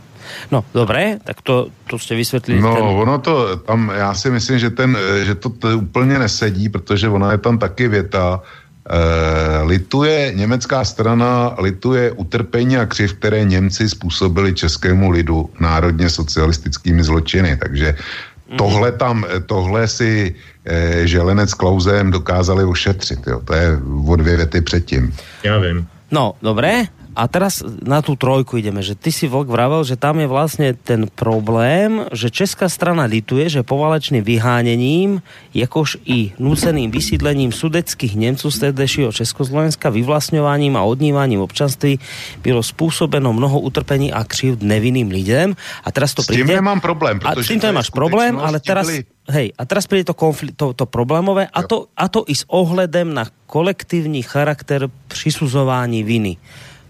[0.51, 2.61] No, dobré, tak to, to jste vysvětlili.
[2.61, 2.85] No, ten...
[2.85, 7.33] ono to tam, já si myslím, že, ten, že to, to úplně nesedí, protože ona
[7.33, 8.41] je tam taky věta,
[8.89, 17.03] e, lituje, německá strana lituje utrpení a křiv, které Němci způsobili českému lidu národně socialistickými
[17.03, 17.97] zločiny, takže
[18.49, 18.59] mhm.
[18.59, 20.35] tohle tam, tohle si
[20.65, 23.41] e, Želenec Klauzem dokázali ošetřit, jo.
[23.45, 25.15] to je o dvě věty předtím.
[25.43, 25.87] Já vím.
[26.11, 26.85] No, dobré,
[27.15, 30.75] a teraz na tú trojku ideme, že ty si Vlk vravel, že tam je vlastne
[30.75, 35.23] ten problém, že česká strana lituje, že povalečným vyhánením,
[35.55, 42.03] jakož i nuceným vysídlením sudeckých Němců z tehdejšího Československa, vyvlastňováním a odnívaním občanství
[42.43, 45.55] bylo způsobeno mnoho utrpení a křivd nevinným lidem.
[45.87, 47.23] A teraz to s tím nemám problém.
[47.25, 48.87] A s tím to nemáš problém, ale teraz...
[48.87, 49.05] Byli...
[49.25, 52.45] Hej, a teraz príde to, konflikt, to, to problémové a to, a to i s
[52.53, 56.37] ohledem na kolektívny charakter přisuzování viny.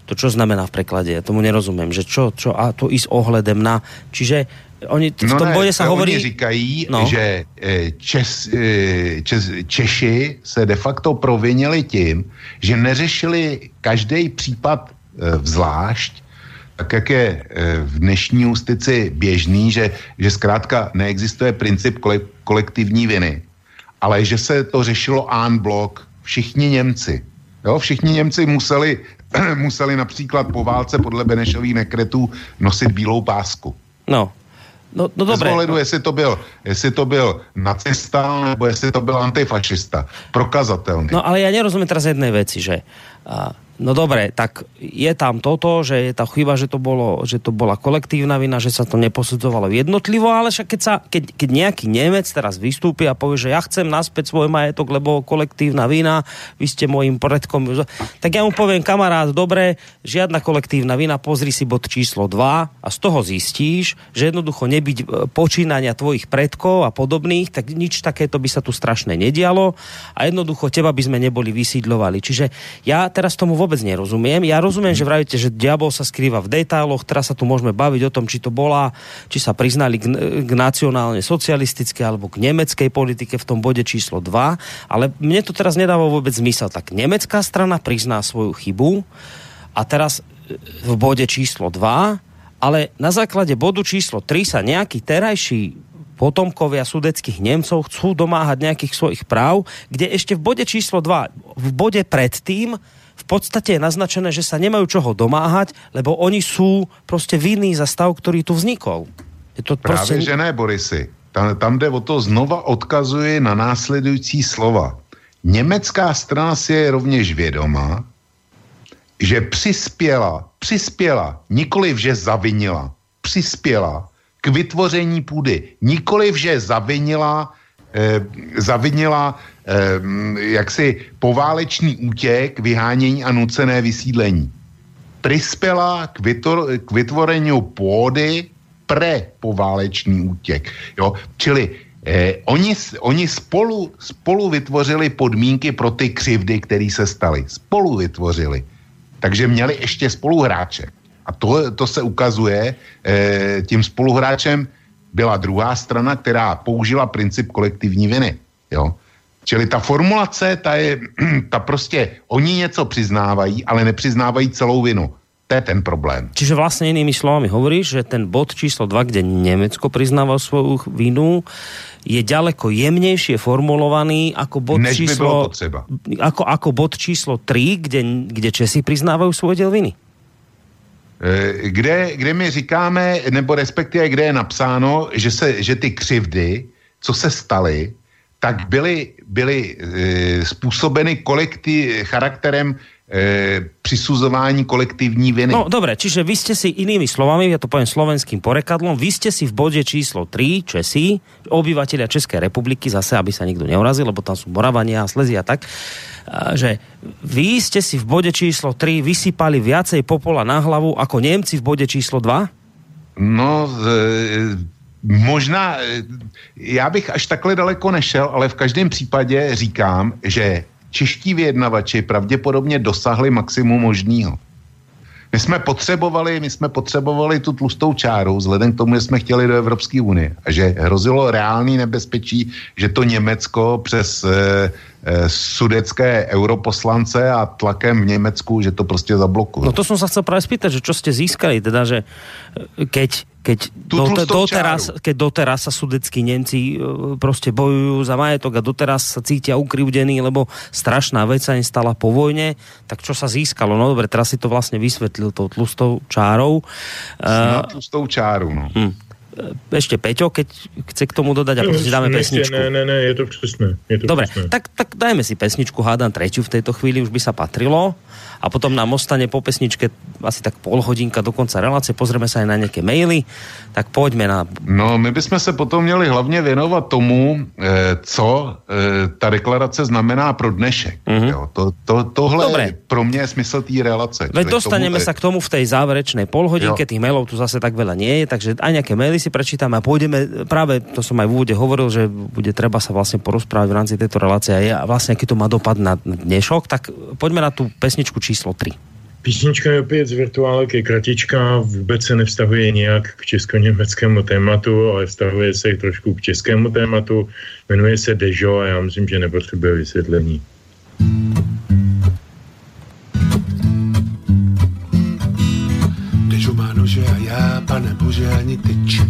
[0.05, 1.09] To čo znamená v preklade?
[1.13, 1.89] Ja tomu nerozumím.
[1.89, 3.81] Že čo, čo a to i s ohledem na...
[4.13, 4.45] Čiže
[4.85, 6.13] oni v no tom ne, bode sa hovorí...
[6.13, 7.09] Oni říkají, no.
[7.09, 12.25] že e, Čes, e, Čes, Češi se de facto provinili tím,
[12.61, 16.21] že neřešili každý případ e, vzlášť,
[16.75, 17.43] tak jak je
[17.87, 22.03] v dnešní justici běžný, že, že zkrátka neexistuje princip
[22.43, 23.41] kolektivní viny
[24.05, 27.25] ale že se to řešilo en blok, všichni Němci.
[27.65, 28.99] Jo, všichni Němci museli,
[29.55, 32.29] museli například po válce podle Benešových nekretů
[32.59, 33.75] nosit bílou pásku.
[34.07, 34.31] No,
[34.95, 35.51] No, no dobré.
[35.51, 40.07] Bez jestli to, byl, jestli to byl nacista, nebo jestli to byl antifašista.
[40.31, 41.11] Prokazatelný.
[41.11, 42.79] No ale ja nerozumím teraz jednej veci, že
[43.27, 47.43] uh, No dobre, tak je tam toto, že je tá chyba, že to, bolo, že
[47.43, 51.49] to bola kolektívna vina, že sa to neposudzovalo jednotlivo, ale však keď, sa, keď, keď
[51.51, 56.23] nejaký Nemec teraz vystúpi a povie, že ja chcem naspäť svoj majetok, lebo kolektívna vina,
[56.55, 57.67] vy ste môjim predkom,
[58.23, 59.75] tak ja mu poviem, kamarát, dobre,
[60.07, 64.97] žiadna kolektívna vina, pozri si bod číslo 2 a z toho zistíš, že jednoducho nebyť
[65.03, 69.75] e, počínania tvojich predkov a podobných, tak nič takéto by sa tu strašne nedialo
[70.15, 72.23] a jednoducho teba by sme neboli vysídlovali.
[72.23, 72.47] Čiže
[72.87, 74.45] ja teraz tomu vôbec nerozumiem.
[74.45, 78.01] Ja rozumiem, že vravíte, že diabol sa skrýva v detailoch, teraz sa tu môžeme baviť
[78.05, 78.93] o tom, či to bola,
[79.25, 80.05] či sa priznali k,
[80.45, 84.29] k nacionálne socialistické alebo k nemeckej politike v tom bode číslo 2,
[84.85, 86.69] ale mne to teraz nedáva vôbec zmysel.
[86.69, 89.01] Tak nemecká strana prizná svoju chybu
[89.73, 92.21] a teraz e, v bode číslo 2,
[92.61, 95.73] ale na základe bodu číslo 3 sa nejaký terajší
[96.15, 101.69] potomkovia sudeckých Nemcov chcú domáhať nejakých svojich práv, kde ešte v bode číslo 2, v
[101.75, 102.79] bode predtým
[103.15, 107.87] v podstate je naznačené, že sa nemajú čoho domáhať, lebo oni sú prostě vinní za
[107.87, 109.07] stav, ktorý tu vznikol.
[109.57, 110.21] Je to Právě, prostě...
[110.21, 111.09] že ne, Borisy.
[111.31, 114.99] Tam, tam jde o to, znova odkazuje na následující slova.
[115.43, 118.03] Německá strana si je rovněž vědomá,
[119.19, 124.09] že přispěla, přispěla, nikoliv, že zavinila, přispěla
[124.41, 127.53] k vytvoření půdy, nikoliv, že zavinila,
[127.93, 128.25] eh,
[128.57, 129.39] zavinila
[130.37, 134.51] jaksi poválečný útěk, vyhánění a nucené vysídlení.
[135.21, 138.45] Prispěla k, vytvor, k vytvorení půdy
[138.85, 140.69] pre poválečný útěk.
[140.97, 141.13] Jo?
[141.37, 141.69] Čili
[142.05, 147.45] eh, oni, oni spolu, spolu vytvořili podmínky pro ty křivdy, které se staly.
[147.47, 148.63] Spolu vytvořili.
[149.19, 150.85] Takže měli ještě spoluhráče.
[151.25, 154.67] A to, to se ukazuje, eh, tím spoluhráčem
[155.13, 158.37] byla druhá strana, která použila princip kolektivní viny.
[158.71, 158.93] Jo?
[159.45, 160.99] Čili ta formulace, ta je,
[161.49, 165.13] ta prostě, oni něco přiznávají, ale nepřiznávají celou vinu.
[165.47, 166.29] To je ten problém.
[166.33, 171.43] Čiže vlastně jinými slovami hovoríš, že ten bod číslo 2, kde Německo přiznává svou vinu,
[172.05, 175.49] je ďaleko jemnejšie formulovaný ako bod Než číslo...
[175.49, 175.85] By bylo
[176.21, 179.93] Ako, ako bod číslo 3, kde, kde Česi přiznávají svůj děl viny.
[181.21, 186.65] E, kde, kde my říkáme, nebo respektive kde je napsáno, že, se, že ty křivdy,
[187.01, 187.93] co se staly,
[188.45, 195.49] tak byly, byly e, způsobeny kolektiv, charakterem e, přisuzování kolektivní viny.
[195.49, 199.33] No dobré, čiže vy ste si inými slovami, ja to poviem slovenským porekadlom, vy ste
[199.33, 201.17] si v bode číslo 3, Česi,
[201.49, 205.41] obyvateľia Českej republiky, zase, aby sa nikto neurazil, lebo tam sú Moravania a Slezi a
[205.41, 205.65] tak,
[206.53, 206.77] že
[207.25, 211.65] vy ste si v bode číslo 3 vysypali viacej popola na hlavu ako Němci v
[211.65, 212.45] bode číslo 2?
[213.17, 214.74] No, e,
[215.05, 216.03] Možná, eh,
[216.57, 222.79] já bych až takhle daleko nešel, ale v každém případě říkám, že čeští vyjednavači pravděpodobně
[222.79, 224.39] dosáhli maximum možného.
[225.35, 229.47] My jsme potřebovali, my jsme potřebovali tu tlustou čáru, vzhledem k tomu, že jsme chtěli
[229.47, 234.71] do Evropské unie a že hrozilo reálný nebezpečí, že to Německo přes e, e,
[235.27, 239.65] sudecké europoslance a tlakem v Německu, že to prostě zablokuje.
[239.65, 242.03] No to jsem se chcel právě spýtať, že čo ste získali, teda, že
[242.89, 246.77] keď keď, do, doteraz, keď doteraz sa sudeckí Nemci e,
[247.21, 251.93] prostě bojujú za majetok a doteraz sa cítia ukrivdení, lebo strašná vec sa im stala
[251.93, 252.57] po vojne,
[252.89, 253.77] tak čo sa získalo?
[253.77, 256.65] No dobre, teraz si to vlastne vysvetlil tou tlustou čárou.
[257.21, 258.65] Na tlustou čáru, no.
[258.73, 259.04] Hm.
[259.71, 260.47] Ešte Peťo, keď
[260.95, 262.55] chce k tomu dodať a potom si dáme pesničku.
[262.55, 263.75] Ne, ne, ne, je to přesné.
[263.91, 264.47] Je to Dobre, přesné.
[264.47, 267.99] tak, tak dajme si pesničku, hádam tretiu v tejto chvíli, už by sa patrilo
[268.41, 269.89] a potom nám ostane po pesničke
[270.21, 273.25] asi tak pol hodinka do konca relácie, pozrieme sa aj na nejaké maily,
[273.73, 274.47] tak poďme na...
[274.65, 278.27] No, my bychom se potom měli hlavně věnovat tomu, eh, co
[278.69, 280.99] eh, ta deklarace znamená pro dnešek.
[281.07, 281.29] Mm-hmm.
[281.29, 282.63] Jo, to, to, tohle Dobre.
[282.63, 284.29] je pro mě smysl té relace.
[284.33, 286.89] Veď dostaneme sa k tomu v tej záverečnej polhodinke, jo.
[286.89, 289.81] tých mailov tu zase tak veľa nie je, takže aj nejaké maily si prečítame a
[289.81, 293.75] pôjdeme, práve to som aj v úvode hovoril, že bude treba sa vlastne porozprávať v
[293.75, 297.73] rámci tejto relácie a vlastne aký to má dopad na dnešok, tak poďme na tú
[297.81, 298.71] pesničku číslo 3.
[299.25, 305.05] Písnička je opět z virtuálek, je kratička, vůbec se nevztahuje nějak k česko-německému tématu, ale
[305.05, 307.29] vztahuje se trošku k českému tématu.
[307.69, 310.41] Jmenuje se Dežo a já myslím, že nepotřebuje vysvětlení.
[316.27, 319.01] Dežo má nože a já, pane bože, ani tyč.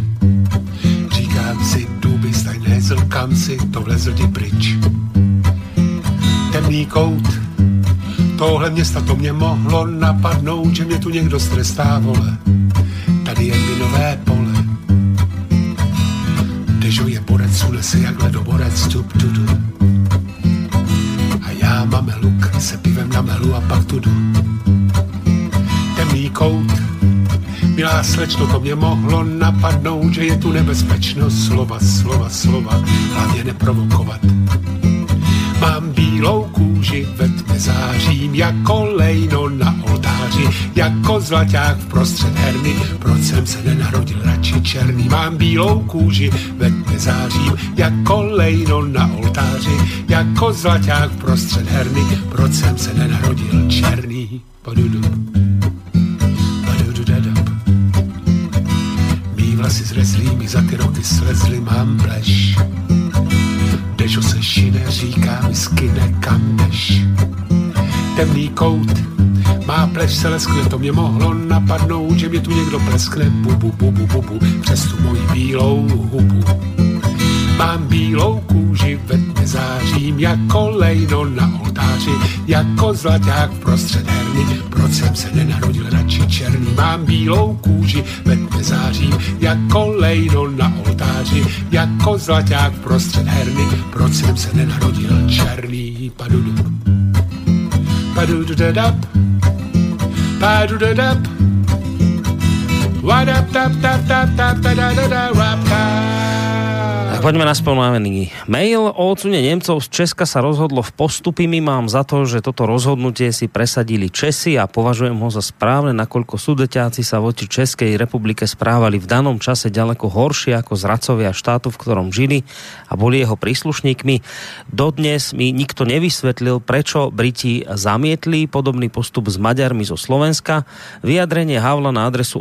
[1.12, 4.76] Říkám si, duby stajné kam si to vlezl pryč.
[6.52, 7.45] Temný kout
[8.38, 12.38] tohle města to mě mohlo napadnout, že mě tu někdo strestá, vole.
[13.26, 14.66] Tady je minové pole.
[16.80, 19.46] Dežuje borec, sune si jak ledoborec, tup, tudu.
[21.42, 24.12] A já máme luk, se pivem na melu a pak tudu.
[25.96, 26.72] Temný kout,
[27.76, 32.84] Milá slečno, to mě mohlo napadnout, že je tu nebezpečnost slova, slova, slova,
[33.14, 34.20] hlavně neprovokovat.
[36.16, 43.22] Bílou kůži, ve tmě zářím jako lejno na oltáři, jako zlaťák v prostřed herny, proč
[43.22, 45.10] jsem se nenarodil radši černý.
[45.10, 49.78] Mám bílou kůži, ve tmě zářím jako lejno na oltáři,
[50.08, 54.42] jako zlaťák v prostřed herny, proč jsem se nenarodil černý.
[54.62, 55.02] Padudu.
[59.36, 62.55] Mý vlasy zrezlý mi za ty roky slezly, mám pleš
[64.66, 67.02] Šine, říká skine, kam jdeš.
[68.16, 68.92] Temný kout,
[69.66, 74.08] má pleš se leskne, to mě mohlo napadnout, že mě tu někdo pleskne, bubu, bubu,
[74.08, 76.44] bubu, přes tu moji bílou hubu.
[77.58, 82.12] Mám bílou kůži, ve zářím jako lejno na oltáři,
[82.48, 84.44] jako zlaťák prostřed herny.
[84.70, 86.68] Proč jsem se nenarodil radši černý?
[86.76, 93.66] Mám bílou kůži, ve tmě zářím jako lejno na oltáři, jako zlaťák prostřed herny.
[93.94, 96.12] Proč jsem se nenarodil černý?
[96.18, 96.56] Padudu.
[98.16, 98.96] Padudu dadap.
[100.40, 101.18] Padudu dadap.
[103.02, 106.15] Wadap tap tap tap tap tap tap tap tap
[107.26, 108.86] poďme na spomínaný mail.
[108.86, 111.50] O odsune Nemcov z Česka sa rozhodlo v postupy.
[111.50, 115.90] My mám za to, že toto rozhodnutie si presadili Česi a považujem ho za správne,
[115.98, 121.74] nakoľko sudeťáci sa voči Českej republike správali v danom čase ďaleko horšie ako zradcovia štátu,
[121.74, 122.46] v ktorom žili
[122.86, 124.22] a boli jeho príslušníkmi.
[124.70, 130.70] Dodnes mi nikto nevysvetlil, prečo Briti zamietli podobný postup s Maďarmi zo Slovenska.
[131.02, 132.38] Vyjadrenie Havla na adresu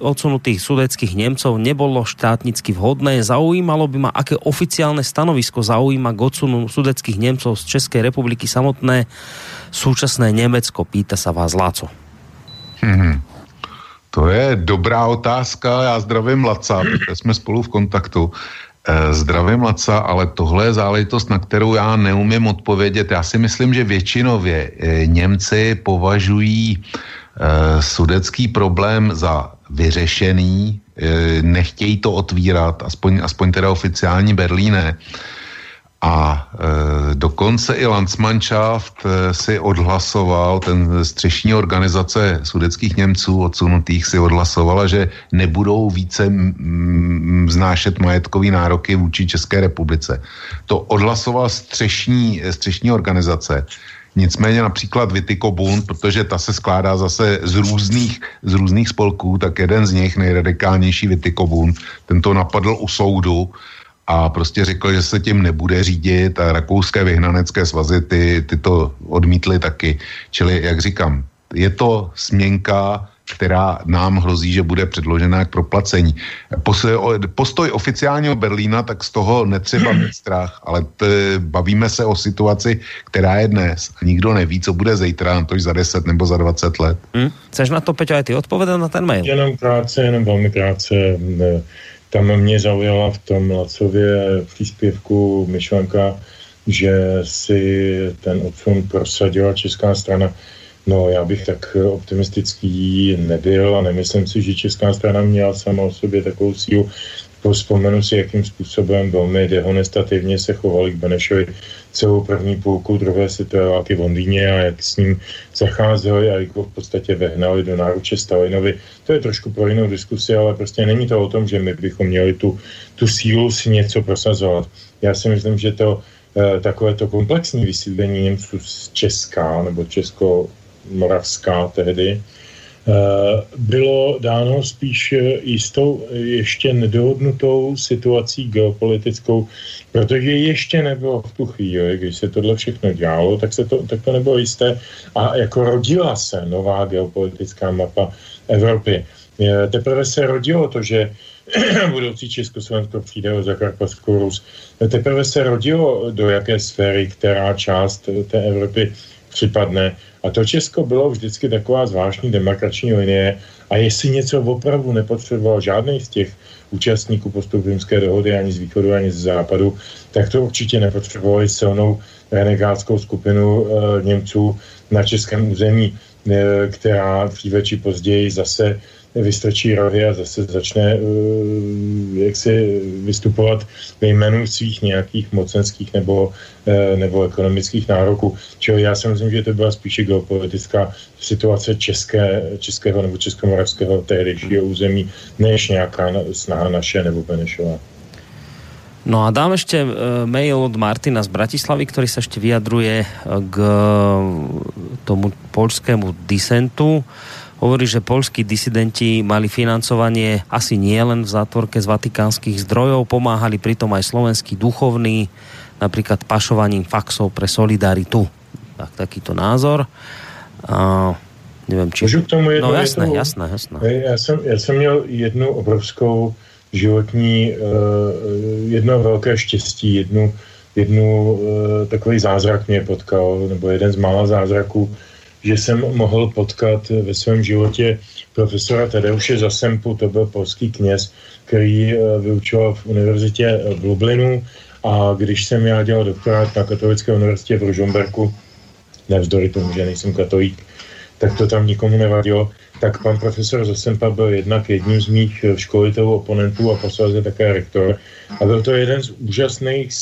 [0.00, 3.20] odsunutých sudeckých Nemcov nebolo štátnicky vhodné.
[3.20, 9.10] Zaujímalo by ma, aké oficiálne stanovisko zaujíma k odsunu sudeckých Nemcov z Českej republiky samotné
[9.74, 10.86] súčasné Německo?
[10.86, 11.90] Pýta sa vás Láco.
[12.78, 13.18] Hmm.
[14.12, 18.30] To je dobrá otázka, já zdravím Laca, protože jsme spolu v kontaktu.
[18.84, 23.10] E, zdravím Laca, ale tohle je záležitost, na kterou já neumím odpovědět.
[23.10, 26.82] Já si myslím, že většinově e, Němci považují e,
[27.82, 30.80] sudecký problém za vyřešený,
[31.42, 34.98] nechtějí to otvírat, aspoň, aspoň teda oficiální Berlíne.
[36.02, 44.18] A e, dokonce i Landsmannschaft e, si odhlasoval, ten střešní organizace sudeckých Němců odsunutých si
[44.18, 46.32] odhlasovala, že nebudou více
[47.46, 50.22] vznášet majetkový nároky vůči České republice.
[50.66, 53.66] To odhlasoval střešní, střešní organizace.
[54.16, 59.58] Nicméně například Vitiko Bund, protože ta se skládá zase z různých, z různých spolků, tak
[59.58, 61.76] jeden z nich, nejradikálnější Vitiko Bund,
[62.06, 63.50] ten to napadl u soudu
[64.06, 68.94] a prostě řekl, že se tím nebude řídit a rakouské vyhnanecké svazy ty, ty to
[69.08, 69.98] odmítly taky.
[70.30, 71.24] Čili, jak říkám,
[71.54, 76.14] je to směnka která nám hrozí, že bude předložena k proplacení.
[77.34, 81.06] Postoj oficiálního Berlína, tak z toho netřeba mít strach, ale t,
[81.38, 85.58] bavíme se o situaci, která je dnes a nikdo neví, co bude zítra, na to
[85.58, 86.98] za 10 nebo za 20 let.
[87.14, 87.30] Hmm.
[87.50, 89.24] Chceš na to, Peťo, aj ty odpovědět na ten mail?
[89.24, 90.94] Jenom krátce, jenom velmi krátce.
[92.10, 96.16] Tam mě zaujala v tom Lacově příspěvku myšlenka,
[96.66, 96.92] že
[97.22, 100.32] si ten odsun prosadila česká strana
[100.86, 105.92] No, já bych tak optimistický nebyl a nemyslím si, že česká strana měla sama o
[105.92, 106.90] sobě takovou sílu.
[107.52, 111.46] Vzpomenu si, jakým způsobem velmi dehonestativně se chovali k Benešovi
[111.92, 115.20] celou první půlku druhé světové války v Londýně a jak s ním
[115.56, 118.74] zacházeli a jak v podstatě vehnali do náruče Stalinovi.
[119.06, 122.06] To je trošku pro jinou diskusi, ale prostě není to o tom, že my bychom
[122.06, 122.58] měli tu,
[122.94, 124.68] tu sílu si něco prosazovat.
[125.02, 126.02] Já si myslím, že to
[126.36, 130.48] eh, takové to komplexní vysídlení Němců z Česka nebo Česko
[130.90, 132.92] Moravská tehdy, eh,
[133.56, 139.48] bylo dáno spíš jistou ještě nedohodnutou situací geopolitickou,
[139.92, 144.04] protože ještě nebylo v tu chvíli, když se tohle všechno dělalo, tak, se to, tak
[144.04, 144.80] to nebylo jisté
[145.14, 148.12] a jako rodila se nová geopolitická mapa
[148.48, 149.06] Evropy.
[149.70, 151.12] Teprve se rodilo to, že
[151.90, 154.44] budoucí Československo přijde o Zakarpatskou Rus.
[154.88, 158.92] Teprve se rodilo, do jaké sféry, která část té Evropy
[159.32, 159.96] připadne.
[160.22, 163.38] A to Česko bylo vždycky taková zvláštní demarkační linie
[163.70, 166.28] a jestli něco opravdu nepotřeboval žádný z těch
[166.70, 169.76] účastníků postupimské dohody ani z východu, ani z západu,
[170.10, 172.00] tak to určitě nepotřebovali silnou
[172.32, 174.58] renegátskou skupinu e, Němců
[174.90, 175.98] na českém území,
[176.30, 178.80] e, která dříve či později zase
[179.14, 183.66] vystrčí rohy a zase začne uh, jak si vystupovat
[184.00, 188.36] ve jménu svých nějakých mocenských nebo, uh, nebo ekonomických nároků.
[188.58, 194.64] Čili já si myslím, že to byla spíše geopolitická situace české, českého nebo českomoravského tehdejšího
[194.64, 197.78] území, než nějaká snaha naše nebo Benešová.
[199.02, 199.82] No a dám ešte
[200.30, 203.02] mail od Martina z Bratislavy, ktorý sa ešte vyjadruje
[203.50, 203.56] k
[205.02, 207.02] tomu polskému disentu.
[207.62, 213.54] Hovorí, že polskí disidenti mali financovanie asi nie len v zátvorke z vatikánskych zdrojov, pomáhali
[213.62, 215.30] pritom aj slovenskí duchovní,
[215.78, 218.26] napríklad pašovaním faxov pre solidaritu.
[218.74, 219.86] Tak, takýto názor.
[220.66, 221.14] A,
[221.70, 222.10] nevím, či...
[222.10, 223.78] Můžu k tomu jednu No jasné, jednu, jasné, jasné.
[224.10, 226.34] Já jsem, já jsem měl jednu obrovskou
[226.72, 227.62] životní, uh,
[228.74, 230.34] jedno velké štěstí, jednu,
[230.76, 231.40] jednu uh,
[231.86, 234.90] takový zázrak mě potkal, nebo jeden z mála zázraků,
[235.44, 237.98] že jsem mohl potkat ve svém životě
[238.34, 241.12] profesora Tadeuše Zasempu, to byl polský kněz,
[241.44, 244.44] který eh, vyučoval v univerzitě v Lublinu.
[244.84, 248.34] A když jsem já dělal doktorát na katolické univerzitě v Ružomberku,
[249.08, 250.62] nevzdory tomu, že nejsem katolík,
[251.18, 252.50] tak to tam nikomu nevadilo,
[252.82, 257.52] tak pan profesor Zasempa byl jednak jedním z mých eh, školitelů, oponentů a posledně také
[257.52, 257.94] rektor.
[258.40, 259.94] A byl to jeden z úžasných,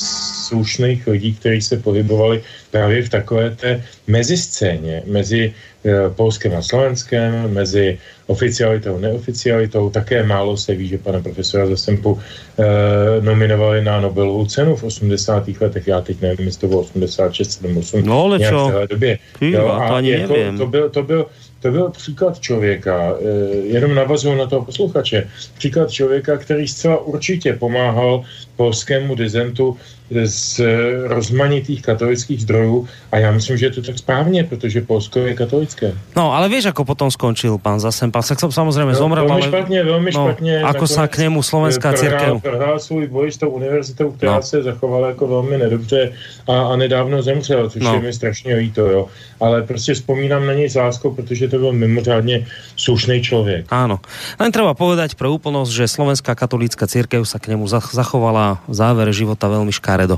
[0.49, 2.41] slušných lidí, kteří se pohybovali
[2.71, 5.53] právě v takové té meziscéně, mezi
[5.85, 9.91] e, Polskem a Slovenskem, mezi oficialitou a neoficialitou.
[9.91, 15.49] Také málo se ví, že pana profesora Zasempu e, nominovali na Nobelovu cenu v 80.
[15.61, 15.87] letech.
[15.87, 18.07] Já teď nevím, jestli to bylo 86, 78.
[18.07, 18.47] No ale čo?
[18.47, 19.19] v téhle době.
[19.39, 20.59] Ty, jo, a to ani jako, nevím.
[20.59, 21.27] to byl, to byl,
[21.61, 25.29] to byl příklad člověka, eh, jenom navazuju na toho posluchače,
[25.59, 28.25] příklad člověka, který zcela určitě pomáhal
[28.57, 29.77] polskému dizentu
[30.11, 30.61] z
[31.07, 35.93] rozmanitých katolických zdrojů a já myslím, že je to tak správně, protože Polsko je katolické.
[36.17, 38.19] No, ale vieš, ako potom skončil pán Zasempa?
[38.23, 39.51] Tak som samozrejme zomrel, velmi ale...
[39.51, 40.55] špatně, velmi no, špatně.
[40.67, 42.33] Ako sa Nakonec, k němu slovenská eh, církev...
[42.43, 44.43] prohrál- svůj boj s tou univerzitou, která No.
[44.43, 46.13] se zachovala jako velmi nedobře
[46.49, 47.95] a, a nedávno zemřel, což No.
[47.95, 49.03] je mi strašně líto, jo.
[49.41, 52.47] Ale prostě vzpomínám na něj s láskou, protože to byl mimořádně
[52.77, 53.67] slušný člověk.
[53.71, 53.99] Áno.
[54.41, 59.13] Len treba povedať pre úplnosť, že Slovenská katolícka církev sa k zach- zachovala v závere
[59.13, 60.17] života veľmi škaredo.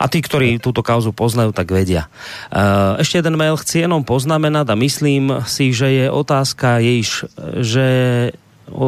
[0.00, 2.08] A tí, ktorí túto kauzu poznajú, tak vedia.
[2.48, 7.28] E, Ešte jeden mail chci jenom poznamenať a myslím si, že je otázka již,
[7.60, 7.86] že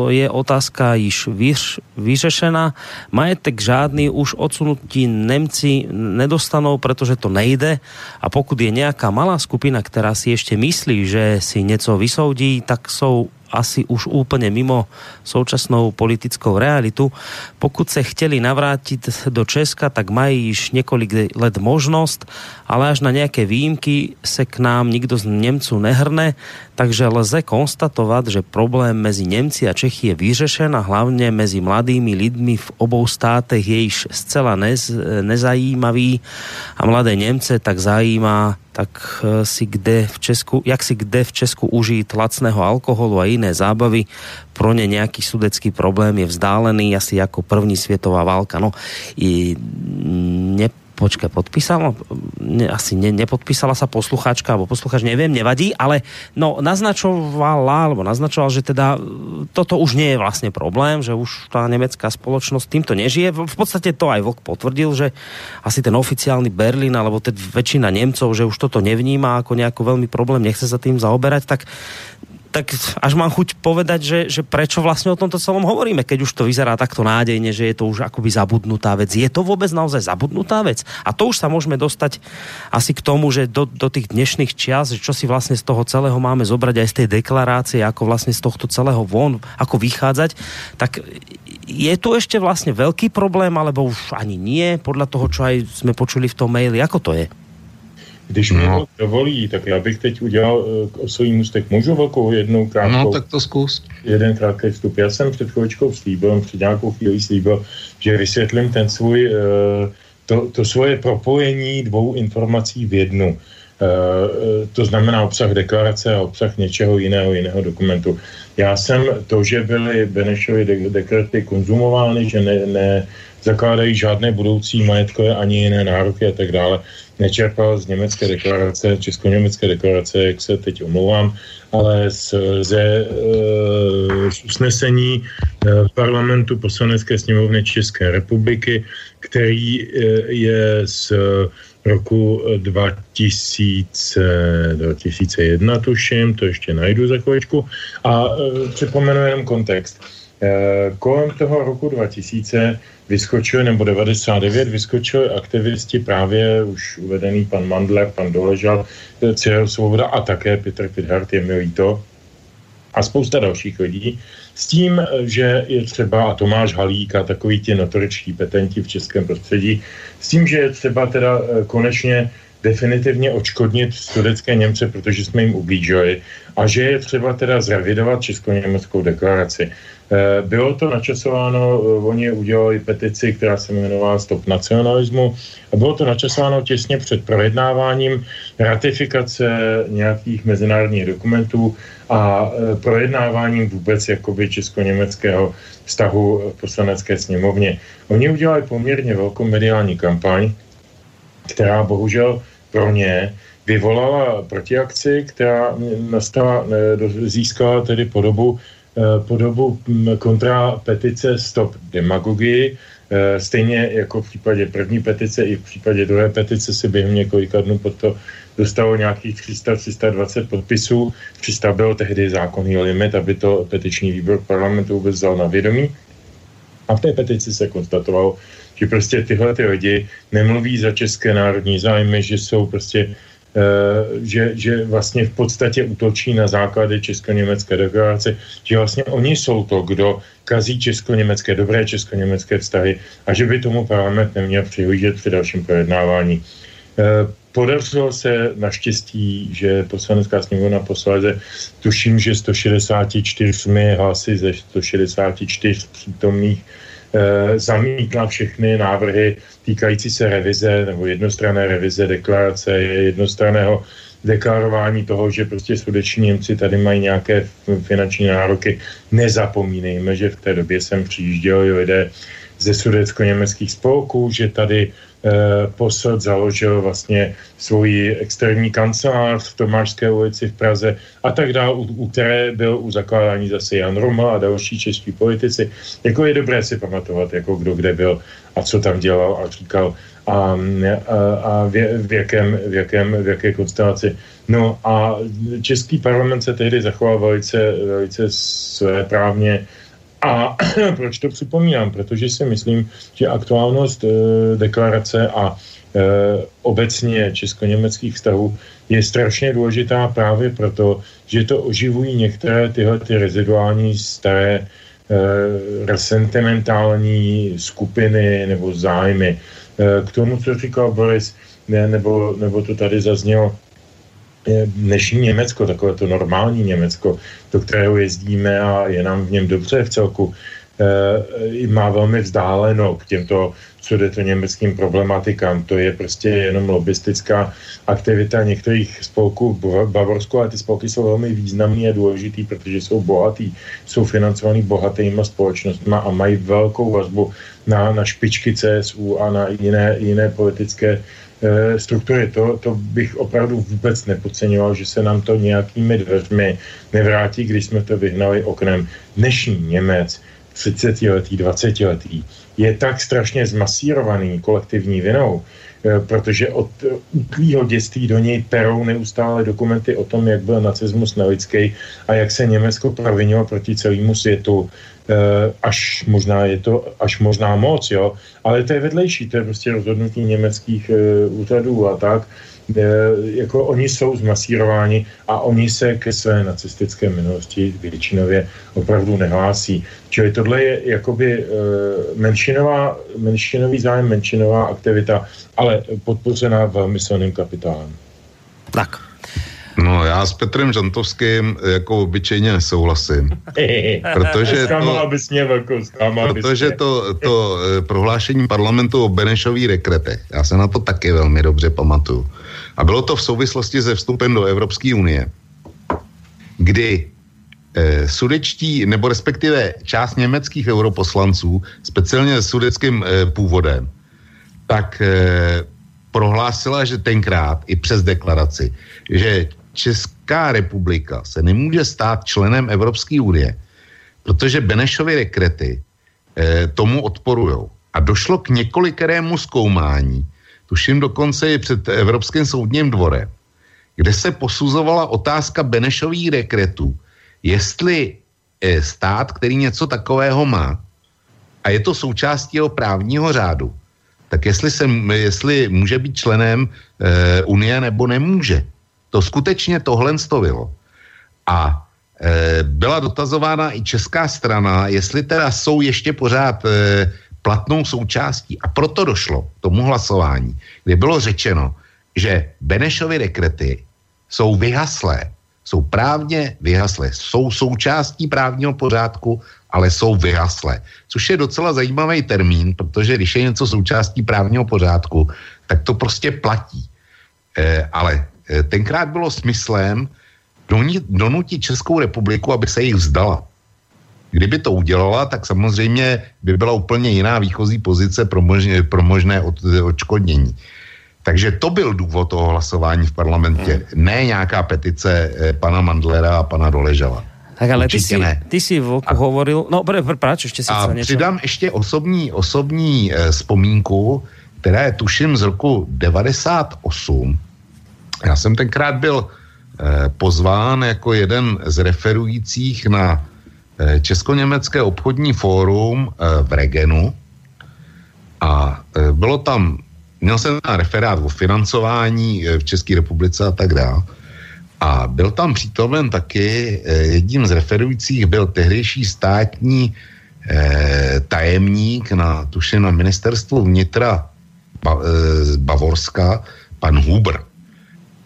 [0.08, 2.70] je otázka již vyř, vyřešená.
[3.10, 7.82] Majetek žádný už odsunutí Nemci nedostanou, protože to nejde
[8.22, 12.86] a pokud je nějaká malá skupina, která si ještě myslí, že si něco vysoudí, tak
[12.86, 14.86] jsou asi už úplně mimo
[15.24, 17.12] současnou politickou realitu.
[17.58, 22.24] Pokud se chtěli navrátit do Česka, tak mají již několik let možnost,
[22.66, 26.34] ale až na nějaké výjimky se k nám nikdo z Němců nehrne,
[26.74, 32.14] takže lze konstatovat, že problém mezi Němci a Čechy je vyřešen a hlavně mezi mladými
[32.14, 34.90] lidmi v obou státech je již zcela nez,
[35.22, 36.20] nezajímavý
[36.76, 38.88] a mladé Němce tak zajímá tak
[39.24, 43.54] eh, si kde v Česku, jak si kde v Česku užít lacného alkoholu a jiné
[43.54, 44.04] zábavy,
[44.52, 48.58] pro ně nějaký sudecký problém je vzdálený asi jako první světová válka.
[48.58, 48.72] No,
[49.16, 49.56] i
[50.56, 51.94] ne, počkaj, podpísala,
[52.42, 56.02] ne, asi ne, nepodpísala sa poslucháčka, alebo poslucháč, neviem, nevadí, ale
[56.34, 58.98] no, naznačovala, alebo naznačoval, že teda e,
[59.54, 63.30] toto už nie je vlastne problém, že už tá nemecká spoločnosť týmto nežije.
[63.30, 65.06] V v podstate to aj Vlk potvrdil, že
[65.60, 70.08] asi ten oficiálny Berlín, alebo teda väčšina Nemcov, že už toto nevníma ako nejaký veľmi
[70.08, 71.60] problém, nechce sa tým zaoberať, tak
[72.52, 76.36] tak až mám chuť povedať, že, že prečo vlastne o tomto celom hovoríme, keď už
[76.36, 79.08] to vyzerá takto nádejne, že je to už akoby zabudnutá vec.
[79.08, 80.84] Je to vôbec naozaj zabudnutá vec?
[81.02, 82.20] A to už sa môžeme dostať
[82.68, 85.80] asi k tomu, že do, do tých dnešných čias, že čo si vlastne z toho
[85.88, 90.36] celého máme zobrať aj z tej deklarácie, ako vlastne z tohto celého von, ako vychádzať,
[90.76, 91.00] tak
[91.64, 95.96] je to ešte vlastne veľký problém, alebo už ani nie, podľa toho, čo aj sme
[95.96, 97.26] počuli v tom maili, ako to je?
[98.32, 98.66] Když No.
[98.66, 98.84] no.
[98.98, 101.70] dovolí, tak já bych teď udělal eh, k osovým můstek.
[101.70, 103.04] Můžu velkou jednou krátkou?
[103.04, 103.84] No, tak to zkus.
[104.04, 104.98] jeden krátký vstup.
[104.98, 107.64] Já jsem před chvíličkou slíbil, před nějakou chvílí slíbil,
[108.00, 109.92] že vysvětlím ten svůj, eh,
[110.26, 113.38] to, to svoje propojení dvou informací v jednu.
[114.72, 118.14] to znamená obsah deklarace a obsah něčeho jiného, jiného dokumentu.
[118.56, 123.06] Já jsem to, že byly Benešovy dekrety konzumovány, že ne, ne
[123.42, 126.80] zakládají žádné budoucí majetkové ani jiné nároky a tak dále,
[127.18, 131.34] nečerpal z německé deklarace, česko-německé deklarace, jak se teď omlouvám,
[131.72, 138.84] ale z, ze, eh, z usnesení eh, parlamentu poslanecké sněmovny České republiky,
[139.20, 139.88] který eh,
[140.28, 141.12] je z
[141.84, 144.20] roku 2000,
[144.74, 147.66] 2001, tuším, to ještě najdu za chvíličku.
[148.04, 148.28] A
[148.74, 149.98] připomenu jenom kontext.
[150.98, 152.78] Kolem toho roku 2000
[153.12, 158.88] vyskočili, nebo 99 vyskočili aktivisti právě už uvedený pan Mandler, pan Doležal,
[159.34, 162.00] Cyril Svoboda a také Petr Pidhart, je mi líto,
[162.94, 164.20] a spousta dalších lidí,
[164.54, 169.24] s tím, že je třeba, a Tomáš Halík a takový ti notoričtí petenti v českém
[169.24, 169.82] prostředí,
[170.20, 172.30] s tím, že je třeba teda eh, konečně
[172.62, 176.22] definitivně očkodnit sudecké Němce, protože jsme jim ublížili
[176.56, 179.72] a že je třeba teda zrevidovat česko-německou deklaraci.
[180.12, 185.36] Eh, bylo to načasováno, eh, oni udělali petici, která se jmenovala Stop nacionalismu
[185.72, 188.24] a bylo to načasováno těsně před projednáváním
[188.58, 189.48] ratifikace
[189.88, 191.76] nějakých mezinárodních dokumentů
[192.12, 197.80] a eh, projednáváním vůbec jakoby česko-německého vztahu v poslanecké sněmovně.
[198.08, 200.52] Oni udělali poměrně velkou mediální kampaň,
[201.48, 203.34] která bohužel pro ně
[203.66, 205.74] vyvolala protiakci, která
[206.10, 206.66] nastala,
[207.24, 208.60] získala tedy podobu
[209.26, 212.76] podobu mm, kontra petice Stop demagogii.
[213.10, 217.60] Eh, stejně jako v případě první petice i v případě druhé petice se během několika
[217.60, 218.16] dnů pod to
[218.58, 221.12] dostalo nějakých 300-320 podpisů.
[221.40, 225.88] 300 byl tehdy zákonný limit, aby to petiční výbor parlamentu vůbec vzal na vědomí.
[226.88, 228.36] A v té petici se konstatovalo,
[228.74, 233.31] že prostě tyhle ty lidi nemluví za české národní zájmy, že jsou prostě Eh,
[234.22, 239.82] že, že vlastně v podstatě útočí na základy česko-německé deklarace, že vlastně oni jsou to,
[239.82, 245.64] kdo kazí česko-německé, dobré česko-německé vztahy a že by tomu parlament neměl přihlížet při dalším
[245.64, 246.42] projednávání.
[246.98, 247.02] Eh,
[247.52, 251.40] podařilo se naštěstí, že poslanecká sněmovna posléze,
[251.80, 253.52] tuším, že 164
[253.96, 256.91] hlasy ze 164 přítomných Eh,
[257.56, 263.82] zamítla všechny návrhy týkající se revize nebo jednostranné revize deklarace, jednostranného
[264.24, 267.48] deklarování toho, že prostě sudeční Němci tady mají nějaké
[267.82, 268.78] finanční nároky.
[269.12, 272.10] Nezapomínejme, že v té době jsem přijížděli lidé
[272.58, 275.11] ze sudecko-německých spolků, že tady Eh,
[275.76, 281.82] posad založil vlastně svoji externí kancelář v Tomášské ulici v Praze a tak dále, u,
[281.82, 285.70] u které byl u zakládání zase Jan Roma a další čeští politici.
[286.04, 288.18] Jako je dobré si pamatovat, jako kdo kde byl
[288.56, 289.94] a co tam dělal a říkal
[290.26, 290.56] a, a,
[291.42, 291.72] a v,
[292.06, 294.16] v, jakém, v, jakém, v jaké konstelaci.
[294.48, 295.18] No a
[295.62, 299.66] český parlament se tehdy zachoval velice, velice své právně
[300.22, 300.56] a
[300.96, 301.90] proč to připomínám?
[301.90, 304.08] Protože si myslím, že aktuálnost e,
[304.56, 306.00] deklarace a e,
[306.62, 308.56] obecně česko-německých vztahů
[308.88, 314.66] je strašně důležitá právě proto, že to oživují některé tyhle ty reziduální staré e,
[315.86, 319.38] resentimentální skupiny nebo zájmy.
[319.78, 321.34] E, k tomu, co říkal Boris,
[321.68, 323.56] ne, nebo, nebo to tady zaznělo,
[324.66, 327.18] dnešní Německo, takové to normální Německo,
[327.52, 330.34] do kterého jezdíme a je nám v něm dobře v celku,
[330.80, 333.52] e, má velmi vzdáleno k těmto
[333.88, 335.62] to německým problematikám.
[335.62, 337.52] To je prostě jenom lobistická
[337.86, 343.00] aktivita některých spolků v Bavorsku, ale ty spolky jsou velmi významný a důležitý, protože jsou
[343.00, 343.52] bohatý,
[343.86, 347.32] jsou financovaný bohatýma společnostmi a mají velkou vazbu
[347.66, 351.02] na, na špičky CSU a na jiné, jiné politické
[351.76, 352.30] struktury.
[352.30, 356.58] To, to bych opravdu vůbec nepodceňoval, že se nám to nějakými dveřmi
[356.92, 358.88] nevrátí, když jsme to vyhnali oknem.
[359.16, 360.20] Dnešní Němec,
[360.52, 362.24] 30 letý, 20 letý,
[362.56, 365.42] je tak strašně zmasírovaný kolektivní vinou,
[365.84, 366.70] eh, protože od
[367.12, 371.74] útlýho dětství do něj perou neustále dokumenty o tom, jak byl nacismus nelidský
[372.08, 374.91] a jak se Německo provinilo proti celému světu Eh,
[375.62, 378.12] až možná je to až možná moc, jo,
[378.44, 382.22] ale to je vedlejší, to je prostě rozhodnutí německých uh, úřadů a tak,
[382.76, 382.82] e,
[383.24, 389.84] jako oni jsou zmasírováni a oni se ke své nacistické minulosti většinově opravdu nehlásí.
[390.08, 391.46] Čili tohle je jakoby
[392.16, 395.26] menšinová, menšinový zájem, menšinová aktivita,
[395.56, 397.90] ale podpořená velmi silným kapitálem.
[398.70, 399.11] Tak,
[399.76, 403.30] No já s Petrem Žantovským jako obyčejně nesouhlasím.
[404.12, 405.08] protože to,
[406.32, 411.42] protože to, to eh, prohlášení parlamentu o Benešových rekretech, já se na to taky velmi
[411.42, 412.26] dobře pamatuju.
[412.76, 415.26] A bylo to v souvislosti se vstupem do Evropské unie,
[416.58, 417.08] kdy
[417.74, 423.88] eh, sudečtí, nebo respektive část německých europoslanců, speciálně s sudeckým eh, původem,
[424.66, 425.64] tak eh,
[426.12, 428.74] prohlásila, že tenkrát i přes deklaraci,
[429.10, 433.56] že Česká republika se nemůže stát členem Evropské unie,
[434.22, 435.82] protože Benešovy rekrety
[436.36, 437.66] eh, tomu odporují.
[437.92, 440.26] A došlo k několikerému zkoumání,
[440.66, 443.28] tuším dokonce i před Evropským soudním dvorem,
[443.96, 446.96] kde se posuzovala otázka Benešových rekretů,
[447.42, 448.16] jestli
[448.60, 450.80] eh, stát, který něco takového má,
[451.64, 453.74] a je to součástí jeho právního řádu,
[454.28, 458.66] tak jestli, se, jestli může být členem e, Unie nebo nemůže.
[459.12, 460.72] To skutečně tohle stovilo.
[461.46, 461.84] A
[462.16, 466.68] e, byla dotazována i česká strana, jestli teda jsou ještě pořád e,
[467.42, 468.56] platnou součástí.
[468.64, 471.76] A proto došlo k tomu hlasování, kde bylo řečeno,
[472.16, 473.84] že Benešovy rekrety
[474.28, 475.28] jsou vyhaslé,
[475.64, 479.40] jsou právně vyhaslé, jsou součástí právního pořádku,
[479.70, 480.80] ale jsou vyhaslé.
[481.08, 485.28] Což je docela zajímavý termín, protože když je něco součástí právního pořádku,
[485.66, 486.88] tak to prostě platí.
[487.58, 488.31] E, ale
[488.68, 490.08] tenkrát bylo smyslem
[491.08, 493.44] donutit Českou republiku, aby se jich vzdala.
[494.30, 499.40] Kdyby to udělala, tak samozřejmě by byla úplně jiná výchozí pozice pro možné, pro možné
[499.40, 500.56] od, odškodnění.
[501.22, 504.04] Takže to byl důvod toho hlasování v parlamentě, hmm.
[504.04, 507.24] ne nějaká petice eh, pana Mandlera a pana Doležala.
[507.54, 510.72] Tak ale ty si, ty si Vlku a, hovoril, no pr, pr, prač, ještě si
[510.72, 511.06] A něco...
[511.06, 514.22] přidám ještě osobní, osobní eh, vzpomínku,
[514.60, 517.38] která je tuším z roku 98.
[518.24, 523.24] Já jsem tenkrát byl eh, pozván jako jeden z referujících na
[523.78, 527.14] eh, Česko-německé obchodní fórum eh, v Regenu
[528.40, 528.80] a
[529.12, 529.78] bylo tam
[530.22, 534.02] Měl jsem tam referát o financování v České republice a tak dále.
[534.80, 539.94] A byl tam přítomen taky jedním z referujících byl tehdejší státní
[541.28, 544.30] tajemník na, tuším, na ministerstvu vnitra
[544.82, 544.98] ba,
[545.58, 546.44] Bavorska,
[546.78, 547.42] pan Huber.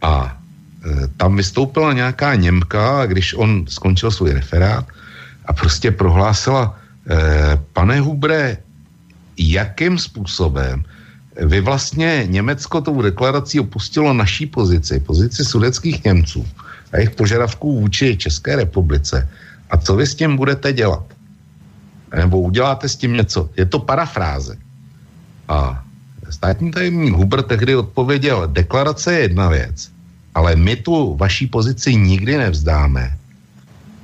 [0.07, 4.87] A eh, tam vystoupila nějaká Němka, když on skončil svůj referát
[5.47, 6.79] a prostě prohlásila,
[7.11, 8.57] eh, pane Hubre,
[9.37, 10.85] jakým způsobem
[11.37, 16.47] vy vlastně Německo tou deklarací opustilo naší pozici, pozici sudeckých Němců
[16.93, 19.29] a jejich požadavků vůči České republice.
[19.71, 21.05] A co vy s tím budete dělat?
[22.17, 23.51] Nebo uděláte s tím něco?
[23.57, 24.57] Je to parafráze.
[25.49, 25.85] A
[26.31, 29.96] státní tajemník Huber tehdy odpověděl, deklarace je jedna věc,
[30.37, 33.17] ale my tu vaší pozici nikdy nevzdáme.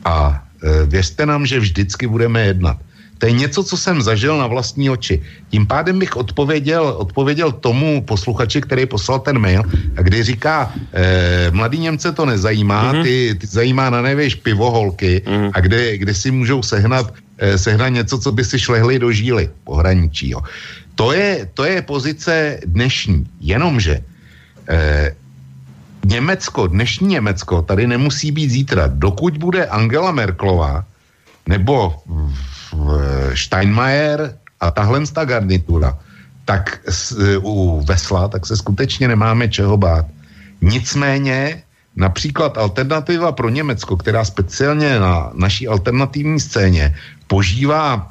[0.04, 2.80] A e, věřte nám, že vždycky budeme jednat.
[3.20, 5.22] To je něco, co jsem zažil na vlastní oči.
[5.52, 9.62] Tím pádem bych odpověděl, odpověděl tomu posluchači, který poslal ten mail,
[9.94, 13.02] a kdy říká, eh, mladý Němce to nezajímá, mm-hmm.
[13.02, 15.50] ty, ty zajímá na nevěš pivoholky mm-hmm.
[15.54, 19.50] a kde, kde si můžou sehnat, eh, sehnat něco, co by si šlehli do žíly
[19.64, 20.34] pohraničí.
[20.34, 20.42] Jo.
[20.98, 24.02] To, je, to je pozice dnešní, jenomže
[24.66, 25.14] eh,
[26.05, 28.87] Německo, dnešní Německo tady nemusí být zítra.
[28.87, 30.85] Dokud bude Angela Merklová
[31.47, 31.95] nebo
[33.35, 35.99] Steinmeier a tahle ta garnitura,
[36.45, 36.81] tak
[37.43, 40.07] u vesla, tak se skutečně nemáme čeho bát.
[40.61, 41.62] Nicméně
[41.97, 46.97] například alternativa pro Německo, která speciálně na naší alternativní scéně
[47.27, 48.09] požívá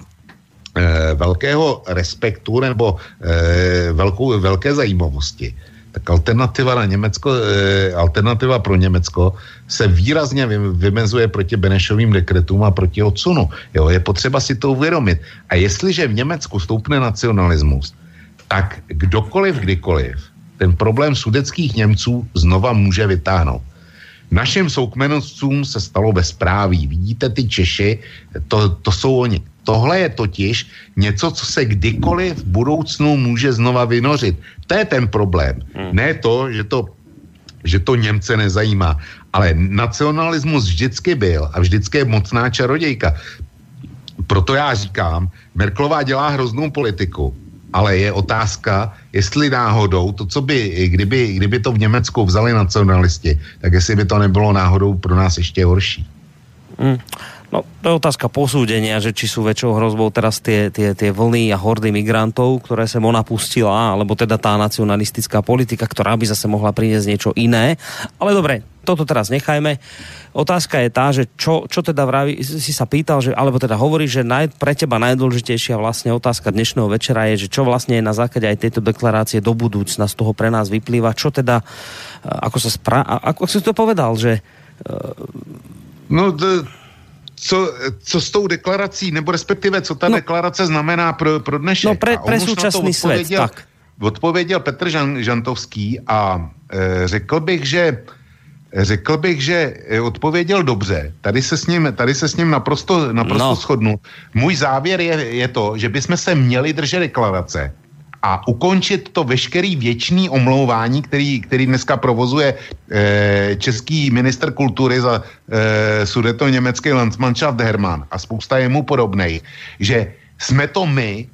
[0.75, 5.55] eh, velkého respektu nebo eh, velkou, velké zajímavosti,
[5.91, 9.35] tak alternativa na Německo, eh, alternativa pro Německo
[9.67, 13.49] se výrazně vymezuje proti Benešovým dekretům a proti odsunu.
[13.73, 15.19] Jo, je potřeba si to uvědomit.
[15.49, 17.93] A jestliže v Německu stoupne nacionalismus,
[18.47, 20.15] tak kdokoliv, kdykoliv,
[20.57, 23.61] ten problém sudeckých Němců znova může vytáhnout.
[24.31, 26.87] Našim soukmenovcům se stalo bezpráví.
[26.87, 27.99] Vidíte ty Češi,
[28.47, 29.43] to, to jsou oni.
[29.63, 34.39] Tohle je totiž něco, co se kdykoliv v budoucnu může znova vynořit.
[34.67, 35.61] To je ten problém.
[35.75, 35.95] Hmm.
[35.95, 36.89] Ne to, že to,
[37.63, 38.97] že to Němce nezajímá,
[39.33, 43.13] ale nacionalismus vždycky byl a vždycky je mocná čarodějka.
[44.27, 47.35] Proto já říkám, Merklová dělá hroznou politiku,
[47.73, 53.39] ale je otázka, jestli náhodou, to, co by, kdyby, kdyby to v Německu vzali nacionalisti,
[53.61, 56.07] tak jestli by to nebylo náhodou pro nás ještě horší.
[56.79, 56.97] Hmm.
[57.51, 61.51] No, to je otázka posúdenia, že či sú väčšou hrozbou teraz tie, tie, tie vlny
[61.51, 66.47] a hordy migrantov, ktoré sem ona pustila, alebo teda tá nacionalistická politika, ktorá by zase
[66.47, 67.75] mohla priniesť niečo iné.
[68.23, 69.83] Ale dobre, toto teraz nechajme.
[70.31, 74.07] Otázka je tá, že čo, čo teda vraví, si sa pýtal, že, alebo teda hovorí,
[74.07, 78.15] že naj, pre teba najdôležitejšia vlastne otázka dnešného večera je, že čo vlastne je na
[78.15, 81.59] základe aj tejto deklarácie do budúcna z toho pre nás vyplýva, čo teda,
[82.23, 84.39] ako sa spra- ako si to povedal, že
[86.11, 86.67] No, d-
[87.41, 87.73] co,
[88.03, 91.89] co s tou deklarací, nebo respektive, co ta no, deklarace znamená pro, pro dnešek?
[91.89, 93.63] No pre, pre současný svět, tak.
[94.01, 98.03] Odpověděl Petr Žan, Žantovský a e, řekl bych, že
[98.73, 101.13] Řekl bych, že odpověděl dobře.
[101.21, 103.55] Tady se s ním, tady se s ním naprosto, naprosto no.
[103.55, 103.99] shodnu.
[104.33, 107.75] Můj závěr je, je to, že bychom se měli držet deklarace
[108.21, 115.23] a ukončit to veškerý věčný omlouvání, který, který dneska provozuje e, český minister kultury za
[115.49, 119.41] e, sudeto německý Landsmannschaft Hermann a spousta jemu podobnej,
[119.79, 121.27] že jsme to my,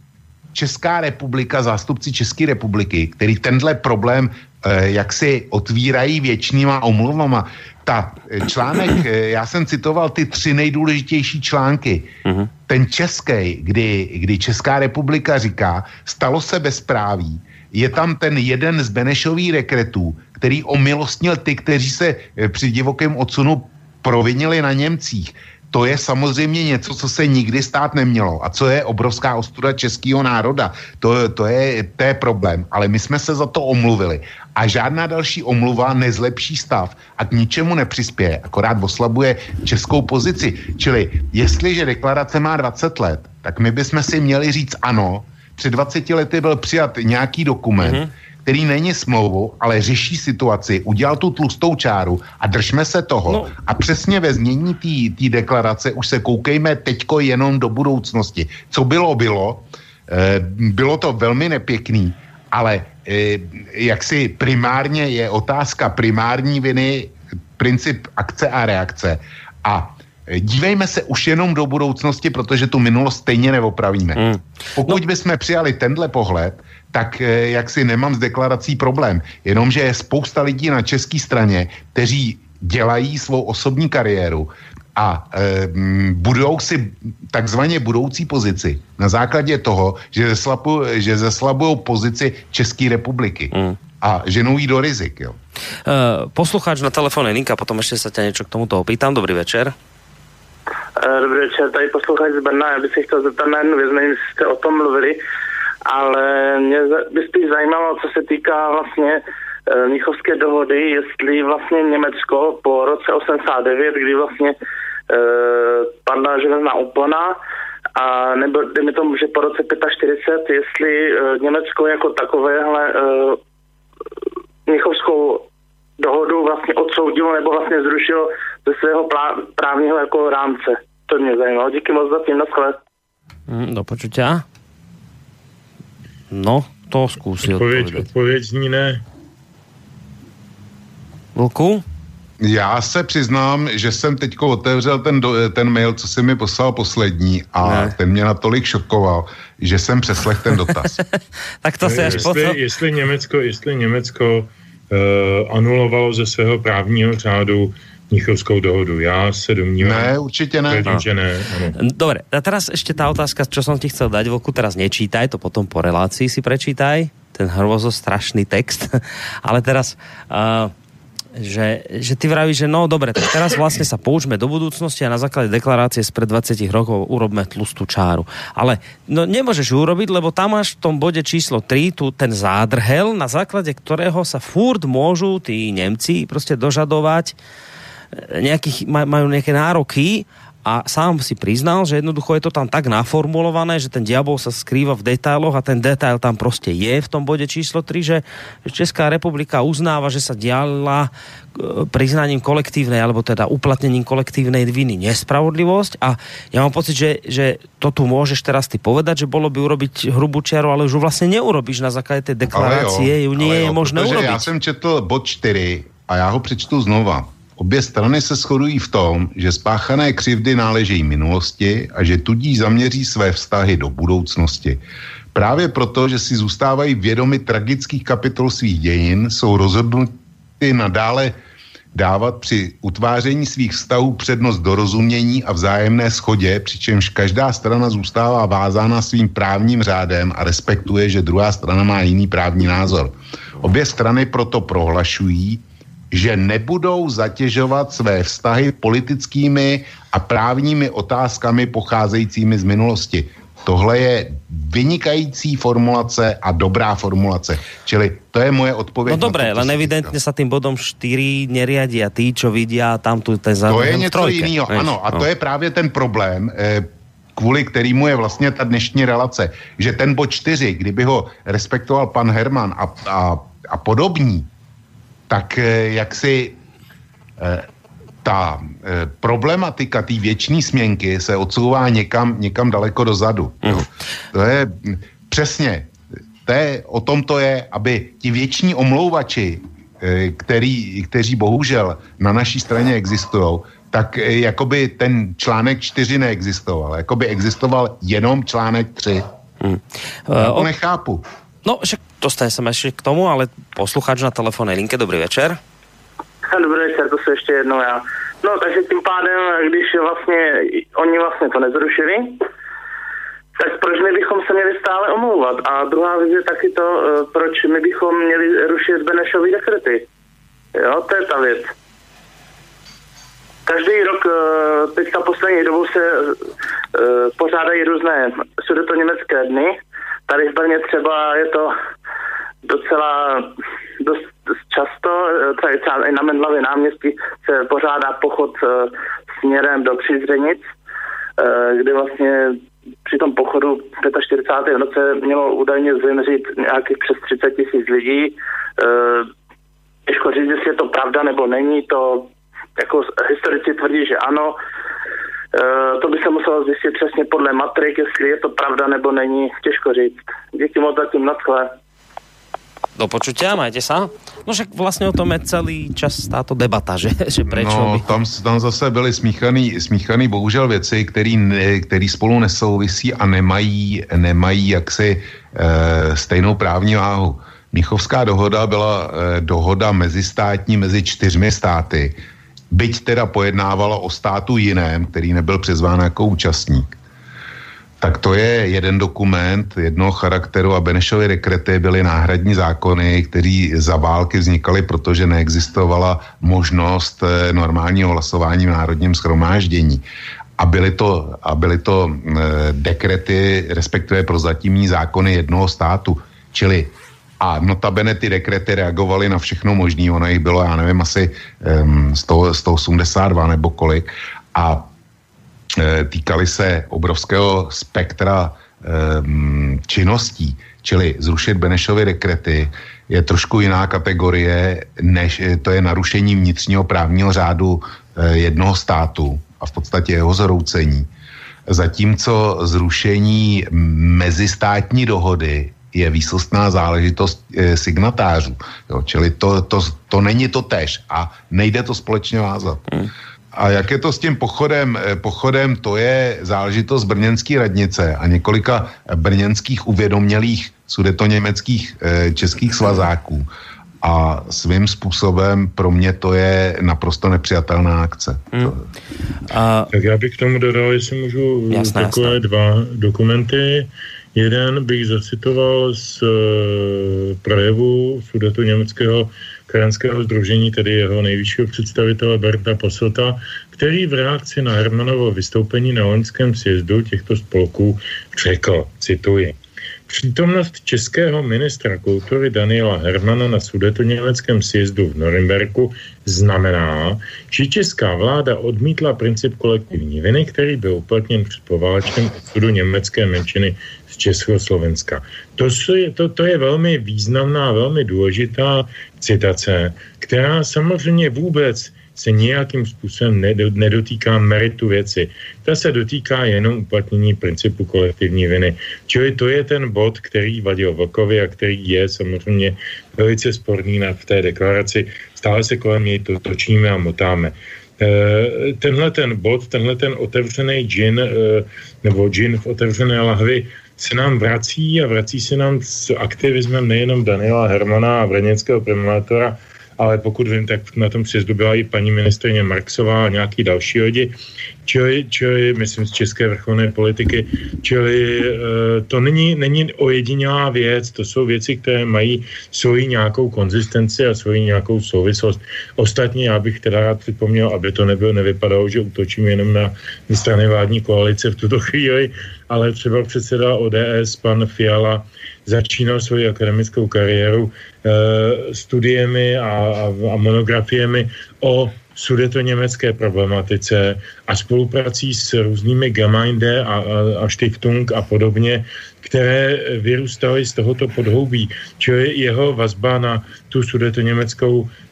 [0.54, 4.30] Česká republika, zástupci České republiky, který tenhle problém
[4.66, 7.46] e, jak si otvírají věčnýma omluvama.
[7.88, 8.12] Ta
[8.52, 12.04] článek, já jsem citoval ty tři nejdůležitější články.
[12.26, 17.42] Uh-huh ten český, kdy, kdy Česká republika říká, stalo se bezpráví,
[17.72, 23.18] je tam ten jeden z Benešových rekretů, který omilostnil ty, kteří se eh, při divokém
[23.18, 23.64] odsunu
[24.02, 25.36] provinili na Němcích
[25.72, 30.24] to je samozřejmě něco, co se nikdy stát nemělo a co je obrovská ostuda českého
[30.24, 30.72] národa.
[31.00, 34.22] To, to, je, to je problém, ale my jsme se za to omluvili
[34.56, 40.54] a žádná další omluva nezlepší stav a k ničemu nepřispěje, akorát oslabuje českou pozici.
[40.78, 45.26] Čili jestliže deklarace má 20 let, tak my bychom si měli říct ano,
[45.56, 51.20] před 20 lety byl přijat nějaký dokument, mm-hmm který není smlouvou, ale řeší situaci, udělal
[51.20, 53.32] tu tlustou čáru a držme se toho.
[53.32, 53.46] No.
[53.68, 54.72] A přesně ve znění
[55.20, 58.48] té deklarace už se koukejme teďko jenom do budoucnosti.
[58.72, 59.64] Co bylo, bylo.
[60.08, 60.40] E,
[60.80, 62.16] bylo to velmi nepěkný,
[62.52, 63.40] ale e,
[63.84, 67.12] jaksi primárně je otázka primární viny,
[67.60, 69.20] princip akce a reakce.
[69.68, 69.97] A
[70.40, 74.16] dívejme se už jenom do budoucnosti, protože tu minulost stejně neopravíme.
[74.16, 74.40] Mm.
[74.76, 75.08] Pokud no.
[75.08, 79.22] bychom přijali tenhle pohled, tak eh, jak si nemám s deklarací problém.
[79.46, 84.50] Jenomže je spousta lidí na české straně, kteří dělají svou osobní kariéru
[84.98, 85.68] a e,
[86.14, 86.92] budou si
[87.32, 93.52] takzvaně budoucí pozici na základě toho, že, zeslabu, že zeslabují pozici České republiky.
[93.54, 93.78] Mm.
[94.02, 95.32] A ženou jí do rizik, jo.
[95.32, 99.14] Uh, poslucháč na telefónnej linka, potom ještě se tě něco k tomuto opýtam.
[99.14, 99.74] Dobrý večer.
[101.06, 102.72] Uh, dobrý večer, tady posluchač z Brna.
[102.72, 105.16] Já bych se chtěl zeptat na jednu věc, nevím, jestli jste o tom mluvili
[105.86, 109.22] ale mě by spíš zajímalo, co se týká vlastně
[109.72, 114.56] e, Mnichovské dohody, jestli vlastně Německo po roce 89, kdy vlastně e,
[116.04, 117.36] padla železná opona,
[117.96, 119.64] a nebo dejme tomu, že po roce
[119.98, 122.94] 45, jestli e, Německo jako takovéhle e,
[124.66, 125.48] Mnichovskou
[126.00, 128.30] dohodu vlastně odsoudilo nebo vlastně zrušilo
[128.68, 129.10] ze svého
[129.56, 130.87] právního jako rámce.
[131.10, 131.70] To mě zajímalo.
[131.70, 132.74] Díky moc za tím, naschle.
[133.48, 134.44] Mm, do počutia.
[136.32, 138.08] No, to zkusí odpověď, odpovědět.
[138.08, 139.04] Odpověď zní ne.
[141.36, 141.84] Vlku?
[142.40, 146.72] Já se přiznám, že jsem teď otevřel ten, do, ten mail, co jsi mi poslal
[146.72, 147.96] poslední a ne.
[147.98, 149.26] ten mě natolik šokoval,
[149.60, 150.98] že jsem přeslech ten dotaz.
[151.62, 152.56] tak to se až jestli, potom...
[152.56, 157.74] jestli Německo, jestli Německo uh, anulovalo ze svého právního řádu
[158.12, 159.00] Mnichovskou dohodu.
[159.00, 160.02] Já se domnívám.
[160.02, 160.82] Ne, určitě ne.
[160.82, 161.38] Tvrdím, že ne.
[161.56, 161.90] Ano.
[161.96, 165.38] Dobre, a teraz ešte tá otázka, čo som ti chcel dať, Voku, teraz nečítaj, to
[165.38, 168.88] potom po relácii si prečítaj, ten hrvozo strašný text,
[169.48, 170.00] ale teraz...
[170.32, 170.72] Uh,
[171.38, 175.14] že, že ty vravíš, že no dobre, tak teraz vlastne sa poučme do budúcnosti a
[175.14, 178.26] na základe deklarácie z pred 20 rokov urobme tlustú čáru.
[178.58, 182.34] Ale no nemôžeš ju urobiť, lebo tam máš v tom bode číslo 3 tu ten
[182.34, 187.38] zádrhel, na základe ktorého sa furt môžu tí Nemci proste dožadovať
[188.42, 190.26] nejakých, majú nejaké nároky
[190.68, 194.52] a sám si priznal, že jednoducho je to tam tak naformulované, že ten diabol sa
[194.52, 198.18] skrýva v detailoch a ten detail tam prostě je v tom bode číslo 3, že
[198.68, 206.04] Česká republika uznáva, že sa diala e, priznaním kolektívnej, alebo teda uplatnením kolektívnej viny nespravodlivosť
[206.04, 206.20] a
[206.52, 210.12] ja mám pocit, že, že to tu môžeš teraz ty povedať, že bolo by urobiť
[210.12, 213.72] hrubú čiaru, ale už ju vlastne neurobiš na základe tej deklarácie, ju nie jo, je
[213.72, 214.36] možné urobiť.
[214.36, 217.37] Já jsem četl bod 4 a já ho přečtu znova.
[217.58, 223.06] Obě strany se shodují v tom, že spáchané křivdy náležejí minulosti a že tudíž zaměří
[223.06, 224.80] své vztahy do budoucnosti.
[225.34, 231.34] Právě proto, že si zůstávají vědomi tragických kapitol svých dějin, jsou rozhodnuty nadále
[231.96, 239.02] dávat při utváření svých vztahů přednost dorozumění a vzájemné schodě, přičemž každá strana zůstává vázána
[239.02, 243.12] svým právním řádem a respektuje, že druhá strana má jiný právní názor.
[243.62, 245.60] Obě strany proto prohlašují,
[246.12, 253.20] že nebudou zatěžovat své vztahy politickými a právními otázkami pocházejícími z minulosti.
[253.64, 254.16] Tohle je
[254.50, 257.60] vynikající formulace a dobrá formulace.
[257.86, 259.20] Čili to je moje odpověď.
[259.20, 263.56] No dobré, len evidentně sa tým bodom 4 neriadia tí, čo vidia tam tu ten
[263.60, 265.04] To je něco jiného, ano.
[265.04, 265.20] A no.
[265.20, 266.86] to je právě ten problém, eh,
[267.36, 269.52] kvůli kterému je vlastně ta dnešní relace.
[269.78, 273.20] Že ten bod 4, kdyby ho respektoval pan Herman a, a,
[273.70, 274.48] a podobní,
[275.28, 276.52] tak eh, jak si
[277.38, 277.62] eh,
[278.24, 283.54] ta e, problematika té věčné směnky se odsouvá někam, někam daleko dozadu.
[283.64, 283.80] Mm.
[284.32, 285.00] To je mm,
[285.30, 285.88] přesně,
[286.46, 289.60] to je, o tom to je, aby ti věční omlouvači,
[290.38, 293.60] který, kteří bohužel na naší straně existují,
[293.90, 296.96] tak jakoby ten článek 4 neexistoval.
[296.96, 299.24] Jakoby existoval jenom článek 3.
[299.64, 299.80] Mm.
[300.44, 301.22] Já to nechápu.
[301.66, 305.58] No, však dostane se ještě k tomu, ale posluchač na telefonné linke, dobrý večer.
[306.62, 308.02] Dobrý večer, to se ještě jednou já.
[308.44, 309.40] No, takže tím pádem,
[309.70, 310.54] když vlastně
[310.96, 312.16] oni vlastně to nezrušili,
[313.64, 315.58] tak proč my bychom se měli stále omlouvat?
[315.66, 320.08] A druhá věc je taky to, eh, proč my bychom měli rušit Benešový dekrety.
[320.74, 321.64] Jo, to je ta věc.
[323.66, 328.32] Každý rok, eh, teď ta poslední dobou se eh, pořádají různé
[328.66, 329.80] sudeto německé dny.
[330.30, 331.72] Tady v Brně třeba je to
[332.64, 333.42] docela
[334.00, 334.38] dost
[334.70, 338.68] často, eh, třeba i na Mendlavě náměstí se pořádá pochod eh,
[339.40, 340.62] směrem do Přizřenic,
[341.42, 342.50] eh, kde vlastně
[343.04, 343.80] při tom pochodu
[344.20, 344.78] 45.
[344.78, 348.38] v roce mělo údajně zemřít nějakých přes 30 tisíc lidí.
[350.08, 352.28] Těžko říct, jestli je to pravda nebo není, to
[352.80, 354.56] jako historici tvrdí, že ano.
[356.02, 359.94] To by se muselo zjistit přesně podle matrik, jestli je to pravda nebo není, těžko
[359.94, 360.26] říct.
[360.52, 361.70] Díky moc zatím, nadchle.
[362.98, 364.10] Do počutia, majte sa.
[364.48, 368.00] No však vlastně o tom je celý čas táto debata, že, že prečo no, by...
[368.10, 371.06] tam, tam zase byly smíchaný, smíchaný bohužel věci,
[371.86, 375.24] které spolu nesouvisí a nemají, nemají jaksi
[375.54, 377.40] e, stejnou právní váhu.
[377.74, 382.16] Míchovská dohoda byla e, dohoda mezistátní mezi čtyřmi státy,
[382.72, 386.98] byť teda pojednávala o státu jiném, který nebyl přizván jako účastník
[388.00, 393.96] tak to je jeden dokument jednoho charakteru a Benešovy dekrety byly náhradní zákony, které za
[393.98, 400.02] války vznikaly, protože neexistovala možnost eh, normálního hlasování v národním schromáždění.
[400.58, 402.34] A byly to, a byly to e,
[402.72, 406.18] dekrety, respektive prozatímní zákony jednoho státu.
[406.52, 406.90] Čili
[407.40, 411.30] a notabene ty dekrety reagovaly na všechno možné, ono jich bylo, já nevím, asi
[411.84, 414.12] um, 100, 182 nebo kolik.
[414.56, 414.88] A
[415.78, 422.72] Eh, týkaly se obrovského spektra um, činností, čili zrušit Benešovy dekrety
[423.10, 429.40] je trošku jiná kategorie, než eh, to je narušení vnitřního právního řádu eh, jednoho státu
[429.62, 431.08] a v podstatě jeho zhroucení.
[431.68, 433.66] Zatímco zrušení
[434.18, 438.56] mezistátní dohody je výsostná záležitost e, signatářů.
[438.90, 442.80] Jo, čili to, to, to není to tež a nejde to společně vázat.
[442.94, 443.10] Hmm.
[443.58, 445.00] A jak je to s tím pochodem?
[445.02, 453.46] Eh, pochodem to je záležitost brněnské radnice a několika brněnských uvědomělých sudetoněmeckých eh, českých svazáků.
[454.02, 458.40] A svým způsobem pro mě to je naprosto nepřijatelná akce.
[458.54, 458.72] Hmm.
[459.54, 459.88] A...
[459.92, 462.40] Tak já bych k tomu dodal, jestli můžu jasné, takové jasné.
[462.40, 463.88] dva dokumenty.
[464.38, 466.30] Jeden bych zacitoval z uh,
[467.42, 469.30] projevu sudetu německého
[469.66, 476.06] krajanského združení, tedy jeho nejvyššího představitele Berta Posilta, který v reakci na Hermanovo vystoupení na
[476.06, 478.00] loňském sjezdu těchto spolků
[478.46, 479.54] řekl, cituji,
[480.08, 485.94] Přítomnost českého ministra kultury Daniela Hermana na sudetoněmeckém sjezdu v Norimberku
[486.28, 493.26] znamená, že česká vláda odmítla princip kolektivní viny, který byl uplatněn před poválečném odsudu německé
[493.26, 493.76] menšiny
[494.08, 495.24] z Československa.
[495.56, 498.90] To je, to, to je velmi významná, velmi důležitá
[499.20, 503.42] citace, která samozřejmě vůbec se nějakým způsobem
[503.78, 505.30] nedotýká meritu věci.
[505.64, 508.76] Ta se dotýká jenom uplatnění principu kolektivní viny.
[509.06, 512.78] Čili to je ten bod, který vadil Vlkovi a který je samozřejmě
[513.18, 515.06] velice sporný v té deklaraci.
[515.36, 517.54] Stále se kolem něj to točíme a motáme.
[518.02, 521.30] E, tenhle ten bod, tenhle ten otevřený džin, e,
[522.04, 523.66] nebo džin v otevřené lahvi
[523.98, 529.58] se nám vrací a vrací se nám s aktivismem nejenom Daniela Hermana a brněnského primátora,
[529.98, 534.02] ale pokud vím, tak na tom sjezdu byla i paní ministrině Marksová a nějaký další
[534.02, 534.32] lidi.
[534.88, 537.46] čili, čili myslím z české vrcholné politiky,
[537.82, 538.44] čili e,
[539.12, 544.72] to není, není ojedinělá věc, to jsou věci, které mají svoji nějakou konzistenci a svoji
[544.72, 545.60] nějakou souvislost.
[545.96, 549.92] Ostatně já bych teda rád připomněl, aby to nebylo, nevypadalo, že útočím jenom na
[550.34, 552.32] strany vládní koalice v tuto chvíli,
[552.70, 555.28] ale třeba předseda ODS, pan Fiala,
[555.68, 557.72] začínal svoji akademickou kariéru e,
[558.74, 561.30] studiemi a, a, a monografiemi
[561.60, 561.92] o
[562.62, 564.18] německé problematice
[564.48, 567.04] a spoluprací s různými Gemeinde a, a,
[567.46, 568.86] a Stiftung a podobně,
[569.22, 571.70] které vyrůstaly z tohoto podhoubí.
[571.98, 573.84] Čili jeho vazba na tu
[574.22, 575.07] německou e,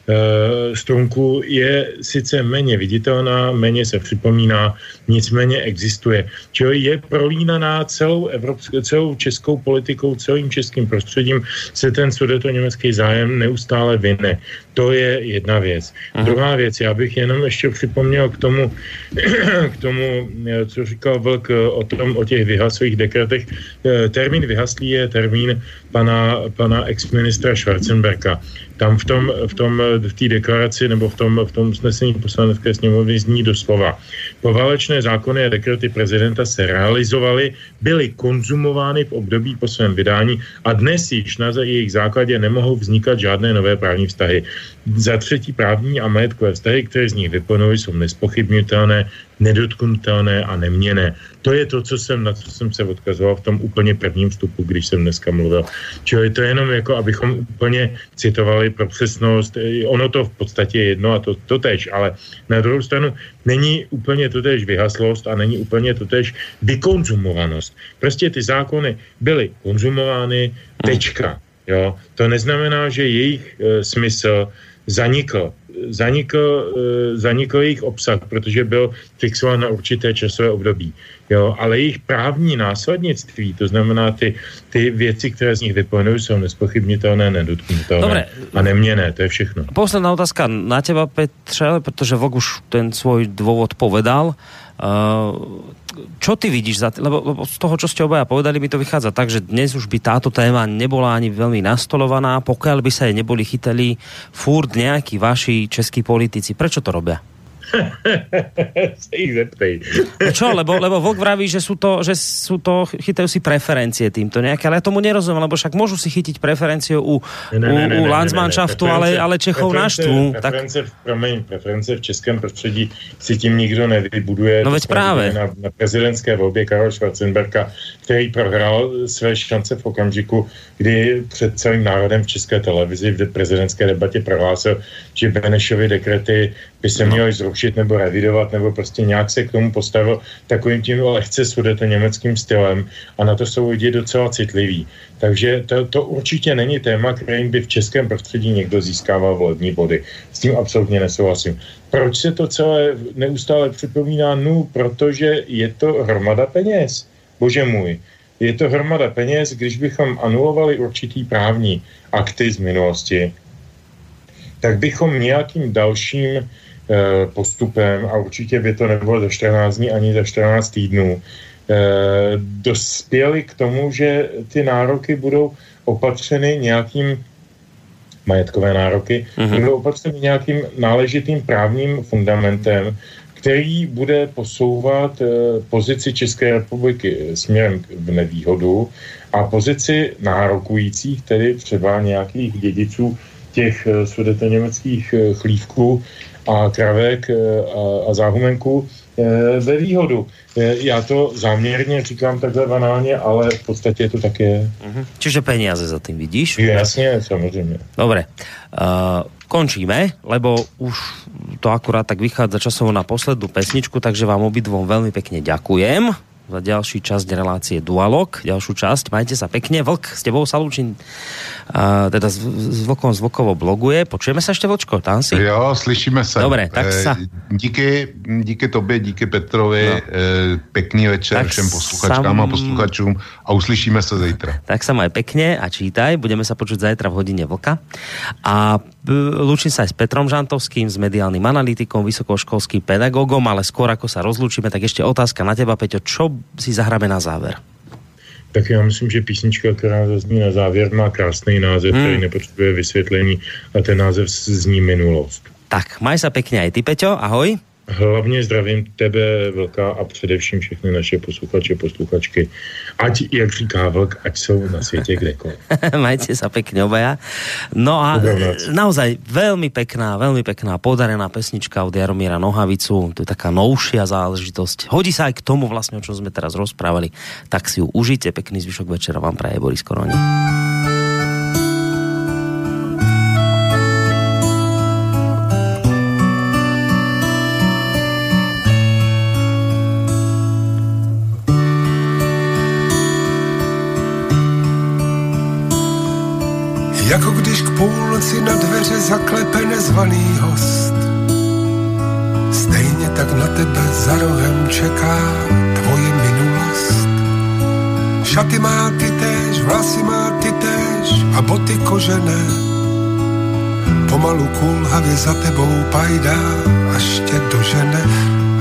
[0.74, 4.74] strunku je sice méně viditelná, méně se připomíná,
[5.08, 6.28] nicméně existuje.
[6.52, 11.42] Čili je prolínaná celou, evropskou, celou českou politikou, celým českým prostředím
[11.74, 12.10] se ten
[12.50, 14.38] německý zájem neustále vyne.
[14.74, 15.94] To je jedna věc.
[16.14, 16.24] Aha.
[16.24, 18.72] Druhá věc, já bych jenom ještě připomněl k tomu,
[19.72, 23.46] k tomu, eh, co říkal Vlk eh, o, tom, o těch vyhasových dekretech.
[24.10, 25.62] Termín vyhaslý je termín
[25.92, 28.40] pana, pana ex-ministra Schwarzenberga
[28.76, 32.74] tam v tom, v tom, v té deklaraci nebo v tom, v tom usnesení poslanecké
[32.74, 33.98] sněmovny zní doslova.
[34.40, 40.72] Poválečné zákony a dekrety prezidenta se realizovaly, byly konzumovány v období po svém vydání a
[40.72, 44.42] dnes již na jejich základě nemohou vznikat žádné nové právní vztahy.
[44.96, 49.08] Za třetí právní a majetkové vztahy, které z nich vyplnuly, jsou nespochybnitelné,
[49.40, 51.14] nedotknutelné a neměné.
[51.42, 54.62] To je to, co jsem, na co jsem se odkazoval v tom úplně prvním vstupu,
[54.62, 55.64] když jsem dneska mluvil.
[56.04, 59.56] Čili to je jenom jako, abychom úplně citovali pro přesnost.
[59.86, 62.14] Ono to v podstatě je jedno a to, to tež, ale
[62.48, 63.14] na druhou stranu
[63.44, 67.76] není úplně to tež vyhaslost a není úplně to tež vykonzumovanost.
[68.00, 70.54] Prostě ty zákony byly konzumovány,
[70.84, 71.40] tečka.
[71.66, 71.96] Jo?
[72.14, 74.48] To neznamená, že jejich e, smysl
[74.86, 75.52] zanikl
[75.88, 80.92] zanikl, eh, zanikl jejich obsah, protože byl fixován na určité časové období.
[81.30, 84.34] Jo, ale jejich právní následnictví, to znamená ty,
[84.70, 89.64] ty věci, které z nich vyplynou, jsou nespochybnitelné, nedotknutelné a neměné, to je všechno.
[89.74, 94.34] Posledná otázka na teba, Petře, protože Vok už ten svůj důvod povedal.
[94.76, 95.66] Uh,
[96.20, 99.12] čo ty vidíš, za, lebo, lebo z toho, čo ste obaja povedali, mi to vychádza
[99.12, 103.14] tak, že dnes už by táto téma nebola ani veľmi nastolovaná, pokiaľ by sa jej
[103.16, 103.96] neboli chytali
[104.32, 106.56] furt nejakí vaši českí politici.
[106.56, 107.35] Prečo to robia?
[109.02, 109.74] se ich zeptej.
[110.22, 114.10] No čo, lebo, lebo Vok vraví, že sú to, že sú to, chytajú si preferencie
[114.10, 117.18] týmto nejaké, ale ja tomu nerozumiem, lebo však môžu si chytiť preferenciu u,
[117.52, 120.36] ne, ne, ne, u, u Landsmannschaftu, ale, ale Čechov naštvú.
[120.36, 120.92] Preference, tak...
[121.02, 124.64] promiň, preference v českém prostředí si tím nikdo nevybuduje.
[124.64, 125.32] No veď právě.
[125.32, 127.70] Na, na prezidentské volbě Karol Schwarzenberga,
[128.06, 130.46] který prohrál své šance v okamžiku,
[130.78, 134.78] kdy před celým národem v české televizi v prezidentské debatě prohlásil,
[135.14, 137.10] že Benešovy dekrety by se no.
[137.10, 141.86] měly zrušit nebo revidovat, nebo prostě nějak se k tomu postavil takovým tím lehce sudete
[141.86, 142.86] německým stylem
[143.18, 144.86] a na to jsou lidi docela citliví.
[145.18, 150.04] Takže to, to určitě není téma, kterým by v českém prostředí někdo získával volební body.
[150.32, 151.58] S tím absolutně nesouhlasím.
[151.90, 154.34] Proč se to celé neustále připomíná?
[154.34, 157.15] No, protože je to hromada peněz.
[157.40, 158.00] Bože můj.
[158.40, 161.82] Je to hromada peněz, když bychom anulovali určitý právní
[162.12, 163.32] akty z minulosti,
[164.60, 166.46] tak bychom nějakým dalším e,
[167.32, 171.22] postupem, a určitě by to nebylo za 14 dní ani za 14 týdnů,
[171.70, 171.74] e,
[172.38, 175.52] dospěli k tomu, že ty nároky budou
[175.84, 177.24] opatřeny nějakým
[178.26, 179.60] majetkové nároky, mm-hmm.
[179.60, 182.96] budou opatřeny nějakým náležitým právním fundamentem,
[183.46, 185.26] který bude posouvat e,
[185.70, 188.90] pozici České republiky směrem v nevýhodu
[189.32, 193.18] a pozici nárokujících, tedy třeba nějakých dědiců
[193.52, 196.02] těch eh, německých eh, chlívků
[196.48, 197.34] a kravek eh,
[197.70, 198.88] a, a záhumenků
[199.60, 200.26] ve výhodu.
[200.56, 204.70] Já to záměrně říkám takhle banálně, ale v podstatě to tak je.
[204.88, 205.04] Uh-huh.
[205.18, 206.58] Čiže peniaze za tím vidíš?
[206.58, 207.78] Jasně, samozřejmě.
[207.98, 208.24] Dobre.
[208.72, 210.94] Uh, končíme, lebo už
[211.60, 216.12] to akurát tak vychádza časovo na poslednú pesničku, takže vám obidvom veľmi pekne ďakujem
[216.46, 219.10] za ďalší časť relácie Dualog, ďalšiu časť.
[219.10, 219.82] Majte sa pekne.
[219.82, 224.06] Vlk, s tebou sa lúčim, uh, teda s, s Vlkom Zvokovo bloguje.
[224.06, 225.34] Počujeme sa ešte, Vlčko, tam si?
[225.34, 226.38] Jo, slyšíme se.
[226.38, 227.12] Dobre, tak eh, sa...
[227.50, 228.14] Díky,
[228.46, 229.96] díky tobě, díky Petrovi, no.
[229.96, 232.40] eh, pekný večer tak všem posluchačkám sam...
[232.40, 233.12] a posluchačům
[233.44, 234.52] a uslyšíme se zítra.
[234.64, 237.78] Tak sa maj pekne a čítaj, budeme sa počuť zajtra v hodine Vlka.
[238.46, 238.78] A
[239.42, 244.22] lúčim sa aj s Petrom Žantovským, s mediálnym analytikom, vysokoškolským pedagogom, ale skôr ako sa
[244.22, 247.58] rozlúčime, tak ešte otázka na teba, Peťo, čo si zahráme na záver?
[248.52, 252.02] Tak já myslím, že písnička, která zazní na závěr, má krásný název, hmm.
[252.02, 253.40] který nepotřebuje vysvětlení
[253.74, 255.42] a ten název zní minulost.
[255.68, 257.58] Tak, maj sa pekne aj ty, Peťo, ahoj.
[257.88, 262.48] Hlavně zdravím tebe, Vlka, a především všechny naše posluchače, posluchačky.
[262.98, 265.56] Ať, jak říká Vlk, ať jsou na světě kdekoliv.
[265.96, 267.18] Majte sa pekne obaja.
[267.74, 268.18] No a
[268.72, 273.12] naozaj veľmi pekná, veľmi pekná podarená pesnička od Jaromíra Nohavicu.
[273.14, 274.90] To je taká novšia záležitosť.
[274.90, 277.12] Hodí sa aj k tomu vlastne, o čom sme teraz rozprávali.
[277.50, 278.32] Tak si ju užite.
[278.32, 280.16] Pekný zvyšok večera vám praje Boris Koroni.
[297.76, 300.94] Půlnoci na dveře zaklepe nezvaný host.
[302.52, 305.18] Stejně tak na tebe za rohem čeká
[305.74, 307.08] tvoje minulost.
[308.24, 312.42] Šaty má ty též, vlasy má ty též a boty kožené.
[314.08, 316.40] Pomalu kulhavě za tebou pajdá,
[316.96, 318.02] až tě dožene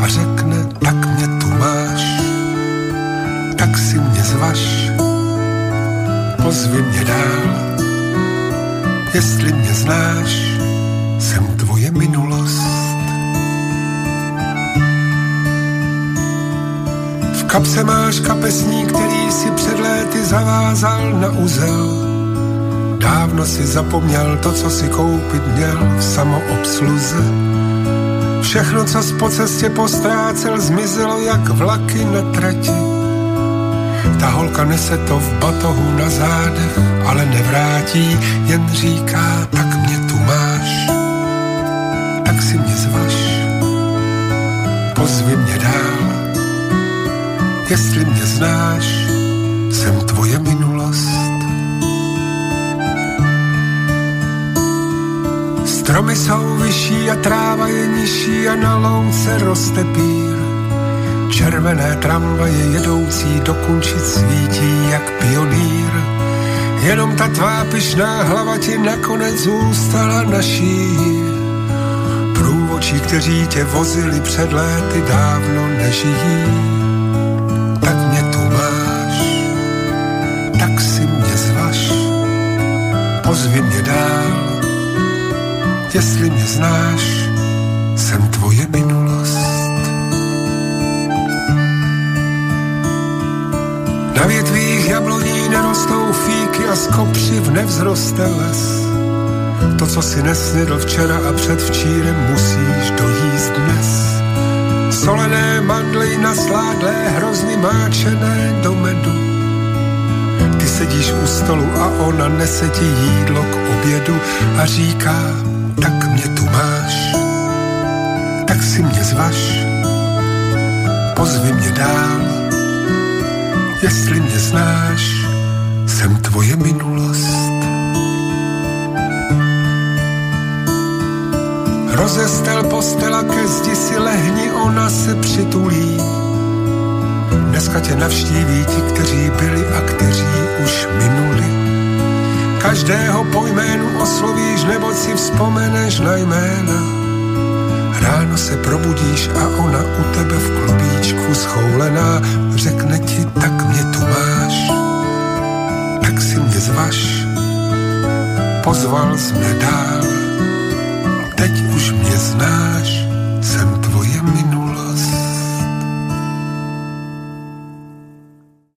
[0.02, 2.04] a řekne, tak mě tu máš,
[3.56, 4.92] tak si mě zvaš,
[6.44, 7.65] pozvi mě dál
[9.16, 10.30] jestli mě znáš,
[11.20, 12.68] jsem tvoje minulost.
[17.34, 21.90] V kapse máš kapesní, který si před léty zavázal na uzel.
[22.98, 27.24] Dávno si zapomněl to, co si koupit měl v samoobsluze.
[28.42, 32.95] Všechno, co po cestě postrácel, zmizelo jak vlaky na trati.
[34.20, 40.18] Ta holka nese to v batohu na zádech, ale nevrátí, jen říká, tak mě tu
[40.18, 40.70] máš,
[42.26, 43.16] tak si mě zvaš,
[44.96, 46.00] pozvi mě dál,
[47.70, 48.86] jestli mě znáš,
[49.72, 51.10] jsem tvoje minulost.
[55.66, 60.25] Stromy jsou vyšší a tráva je nižší a na louce roste pír.
[61.36, 65.92] Červené tramvaje jedoucí do Kunčic svítí jak pionýr.
[66.80, 70.96] Jenom ta tvá pyšná hlava ti nakonec zůstala naší.
[72.36, 76.40] Průvočí, kteří tě vozili před léty, dávno nežijí.
[77.84, 79.18] Tak mě tu máš,
[80.60, 81.92] tak si mě zvaš,
[83.28, 84.32] pozvi mě dál,
[85.94, 87.15] jestli mě znáš,
[94.16, 98.86] Na větvích jabloní nerostou fíky a z kopřiv nevzroste les.
[99.80, 104.06] To, co si nesnědl včera a předvčírem, musíš dojíst dnes.
[105.04, 109.14] Solené mandly nasládlé, hrozny máčené do medu.
[110.60, 114.16] Ty sedíš u stolu a ona nese ti jídlo k obědu
[114.58, 115.22] a říká,
[115.82, 117.16] tak mě tu máš,
[118.48, 119.66] tak si mě zvaš,
[121.16, 122.25] pozvi mě dál,
[123.82, 125.26] Jestli mě znáš,
[125.88, 127.36] jsem tvoje minulost.
[131.92, 135.98] Rozestel postela ke zdi si lehni, ona se přitulí.
[137.50, 140.34] Dneska tě navštíví ti, kteří byli a kteří
[140.64, 141.46] už minuli.
[142.62, 147.06] Každého po jménu oslovíš, nebo si vzpomeneš na jména
[148.06, 152.22] Ráno se probudíš a ona u tebe v klubíčku schoulená
[152.58, 154.54] řekne ti, tak mě tu máš,
[156.02, 157.26] tak si mě zvaš,
[158.64, 160.02] pozval jsi mě dál,
[161.36, 163.05] teď už mě znáš,